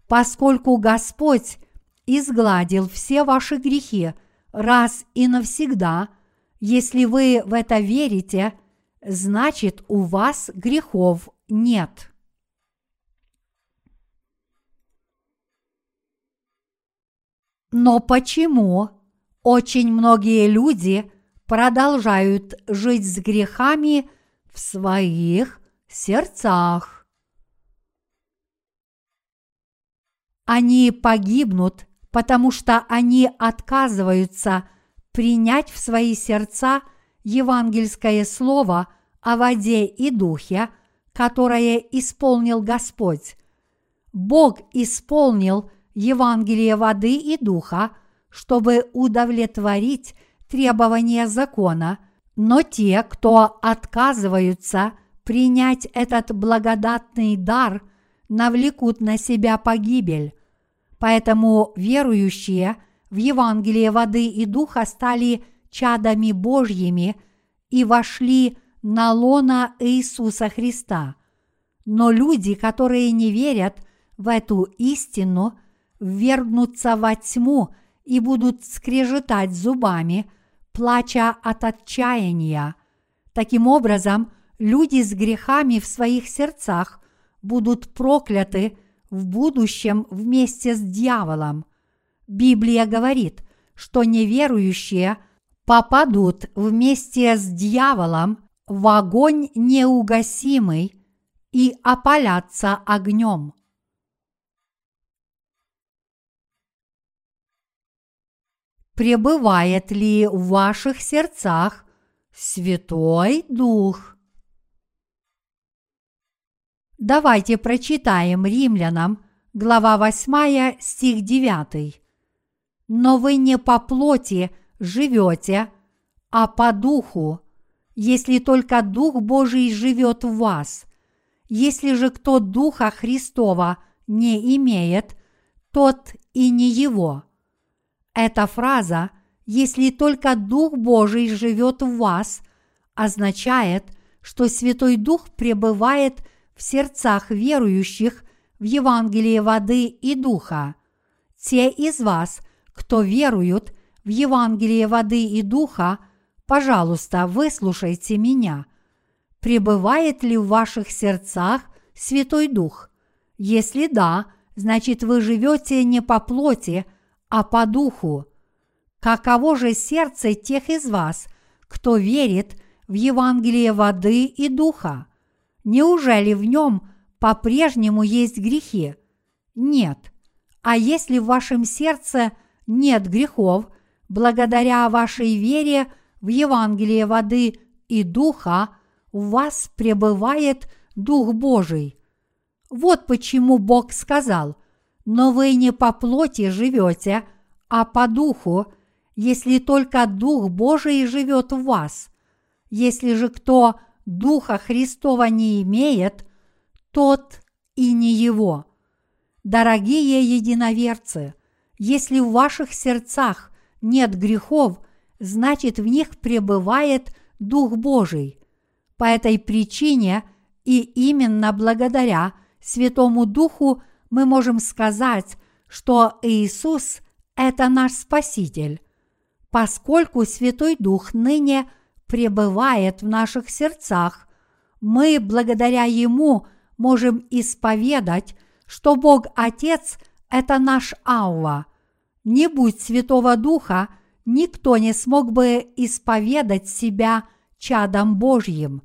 Поскольку 0.08 0.76
Господь 0.78 1.58
изгладил 2.06 2.88
все 2.88 3.22
ваши 3.22 3.56
грехи 3.56 4.14
раз 4.50 5.04
и 5.14 5.28
навсегда, 5.28 6.08
если 6.58 7.04
вы 7.04 7.42
в 7.44 7.54
это 7.54 7.78
верите– 7.78 8.54
значит 9.04 9.84
у 9.88 10.02
вас 10.02 10.50
грехов 10.54 11.28
нет. 11.48 12.10
Но 17.70 18.00
почему 18.00 18.90
очень 19.42 19.90
многие 19.90 20.46
люди 20.46 21.10
продолжают 21.46 22.54
жить 22.68 23.04
с 23.04 23.18
грехами 23.18 24.10
в 24.52 24.58
своих 24.58 25.60
сердцах? 25.88 27.06
Они 30.44 30.90
погибнут, 30.90 31.86
потому 32.10 32.50
что 32.50 32.84
они 32.90 33.30
отказываются 33.38 34.68
принять 35.12 35.70
в 35.70 35.78
свои 35.78 36.14
сердца– 36.14 36.82
евангельское 37.24 38.24
слово 38.24 38.88
о 39.20 39.36
воде 39.36 39.86
и 39.86 40.10
духе, 40.10 40.68
которое 41.12 41.76
исполнил 41.76 42.62
Господь. 42.62 43.36
Бог 44.12 44.60
исполнил 44.72 45.70
Евангелие 45.94 46.76
воды 46.76 47.14
и 47.14 47.36
духа, 47.42 47.92
чтобы 48.28 48.86
удовлетворить 48.92 50.14
требования 50.48 51.26
закона, 51.26 51.98
но 52.34 52.62
те, 52.62 53.02
кто 53.02 53.58
отказываются 53.62 54.92
принять 55.24 55.86
этот 55.92 56.32
благодатный 56.32 57.36
дар, 57.36 57.82
навлекут 58.28 59.00
на 59.00 59.18
себя 59.18 59.58
погибель. 59.58 60.34
Поэтому 60.98 61.72
верующие 61.76 62.76
в 63.10 63.16
Евангелие 63.16 63.90
воды 63.90 64.26
и 64.26 64.46
духа 64.46 64.86
стали 64.86 65.44
чадами 65.72 66.30
Божьими 66.30 67.16
и 67.70 67.82
вошли 67.82 68.58
на 68.82 69.12
лона 69.12 69.74
Иисуса 69.80 70.48
Христа. 70.48 71.16
Но 71.84 72.12
люди, 72.12 72.54
которые 72.54 73.10
не 73.10 73.32
верят 73.32 73.84
в 74.16 74.28
эту 74.28 74.64
истину, 74.78 75.58
ввергнутся 75.98 76.96
во 76.96 77.16
тьму 77.16 77.70
и 78.04 78.20
будут 78.20 78.64
скрежетать 78.64 79.52
зубами, 79.52 80.30
плача 80.72 81.30
от 81.42 81.64
отчаяния. 81.64 82.74
Таким 83.32 83.66
образом, 83.66 84.30
люди 84.58 85.02
с 85.02 85.14
грехами 85.14 85.78
в 85.78 85.86
своих 85.86 86.28
сердцах 86.28 87.00
будут 87.40 87.94
прокляты 87.94 88.76
в 89.10 89.26
будущем 89.26 90.06
вместе 90.10 90.74
с 90.74 90.80
дьяволом. 90.80 91.64
Библия 92.26 92.86
говорит, 92.86 93.42
что 93.74 94.04
неверующие 94.04 95.18
попадут 95.64 96.50
вместе 96.54 97.36
с 97.36 97.46
дьяволом 97.46 98.48
в 98.66 98.86
огонь 98.88 99.50
неугасимый 99.54 100.94
и 101.52 101.76
опалятся 101.82 102.76
огнем. 102.76 103.54
Пребывает 108.94 109.90
ли 109.90 110.26
в 110.26 110.48
ваших 110.48 111.00
сердцах 111.00 111.84
Святой 112.34 113.44
Дух? 113.48 114.16
Давайте 116.98 117.58
прочитаем 117.58 118.46
римлянам, 118.46 119.24
глава 119.54 119.98
8, 119.98 120.78
стих 120.78 121.24
9. 121.24 122.00
Но 122.88 123.16
вы 123.18 123.36
не 123.36 123.58
по 123.58 123.80
плоти 123.80 124.50
живете, 124.82 125.70
а 126.30 126.48
по 126.48 126.72
духу, 126.72 127.40
если 127.94 128.38
только 128.38 128.82
Дух 128.82 129.22
Божий 129.22 129.72
живет 129.72 130.24
в 130.24 130.36
вас. 130.36 130.86
Если 131.48 131.94
же 131.94 132.10
кто 132.10 132.40
Духа 132.40 132.90
Христова 132.90 133.78
не 134.06 134.56
имеет, 134.56 135.16
тот 135.70 136.12
и 136.34 136.50
не 136.50 136.68
его. 136.68 137.24
Эта 138.12 138.46
фраза 138.46 139.10
«если 139.46 139.90
только 139.90 140.34
Дух 140.34 140.76
Божий 140.76 141.28
живет 141.28 141.82
в 141.82 141.96
вас» 141.98 142.42
означает, 142.94 143.84
что 144.20 144.48
Святой 144.48 144.96
Дух 144.96 145.30
пребывает 145.30 146.24
в 146.54 146.62
сердцах 146.62 147.30
верующих 147.30 148.24
в 148.58 148.64
Евангелие 148.64 149.42
воды 149.42 149.86
и 149.86 150.14
духа. 150.14 150.74
Те 151.36 151.70
из 151.70 152.00
вас, 152.00 152.40
кто 152.72 153.02
веруют 153.02 153.72
в 154.04 154.08
Евангелие 154.08 154.86
воды 154.86 155.24
и 155.24 155.42
духа– 155.42 155.98
Пожалуйста, 156.52 157.26
выслушайте 157.26 158.18
меня. 158.18 158.66
Пребывает 159.40 160.22
ли 160.22 160.36
в 160.36 160.48
ваших 160.48 160.90
сердцах 160.90 161.62
Святой 161.94 162.46
Дух? 162.46 162.90
Если 163.38 163.86
да, 163.86 164.26
значит 164.54 165.02
вы 165.02 165.22
живете 165.22 165.82
не 165.82 166.02
по 166.02 166.20
плоти, 166.20 166.84
а 167.30 167.42
по 167.42 167.64
духу. 167.64 168.26
Каково 169.00 169.56
же 169.56 169.72
сердце 169.72 170.34
тех 170.34 170.68
из 170.68 170.84
вас, 170.84 171.26
кто 171.62 171.96
верит 171.96 172.60
в 172.86 172.92
Евангелие 172.92 173.72
воды 173.72 174.26
и 174.26 174.50
духа? 174.50 175.06
Неужели 175.64 176.34
в 176.34 176.44
нем 176.44 176.88
по-прежнему 177.18 178.02
есть 178.02 178.36
грехи? 178.36 178.96
Нет. 179.54 180.12
А 180.60 180.76
если 180.76 181.18
в 181.18 181.24
вашем 181.24 181.64
сердце 181.64 182.32
нет 182.66 183.08
грехов, 183.08 183.68
благодаря 184.12 184.88
вашей 184.88 185.36
вере– 185.36 185.86
в 186.22 186.28
Евангелие 186.28 187.04
воды 187.04 187.58
и 187.88 188.04
духа 188.04 188.70
у 189.10 189.20
вас 189.20 189.70
пребывает 189.76 190.68
Дух 190.94 191.34
Божий. 191.34 191.98
Вот 192.70 193.06
почему 193.06 193.58
Бог 193.58 193.92
сказал, 193.92 194.56
но 195.04 195.32
вы 195.32 195.54
не 195.54 195.72
по 195.72 195.92
плоти 195.92 196.48
живете, 196.48 197.24
а 197.68 197.84
по 197.84 198.06
духу, 198.06 198.72
если 199.16 199.58
только 199.58 200.06
Дух 200.06 200.48
Божий 200.48 201.06
живет 201.06 201.52
в 201.52 201.64
вас. 201.64 202.08
Если 202.70 203.14
же 203.14 203.28
кто 203.28 203.80
Духа 204.06 204.58
Христова 204.58 205.28
не 205.28 205.60
имеет, 205.62 206.24
тот 206.92 207.40
и 207.74 207.92
не 207.92 208.12
его. 208.12 208.66
Дорогие 209.44 210.22
единоверцы, 210.22 211.34
если 211.78 212.20
в 212.20 212.30
ваших 212.30 212.72
сердцах 212.72 213.51
нет 213.82 214.16
грехов– 214.16 214.80
значит 215.22 215.78
в 215.78 215.86
них 215.86 216.18
пребывает 216.18 217.14
Дух 217.38 217.76
Божий. 217.76 218.40
По 218.96 219.04
этой 219.04 219.38
причине 219.38 220.24
и 220.64 220.80
именно 220.80 221.52
благодаря 221.52 222.34
Святому 222.60 223.24
Духу 223.24 223.82
мы 224.10 224.26
можем 224.26 224.58
сказать, 224.58 225.36
что 225.68 226.18
Иисус– 226.22 227.00
это 227.36 227.68
наш 227.68 227.92
Спаситель. 227.92 228.80
Поскольку 229.50 230.24
Святой 230.24 230.76
Дух 230.78 231.14
ныне 231.14 231.70
пребывает 232.06 233.02
в 233.02 233.08
наших 233.08 233.48
сердцах, 233.48 234.28
мы 234.80 235.18
благодаря 235.20 235.84
Ему 235.84 236.46
можем 236.78 237.24
исповедать, 237.30 238.36
что 238.66 238.96
Бог 238.96 239.26
Отец– 239.36 239.98
это 240.30 240.58
наш 240.58 240.94
Авва. 241.04 241.66
Не 242.24 242.48
будь 242.48 242.80
Святого 242.80 243.36
Духа– 243.36 243.88
никто 244.24 244.76
не 244.76 244.92
смог 244.92 245.32
бы 245.32 245.66
исповедать 245.76 246.68
себя 246.68 247.24
чадом 247.58 248.16
Божьим. 248.16 248.82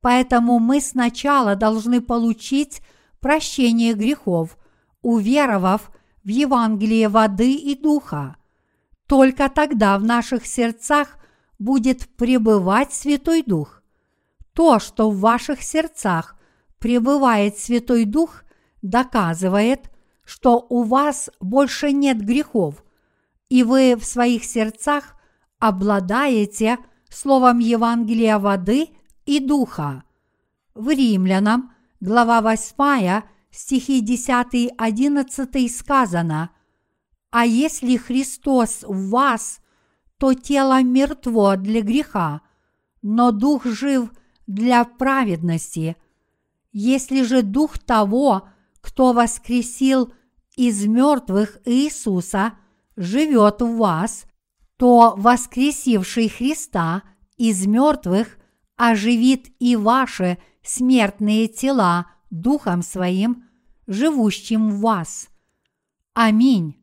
Поэтому 0.00 0.58
мы 0.58 0.80
сначала 0.80 1.56
должны 1.56 2.00
получить 2.00 2.80
прощение 3.20 3.94
грехов, 3.94 4.56
уверовав 5.02 5.90
в 6.22 6.28
Евангелие 6.28 7.08
воды 7.08 7.54
и 7.54 7.74
духа. 7.74 8.36
Только 9.08 9.48
тогда 9.48 9.98
в 9.98 10.04
наших 10.04 10.46
сердцах 10.46 11.16
будет 11.58 12.08
пребывать 12.16 12.92
Святой 12.92 13.42
Дух. 13.42 13.82
То, 14.52 14.78
что 14.78 15.10
в 15.10 15.20
ваших 15.20 15.62
сердцах 15.62 16.36
пребывает 16.78 17.58
Святой 17.58 18.04
Дух, 18.04 18.42
доказывает, 18.82 19.90
что 20.26 20.66
у 20.68 20.82
вас 20.82 21.30
больше 21.40 21.92
нет 21.92 22.20
грехов, 22.20 22.84
и 23.48 23.62
вы 23.62 23.96
в 23.96 24.04
своих 24.04 24.44
сердцах 24.44 25.14
обладаете 25.58 26.78
словом 27.08 27.60
Евангелия 27.60 28.38
воды 28.38 28.88
и 29.24 29.38
духа. 29.38 30.02
В 30.74 30.90
Римлянам, 30.90 31.72
глава 32.00 32.42
8, 32.42 33.22
стихи 33.50 34.04
10-11 34.04 35.68
сказано 35.68 36.50
«А 37.30 37.46
если 37.46 37.96
Христос 37.96 38.84
в 38.86 39.10
вас, 39.10 39.60
то 40.18 40.34
тело 40.34 40.82
мертво 40.82 41.56
для 41.56 41.82
греха, 41.82 42.40
но 43.00 43.30
дух 43.30 43.64
жив 43.64 44.10
для 44.46 44.84
праведности. 44.84 45.96
Если 46.72 47.22
же 47.22 47.42
дух 47.42 47.78
того, 47.78 48.48
кто 48.80 49.12
воскресил 49.12 50.12
из 50.56 50.86
мертвых 50.86 51.58
Иисуса– 51.64 52.54
живет 52.96 53.60
в 53.60 53.76
вас, 53.76 54.26
то 54.76 55.14
воскресивший 55.16 56.28
Христа 56.28 57.02
из 57.36 57.66
мертвых 57.66 58.38
оживит 58.76 59.48
и 59.58 59.76
ваши 59.76 60.38
смертные 60.62 61.48
тела 61.48 62.06
Духом 62.30 62.82
Своим, 62.82 63.44
живущим 63.86 64.70
в 64.70 64.80
вас. 64.80 65.28
Аминь. 66.14 66.76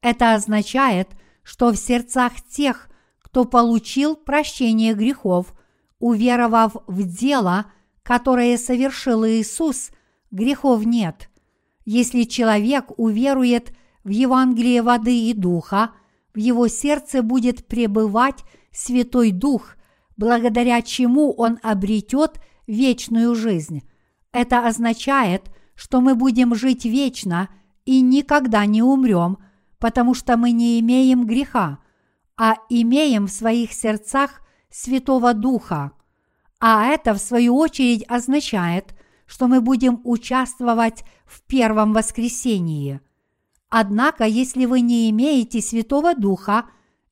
Это 0.00 0.34
означает, 0.34 1.08
что 1.42 1.72
в 1.72 1.76
сердцах 1.76 2.34
тех, 2.42 2.88
кто 3.20 3.44
получил 3.44 4.16
прощение 4.16 4.94
грехов, 4.94 5.54
уверовав 5.98 6.76
в 6.86 7.02
дело, 7.04 7.66
которое 8.02 8.58
совершил 8.58 9.24
Иисус, 9.24 9.90
грехов 10.30 10.84
нет. 10.84 11.30
Если 11.84 12.24
человек 12.24 12.98
уверует 12.98 13.72
в 14.04 14.10
Евангелие 14.10 14.82
воды 14.82 15.30
и 15.30 15.34
духа, 15.34 15.92
в 16.34 16.38
его 16.38 16.68
сердце 16.68 17.22
будет 17.22 17.66
пребывать 17.66 18.44
Святой 18.72 19.32
Дух, 19.32 19.76
благодаря 20.16 20.80
чему 20.82 21.32
он 21.32 21.58
обретет 21.62 22.40
вечную 22.66 23.34
жизнь. 23.34 23.82
Это 24.32 24.66
означает, 24.66 25.50
что 25.74 26.00
мы 26.00 26.14
будем 26.14 26.54
жить 26.54 26.84
вечно 26.84 27.48
и 27.84 28.00
никогда 28.00 28.64
не 28.66 28.82
умрем, 28.82 29.38
потому 29.78 30.14
что 30.14 30.36
мы 30.36 30.52
не 30.52 30.80
имеем 30.80 31.26
греха, 31.26 31.80
а 32.36 32.54
имеем 32.70 33.26
в 33.26 33.32
своих 33.32 33.72
сердцах 33.72 34.40
Святого 34.70 35.34
Духа. 35.34 35.92
А 36.60 36.86
это, 36.86 37.14
в 37.14 37.18
свою 37.18 37.56
очередь, 37.56 38.04
означает, 38.08 38.94
что 39.32 39.48
мы 39.48 39.62
будем 39.62 40.00
участвовать 40.04 41.04
в 41.24 41.42
первом 41.42 41.92
воскресении– 41.92 43.00
Однако, 43.74 44.24
если 44.24 44.66
вы 44.66 44.82
не 44.82 45.08
имеете 45.08 45.62
Святого 45.62 46.14
Духа, 46.14 46.66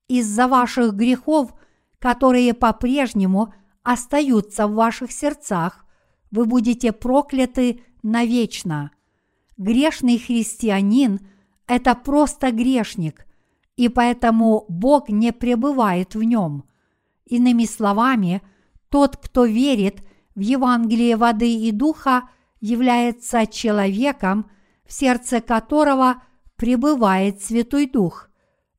из-за 0.09 0.47
ваших 0.47 0.93
грехов 0.93 1.55
которые 2.01 2.55
по-прежнему 2.55 3.55
остаются 3.83 4.67
в 4.67 4.75
ваших 4.75 5.13
сердцах, 5.13 5.85
вы 6.31 6.47
будете 6.47 6.93
прокляты 6.93 7.83
навечно. 8.03 8.91
Грешный 9.57 10.19
христианин– 10.19 11.21
это 11.67 11.95
просто 11.95 12.51
грешник, 12.51 13.27
и 13.77 13.89
поэтому 13.89 14.65
Бог 14.69 15.09
не 15.11 15.33
пребывает 15.33 16.15
в 16.15 16.23
нем. 16.23 16.65
Иными 17.27 17.65
словами, 17.65 18.43
тот, 18.89 19.17
кто 19.17 19.45
верит 19.45 20.03
в 20.41 20.43
Евангелие 20.43 21.17
воды 21.17 21.55
и 21.55 21.71
духа, 21.71 22.31
является 22.63 23.47
человеком, 23.47 24.51
в 24.87 24.93
сердце 24.95 25.43
которого 25.43 26.23
пребывает 26.57 27.43
Святой 27.43 27.85
Дух. 27.87 28.31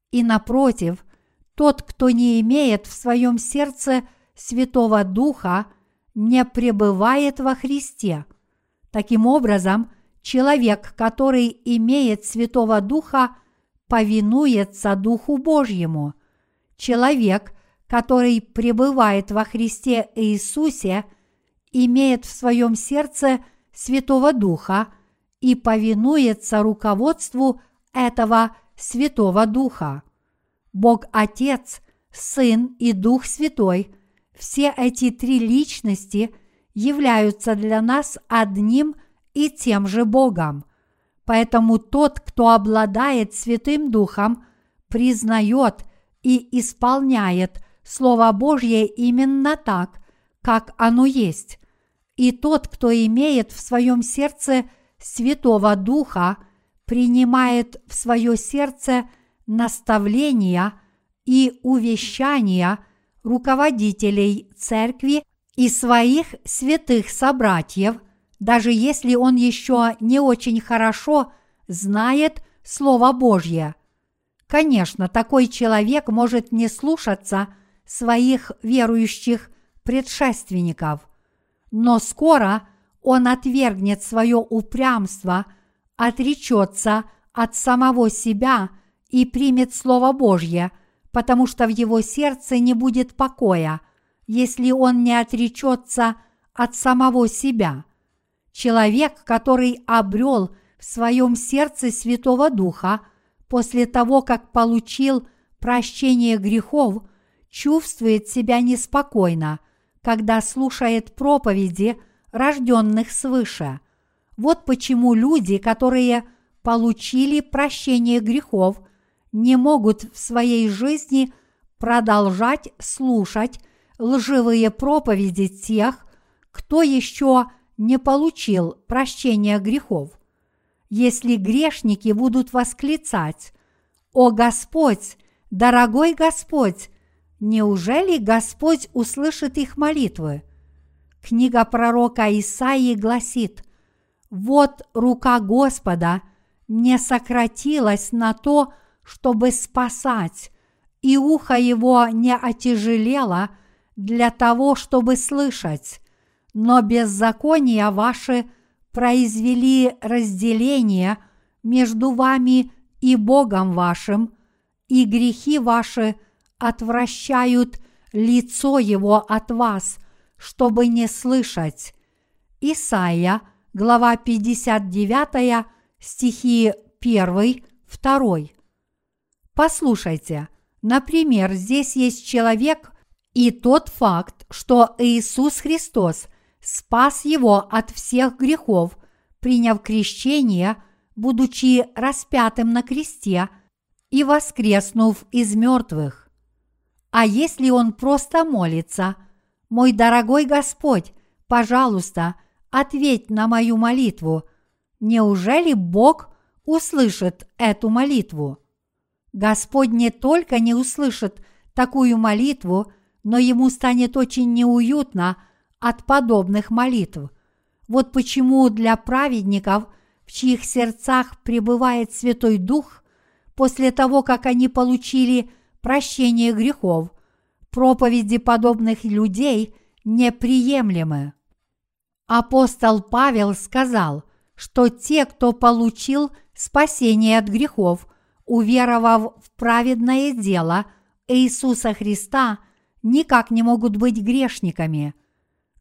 И 0.09 0.23
напротив, 0.23 1.05
тот, 1.53 1.83
кто 1.83 2.09
не 2.09 2.41
имеет 2.41 2.87
в 2.87 2.93
своем 2.93 3.37
сердце 3.37 4.01
Святого 4.33 5.03
Духа, 5.03 5.67
не 6.15 6.43
пребывает 6.45 7.39
во 7.39 7.53
Христе. 7.53 8.25
Таким 8.89 9.27
образом, 9.27 9.91
человек, 10.23 10.95
который 10.97 11.61
имеет 11.63 12.25
Святого 12.25 12.81
Духа, 12.81 13.35
повинуется 13.87 14.95
Духу 14.95 15.37
Божьему. 15.37 16.15
Человек, 16.75 17.53
который 17.85 18.41
пребывает 18.41 19.29
во 19.29 19.43
Христе 19.43 20.09
Иисусе, 20.15 21.05
имеет 21.71 22.25
в 22.25 22.31
своем 22.31 22.75
сердце 22.75 23.39
Святого 23.73 24.33
Духа 24.33 24.87
и 25.39 25.55
повинуется 25.55 26.61
руководству 26.61 27.61
этого 27.93 28.55
Святого 28.75 29.45
Духа. 29.45 30.03
Бог 30.73 31.05
Отец, 31.11 31.81
Сын 32.11 32.75
и 32.79 32.93
Дух 32.93 33.25
Святой– 33.25 33.95
все 34.41 34.73
эти 34.75 35.11
три 35.11 35.37
личности 35.37 36.33
являются 36.73 37.53
для 37.53 37.79
нас 37.79 38.17
одним 38.27 38.95
и 39.35 39.51
тем 39.51 39.85
же 39.85 40.03
Богом. 40.03 40.65
Поэтому 41.25 41.77
тот, 41.77 42.19
кто 42.19 42.49
обладает 42.49 43.35
Святым 43.35 43.91
Духом, 43.91 44.43
признает 44.87 45.85
и 46.23 46.59
исполняет 46.59 47.63
Слово 47.83 48.31
Божье 48.31 48.87
именно 48.87 49.55
так, 49.57 50.01
как 50.41 50.73
оно 50.77 51.05
есть. 51.05 51.59
И 52.21 52.31
тот, 52.31 52.67
кто 52.67 52.93
имеет 52.93 53.51
в 53.51 53.59
своем 53.59 54.03
сердце 54.03 54.65
Святого 54.99 55.75
Духа, 55.75 56.37
принимает 56.85 57.81
в 57.87 57.95
свое 57.95 58.37
сердце 58.37 59.09
наставления 59.47 60.73
и 61.25 61.59
увещания 61.63 62.77
руководителей 63.23 64.51
церкви 64.55 65.23
и 65.55 65.67
своих 65.67 66.35
святых 66.45 67.09
собратьев, 67.09 67.95
даже 68.39 68.71
если 68.71 69.15
он 69.15 69.35
еще 69.35 69.95
не 69.99 70.19
очень 70.19 70.61
хорошо 70.61 71.33
знает 71.67 72.43
Слово 72.63 73.13
Божье. 73.13 73.73
Конечно, 74.45 75.07
такой 75.07 75.47
человек 75.47 76.07
может 76.09 76.51
не 76.51 76.67
слушаться 76.67 77.47
своих 77.83 78.51
верующих 78.61 79.49
предшественников, 79.81 81.07
но 81.71 81.99
скоро 81.99 82.67
он 83.01 83.27
отвергнет 83.27 84.03
свое 84.03 84.37
упрямство– 84.37 85.45
отречется 86.01 87.03
от 87.31 87.55
самого 87.55 88.09
себя 88.09 88.71
и 89.09 89.23
примет 89.23 89.75
Слово 89.75 90.13
Божье, 90.13 90.71
потому 91.11 91.45
что 91.45 91.67
в 91.67 91.69
его 91.69 92.01
сердце 92.01 92.57
не 92.57 92.73
будет 92.73 93.15
покоя, 93.15 93.81
если 94.25 94.71
он 94.71 95.03
не 95.03 95.13
отречется 95.13 96.15
от 96.55 96.73
самого 96.73 97.27
себя. 97.27 97.85
Человек, 98.51 99.23
который 99.25 99.83
обрел 99.85 100.55
в 100.79 100.85
своем 100.85 101.35
сердце 101.35 101.91
Святого 101.91 102.49
Духа 102.49 103.01
после 103.47 103.85
того, 103.85 104.23
как 104.23 104.51
получил 104.51 105.27
прощение 105.59 106.37
грехов, 106.37 107.03
чувствует 107.51 108.27
себя 108.27 108.59
неспокойно, 108.61 109.59
когда 110.01 110.41
слушает 110.41 111.15
проповеди 111.15 111.97
рожденных 112.31 113.11
свыше– 113.11 113.79
вот 114.37 114.65
почему 114.65 115.13
люди, 115.13 115.57
которые 115.57 116.23
получили 116.63 117.41
прощение 117.41 118.19
грехов, 118.19 118.81
не 119.31 119.55
могут 119.55 120.03
в 120.13 120.17
своей 120.17 120.69
жизни 120.69 121.33
продолжать 121.77 122.69
слушать 122.79 123.59
лживые 123.97 124.69
проповеди 124.71 125.47
тех, 125.47 126.05
кто 126.51 126.81
еще 126.81 127.47
не 127.77 127.97
получил 127.97 128.77
прощения 128.87 129.59
грехов. 129.59 130.11
Если 130.89 131.35
грешники 131.35 132.11
будут 132.11 132.51
восклицать 132.51 133.53
«О 134.11 134.31
Господь, 134.31 135.17
дорогой 135.49 136.13
Господь!» 136.13 136.89
Неужели 137.41 138.17
Господь 138.17 138.87
услышит 138.93 139.57
их 139.57 139.75
молитвы? 139.75 140.43
Книга 141.21 141.65
пророка 141.65 142.27
Исаии 142.39 142.95
гласит– 142.95 143.65
вот 144.31 144.83
рука 144.93 145.41
Господа 145.41 146.21
не 146.69 146.97
сократилась 146.97 148.13
на 148.13 148.33
то, 148.33 148.73
чтобы 149.03 149.51
спасать, 149.51 150.51
и 151.01 151.17
ухо 151.17 151.55
его 151.55 152.07
не 152.07 152.33
отяжелело 152.33 153.49
для 153.97 154.31
того, 154.31 154.75
чтобы 154.75 155.17
слышать, 155.17 155.99
но 156.53 156.81
беззакония 156.81 157.91
ваши 157.91 158.45
произвели 158.93 159.97
разделение 160.01 161.17
между 161.61 162.11
вами 162.11 162.71
и 163.01 163.17
Богом 163.17 163.73
вашим, 163.73 164.33
и 164.87 165.03
грехи 165.03 165.59
ваши 165.59 166.15
отвращают 166.61 167.81
лицо 168.13 168.79
его 168.79 169.17
от 169.17 169.51
вас, 169.51 169.97
чтобы 170.37 170.87
не 170.87 171.07
слышать. 171.07 171.93
Исайя– 172.61 173.41
глава 173.73 174.17
59, 174.17 175.65
стихи 175.99 176.73
1, 176.99 177.63
2. 178.01 178.37
Послушайте, 179.53 180.49
например, 180.81 181.53
здесь 181.53 181.95
есть 181.95 182.25
человек 182.25 182.91
и 183.33 183.51
тот 183.51 183.89
факт, 183.89 184.45
что 184.49 184.95
Иисус 184.97 185.59
Христос 185.59 186.27
спас 186.61 187.25
его 187.25 187.57
от 187.57 187.91
всех 187.91 188.37
грехов, 188.37 188.97
приняв 189.39 189.81
крещение, 189.81 190.81
будучи 191.15 191.85
распятым 191.95 192.73
на 192.73 192.83
кресте 192.83 193.49
и 194.09 194.23
воскреснув 194.23 195.23
из 195.31 195.55
мертвых. 195.55 196.20
А 197.11 197.25
если 197.25 197.69
он 197.69 197.93
просто 197.93 198.43
молится, 198.43 199.15
«Мой 199.69 199.91
дорогой 199.91 200.45
Господь, 200.45 201.13
пожалуйста,– 201.47 202.35
ответь 202.71 203.29
на 203.29 203.47
мою 203.47 203.77
молитву. 203.77 204.45
Неужели 204.99 205.73
Бог 205.73 206.29
услышит 206.65 207.47
эту 207.57 207.89
молитву? 207.89 208.59
Господь 209.33 209.89
не 209.89 210.09
только 210.09 210.59
не 210.59 210.73
услышит 210.73 211.41
такую 211.73 212.17
молитву, 212.17 212.91
но 213.23 213.37
ему 213.37 213.69
станет 213.69 214.17
очень 214.17 214.53
неуютно 214.53 215.37
от 215.79 216.05
подобных 216.05 216.71
молитв. 216.71 217.29
Вот 217.87 218.11
почему 218.11 218.69
для 218.69 218.95
праведников, 218.95 219.85
в 220.25 220.31
чьих 220.31 220.63
сердцах 220.63 221.39
пребывает 221.41 222.13
Святой 222.13 222.57
Дух, 222.57 223.03
после 223.55 223.91
того, 223.91 224.23
как 224.23 224.45
они 224.45 224.69
получили 224.69 225.51
прощение 225.81 226.53
грехов, 226.53 227.09
проповеди 227.69 228.37
подобных 228.37 229.03
людей 229.03 229.75
неприемлемы. 230.03 231.33
Апостол 232.27 233.01
Павел 233.01 233.53
сказал, 233.53 234.23
что 234.55 234.89
те, 234.89 235.25
кто 235.25 235.53
получил 235.53 236.31
спасение 236.53 237.37
от 237.39 237.47
грехов, 237.47 238.07
уверовав 238.45 239.33
в 239.43 239.51
праведное 239.55 240.33
дело 240.33 240.85
Иисуса 241.27 241.93
Христа, 241.93 242.59
никак 243.03 243.51
не 243.51 243.63
могут 243.63 243.97
быть 243.97 244.21
грешниками. 244.21 245.13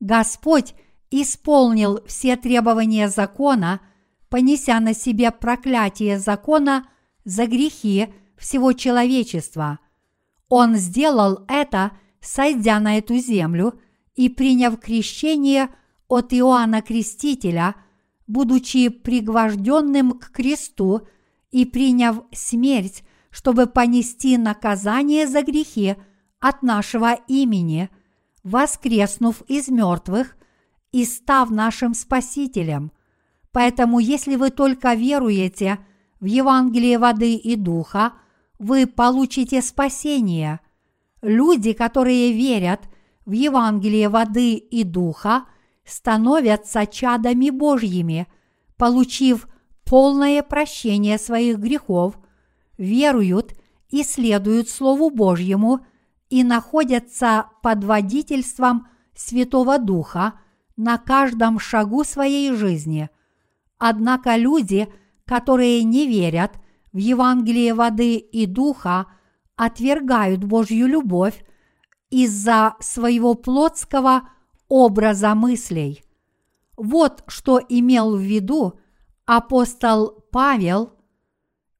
Господь 0.00 0.74
исполнил 1.10 2.00
все 2.06 2.36
требования 2.36 3.08
закона, 3.08 3.80
понеся 4.28 4.80
на 4.80 4.94
себе 4.94 5.30
проклятие 5.30 6.18
закона 6.18 6.88
за 7.24 7.46
грехи 7.46 8.08
всего 8.36 8.72
человечества. 8.72 9.78
Он 10.50 10.76
сделал 10.76 11.46
это, 11.48 11.92
сойдя 12.20 12.78
на 12.80 12.98
эту 12.98 13.16
землю 13.16 13.80
и 14.14 14.28
приняв 14.28 14.78
крещение– 14.78 15.70
от 16.10 16.34
Иоанна 16.34 16.82
Крестителя, 16.82 17.76
будучи 18.26 18.88
пригвожденным 18.88 20.18
к 20.18 20.30
кресту 20.30 21.06
и 21.52 21.64
приняв 21.64 22.22
смерть, 22.32 23.04
чтобы 23.30 23.66
понести 23.66 24.36
наказание 24.36 25.26
за 25.28 25.42
грехи 25.42 25.94
от 26.40 26.62
нашего 26.62 27.14
имени, 27.28 27.90
воскреснув 28.42 29.42
из 29.42 29.68
мертвых 29.68 30.36
и 30.90 31.04
став 31.04 31.50
нашим 31.50 31.94
Спасителем. 31.94 32.90
Поэтому, 33.52 34.00
если 34.00 34.34
вы 34.34 34.50
только 34.50 34.94
веруете 34.94 35.78
в 36.18 36.24
Евангелие 36.24 36.98
воды 36.98 37.34
и 37.34 37.54
духа, 37.54 38.14
вы 38.60 38.86
получите 38.86 39.62
спасение. 39.62 40.60
Люди, 41.22 41.72
которые 41.72 42.32
верят 42.32 42.82
в 43.24 43.32
Евангелие 43.32 44.08
воды 44.10 44.54
и 44.54 44.84
духа, 44.84 45.46
становятся 45.84 46.86
чадами 46.86 47.48
Божьими, 47.48 48.28
получив 48.76 49.48
полное 49.84 50.42
прощение 50.42 51.18
своих 51.18 51.58
грехов, 51.58 52.18
веруют 52.76 53.54
и 53.88 54.04
следуют 54.04 54.68
Слову 54.68 55.08
Божьему 55.08 55.80
и 56.28 56.44
находятся 56.44 57.46
под 57.62 57.82
водительством 57.82 58.88
Святого 59.16 59.78
Духа 59.78 60.34
на 60.76 60.98
каждом 60.98 61.58
шагу 61.58 62.04
своей 62.04 62.52
жизни. 62.54 63.08
Однако 63.78 64.36
люди, 64.36 64.86
которые 65.24 65.82
не 65.82 66.06
верят 66.06 66.60
в 66.92 66.98
Евангелие 66.98 67.74
воды 67.74 68.16
и 68.16 68.46
духа, 68.46 69.06
отвергают 69.56 70.44
Божью 70.44 70.86
любовь 70.86 71.44
из-за 72.10 72.74
своего 72.80 73.34
плотского 73.34 74.28
образа 74.68 75.34
мыслей. 75.34 76.02
Вот 76.76 77.24
что 77.26 77.60
имел 77.68 78.16
в 78.16 78.20
виду 78.20 78.80
апостол 79.26 80.24
Павел 80.32 80.92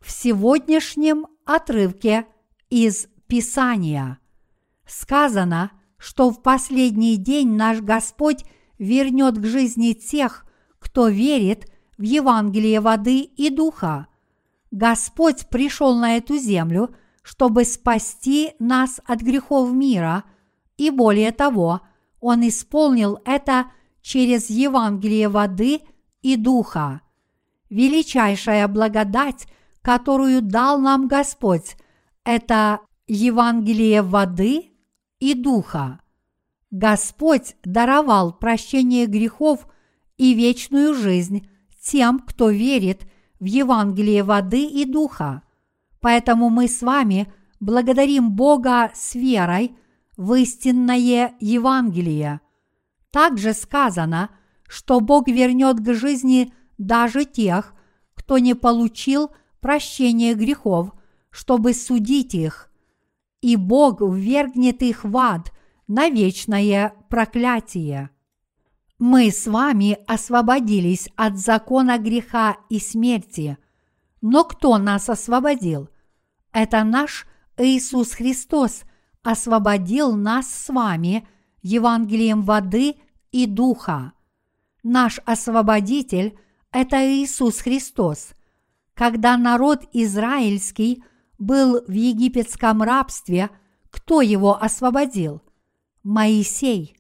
в 0.01 0.11
сегодняшнем 0.11 1.27
отрывке 1.47 2.27
из 2.69 3.09
Писания. 3.27 4.19
Сказано, 4.87 5.73
что 5.97 6.31
в 6.31 6.43
последний 6.43 7.17
день 7.17 7.55
наш 7.55 7.81
Господь 7.81 8.45
вернет 8.79 9.39
к 9.39 9.45
жизни 9.45 9.93
тех, 9.93 10.47
кто 10.79 11.09
верит 11.09 11.71
в 11.99 12.03
Евангелие 12.03 12.81
воды 12.81 13.21
и 13.21 13.51
духа. 13.51 14.09
Господь 14.71 15.49
пришел 15.49 15.97
на 15.97 16.17
эту 16.17 16.37
землю, 16.37 16.95
чтобы 17.23 17.65
спасти 17.65 18.55
нас 18.59 19.01
от 19.05 19.21
грехов 19.21 19.73
мира, 19.73 20.25
и 20.77 20.91
более 20.91 21.33
того, 21.33 21.81
Он 22.21 22.47
исполнил 22.47 23.19
это 23.25 23.71
через 24.03 24.49
Евангелие 24.49 25.29
воды 25.29 25.81
и 26.23 26.37
духа. 26.37 27.03
Величайшая 27.69 28.69
благодать, 28.69 29.47
которую 29.83 30.43
дал 30.43 30.79
нам 30.79 31.09
Господь, 31.09 31.77
это 32.25 32.81
Евангелие 33.07 34.03
воды 34.03 34.71
и 35.19 35.35
духа. 35.35 36.01
Господь 36.71 37.57
даровал 37.65 38.33
прощение 38.33 39.07
грехов 39.07 39.67
и 40.17 40.35
вечную 40.35 40.95
жизнь 40.95 41.49
тем, 41.83 42.21
кто 42.21 42.51
верит 42.51 43.10
в 43.41 43.45
Евангелие 43.45 44.23
воды 44.23 44.65
и 44.65 44.85
духа. 44.85 45.43
Поэтому 46.01 46.51
мы 46.51 46.69
с 46.69 46.83
вами 46.83 47.33
благодарим 47.59 48.31
Бога 48.31 48.91
с 48.95 49.15
верой 49.15 49.77
в 50.17 50.35
истинное 50.35 51.35
Евангелие. 51.41 52.41
Также 53.11 53.55
сказано, 53.55 54.31
что 54.69 55.01
Бог 55.01 55.27
вернет 55.27 55.81
к 55.81 55.95
жизни 55.95 56.53
даже 56.79 57.25
тех, 57.25 57.75
кто 58.15 58.39
не 58.39 58.55
получил 58.55 59.31
прощения 59.61 60.35
грехов, 60.35 60.93
чтобы 61.31 61.75
судить 61.75 62.35
их, 62.35 62.71
и 63.41 63.57
Бог 63.57 64.01
ввергнет 64.01 64.83
их 64.83 65.05
в 65.05 65.17
ад 65.17 65.53
на 65.89 66.09
вечное 66.09 66.95
проклятие 67.09 68.11
мы 69.01 69.31
с 69.31 69.47
вами 69.47 69.99
освободились 70.07 71.09
от 71.17 71.39
закона 71.39 71.97
греха 71.97 72.59
и 72.69 72.79
смерти. 72.79 73.57
Но 74.21 74.45
кто 74.45 74.77
нас 74.77 75.09
освободил? 75.09 75.89
Это 76.53 76.85
наш 76.85 77.27
Иисус 77.57 78.13
Христос 78.13 78.83
освободил 79.23 80.15
нас 80.15 80.53
с 80.53 80.69
вами 80.69 81.27
Евангелием 81.63 82.43
воды 82.43 82.97
и 83.33 83.47
духа. 83.47 84.13
Наш 84.83 85.19
освободитель– 85.25 86.39
это 86.71 86.99
Иисус 86.99 87.61
Христос. 87.61 88.35
Когда 88.93 89.39
народ 89.39 89.83
израильский 89.95 91.03
был 91.39 91.83
в 91.87 91.93
египетском 91.93 92.83
рабстве, 92.83 93.49
кто 93.91 94.21
его 94.21 94.63
освободил? 94.63 95.41
Моисей. 96.03 96.99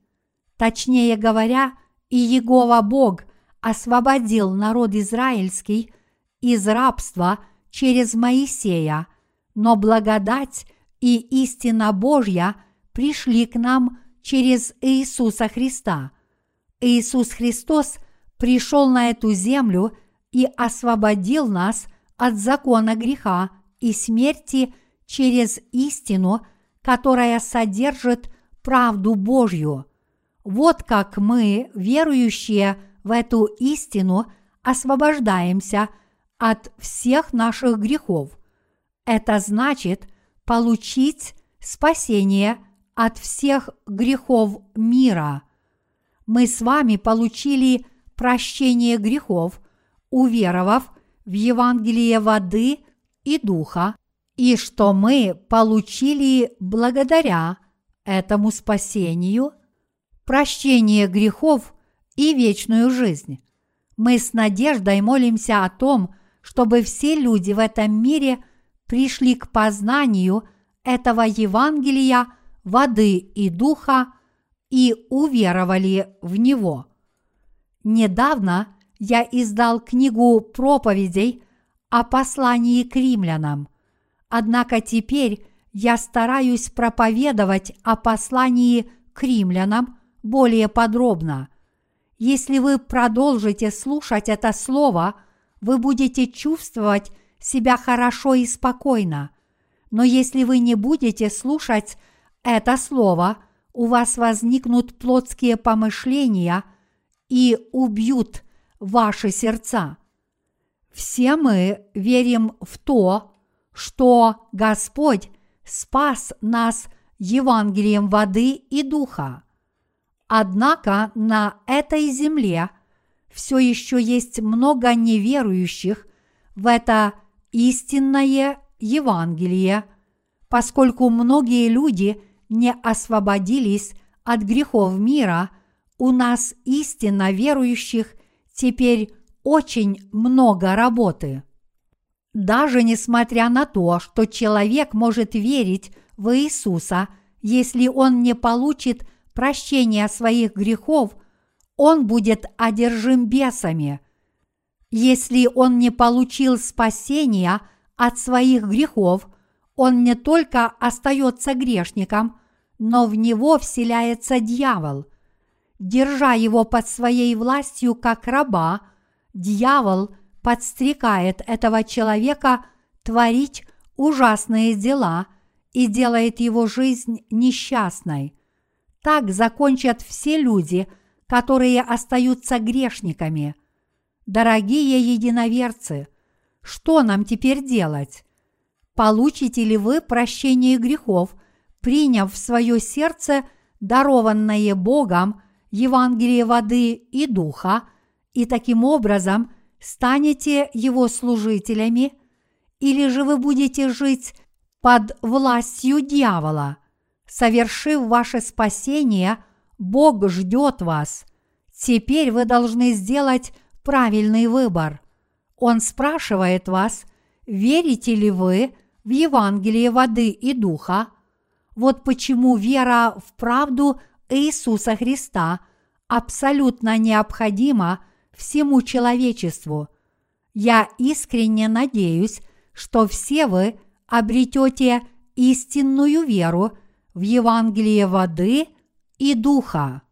Точнее 0.56 1.18
говоря, 1.18 1.74
и 2.10 2.16
Егова 2.16 2.82
Бог 2.82 3.24
освободил 3.60 4.50
народ 4.50 4.94
израильский 4.94 5.92
из 6.40 6.66
рабства 6.66 7.38
через 7.70 8.14
Моисея, 8.14 9.06
но 9.54 9.76
благодать 9.76 10.66
и 11.00 11.16
истина 11.42 11.92
Божья 11.92 12.56
пришли 12.92 13.46
к 13.46 13.54
нам 13.54 13.98
через 14.22 14.74
Иисуса 14.80 15.48
Христа. 15.48 16.10
Иисус 16.80 17.30
Христос 17.30 17.96
пришел 18.36 18.88
на 18.88 19.10
эту 19.10 19.32
землю 19.32 19.96
и 20.32 20.46
освободил 20.56 21.46
нас 21.46 21.86
от 22.16 22.34
закона 22.34 22.96
греха 22.96 23.50
и 23.80 23.92
смерти 23.92 24.74
через 25.06 25.60
истину, 25.72 26.46
которая 26.82 27.38
содержит 27.40 28.30
правду 28.62 29.14
Божью. 29.14 29.89
Вот 30.50 30.82
как 30.82 31.16
мы, 31.16 31.70
верующие 31.76 32.76
в 33.04 33.12
эту 33.12 33.44
истину, 33.44 34.26
освобождаемся 34.64 35.90
от 36.38 36.72
всех 36.76 37.32
наших 37.32 37.78
грехов. 37.78 38.36
Это 39.06 39.38
значит 39.38 40.08
получить 40.44 41.36
спасение 41.60 42.58
от 42.96 43.16
всех 43.16 43.70
грехов 43.86 44.60
мира. 44.74 45.44
Мы 46.26 46.48
с 46.48 46.60
вами 46.60 46.96
получили 46.96 47.86
прощение 48.16 48.96
грехов, 48.96 49.60
уверовав 50.10 50.90
в 51.26 51.32
Евангелие 51.32 52.18
воды 52.18 52.80
и 53.22 53.38
духа, 53.38 53.94
и 54.34 54.56
что 54.56 54.94
мы 54.94 55.40
получили 55.48 56.56
благодаря 56.58 57.58
этому 58.04 58.50
спасению– 58.50 59.52
прощение 60.30 61.08
грехов 61.08 61.74
и 62.14 62.34
вечную 62.34 62.88
жизнь. 62.88 63.40
Мы 63.96 64.16
с 64.16 64.32
надеждой 64.32 65.00
молимся 65.00 65.64
о 65.64 65.70
том, 65.70 66.14
чтобы 66.40 66.82
все 66.82 67.16
люди 67.16 67.50
в 67.52 67.58
этом 67.58 68.00
мире 68.00 68.38
пришли 68.86 69.34
к 69.34 69.50
познанию 69.50 70.44
этого 70.84 71.22
Евангелия 71.22 72.28
воды 72.62 73.16
и 73.16 73.50
духа 73.50 74.12
и 74.70 74.94
уверовали 75.10 76.14
в 76.22 76.36
него. 76.36 76.86
Недавно 77.82 78.68
я 79.00 79.26
издал 79.32 79.80
книгу 79.80 80.40
проповедей 80.42 81.42
о 81.88 82.04
послании 82.04 82.84
к 82.84 82.94
римлянам, 82.94 83.68
однако 84.28 84.80
теперь 84.80 85.44
я 85.72 85.96
стараюсь 85.96 86.70
проповедовать 86.70 87.72
о 87.82 87.96
послании 87.96 88.88
к 89.12 89.24
римлянам 89.24 89.96
более 90.22 90.68
подробно. 90.68 91.48
Если 92.18 92.58
вы 92.58 92.78
продолжите 92.78 93.70
слушать 93.70 94.28
это 94.28 94.52
слово, 94.52 95.14
вы 95.60 95.78
будете 95.78 96.26
чувствовать 96.26 97.10
себя 97.38 97.76
хорошо 97.76 98.34
и 98.34 98.46
спокойно. 98.46 99.30
Но 99.90 100.02
если 100.02 100.44
вы 100.44 100.58
не 100.58 100.74
будете 100.74 101.30
слушать 101.30 101.96
это 102.42 102.76
слово, 102.76 103.38
у 103.72 103.86
вас 103.86 104.16
возникнут 104.16 104.98
плотские 104.98 105.56
помышления 105.56 106.64
и 107.28 107.58
убьют 107.72 108.42
ваши 108.78 109.30
сердца. 109.30 109.96
Все 110.92 111.36
мы 111.36 111.86
верим 111.94 112.56
в 112.60 112.78
то, 112.78 113.32
что 113.72 114.48
Господь 114.52 115.30
спас 115.64 116.32
нас 116.40 116.86
Евангелием 117.18 118.08
воды 118.08 118.52
и 118.52 118.82
духа. 118.82 119.44
Однако 120.32 121.10
на 121.16 121.56
этой 121.66 122.08
земле 122.12 122.70
все 123.32 123.58
еще 123.58 124.00
есть 124.00 124.40
много 124.40 124.94
неверующих 124.94 126.06
в 126.54 126.68
это 126.68 127.14
истинное 127.50 128.58
Евангелие, 128.78 129.86
поскольку 130.48 131.10
многие 131.10 131.68
люди 131.68 132.22
не 132.48 132.72
освободились 132.72 133.94
от 134.22 134.42
грехов 134.42 134.96
мира, 135.00 135.50
у 135.98 136.12
нас 136.12 136.54
истинно 136.64 137.32
верующих 137.32 138.14
теперь 138.54 139.12
очень 139.42 140.08
много 140.12 140.76
работы. 140.76 141.42
Даже 142.34 142.84
несмотря 142.84 143.48
на 143.48 143.66
то, 143.66 143.98
что 143.98 144.26
человек 144.26 144.94
может 144.94 145.34
верить 145.34 145.90
в 146.16 146.32
Иисуса 146.36 147.08
если 147.42 147.88
он 147.88 148.22
не 148.22 148.34
получит 148.34 149.06
прощения 149.40 150.06
своих 150.08 150.54
грехов, 150.54 151.16
он 151.78 152.06
будет 152.06 152.44
одержим 152.58 153.24
бесами. 153.24 154.00
Если 154.90 155.48
он 155.54 155.78
не 155.78 155.90
получил 155.90 156.58
спасения 156.58 157.62
от 157.96 158.18
своих 158.18 158.64
грехов, 158.64 159.26
он 159.76 160.04
не 160.04 160.14
только 160.14 160.66
остается 160.66 161.54
грешником, 161.54 162.38
но 162.78 163.06
в 163.06 163.14
него 163.14 163.58
вселяется 163.58 164.40
дьявол. 164.40 165.06
Держа 165.78 166.34
его 166.34 166.64
под 166.64 166.86
своей 166.86 167.34
властью 167.34 167.94
как 167.94 168.26
раба, 168.26 168.82
дьявол 169.32 170.10
подстрекает 170.42 171.40
этого 171.46 171.82
человека 171.82 172.66
творить 173.02 173.64
ужасные 173.96 174.74
дела 174.74 175.28
и 175.72 175.86
делает 175.86 176.40
его 176.40 176.66
жизнь 176.66 177.24
несчастной. 177.30 178.34
Так 179.02 179.30
закончат 179.30 180.02
все 180.02 180.38
люди, 180.38 180.86
которые 181.26 181.80
остаются 181.80 182.58
грешниками. 182.58 183.54
Дорогие 184.26 185.00
единоверцы, 185.00 186.08
что 186.62 187.02
нам 187.02 187.24
теперь 187.24 187.64
делать? 187.66 188.24
Получите 188.94 189.64
ли 189.64 189.76
вы 189.76 190.00
прощение 190.00 190.76
грехов, 190.76 191.34
приняв 191.80 192.32
в 192.32 192.36
свое 192.36 192.78
сердце 192.78 193.44
дарованное 193.80 194.74
Богом 194.74 195.40
Евангелие 195.70 196.44
воды 196.44 196.92
и 196.92 197.26
духа, 197.26 197.84
и 198.34 198.44
таким 198.44 198.84
образом 198.84 199.52
станете 199.80 200.68
его 200.74 201.08
служителями, 201.08 202.12
или 202.78 203.08
же 203.08 203.24
вы 203.24 203.38
будете 203.38 203.88
жить 203.88 204.34
под 204.80 205.16
властью 205.22 206.02
дьявола. 206.02 206.76
Совершив 207.30 208.08
ваше 208.08 208.40
спасение, 208.40 209.38
Бог 209.78 210.28
ждет 210.28 210.82
вас. 210.82 211.24
Теперь 211.72 212.32
вы 212.32 212.44
должны 212.44 212.92
сделать 212.92 213.52
правильный 213.84 214.48
выбор. 214.48 215.00
Он 215.56 215.80
спрашивает 215.80 216.66
вас, 216.66 217.04
верите 217.46 218.16
ли 218.16 218.32
вы 218.32 218.74
в 219.04 219.10
Евангелие 219.10 219.92
воды 219.92 220.30
и 220.30 220.54
духа. 220.54 221.06
Вот 221.76 222.02
почему 222.02 222.56
вера 222.56 223.14
в 223.24 223.32
правду 223.34 224.00
Иисуса 224.28 224.96
Христа 224.96 225.60
абсолютно 226.08 226.98
необходима 226.98 228.00
всему 228.36 228.82
человечеству. 228.82 229.86
Я 230.52 230.88
искренне 230.98 231.68
надеюсь, 231.68 232.40
что 232.72 233.06
все 233.06 233.46
вы 233.46 233.78
обретете 234.08 235.02
истинную 235.36 236.26
веру 236.26 236.76
в 237.14 237.20
Евангелие 237.20 238.06
воды 238.06 238.68
и 239.18 239.34
духа. 239.34 240.02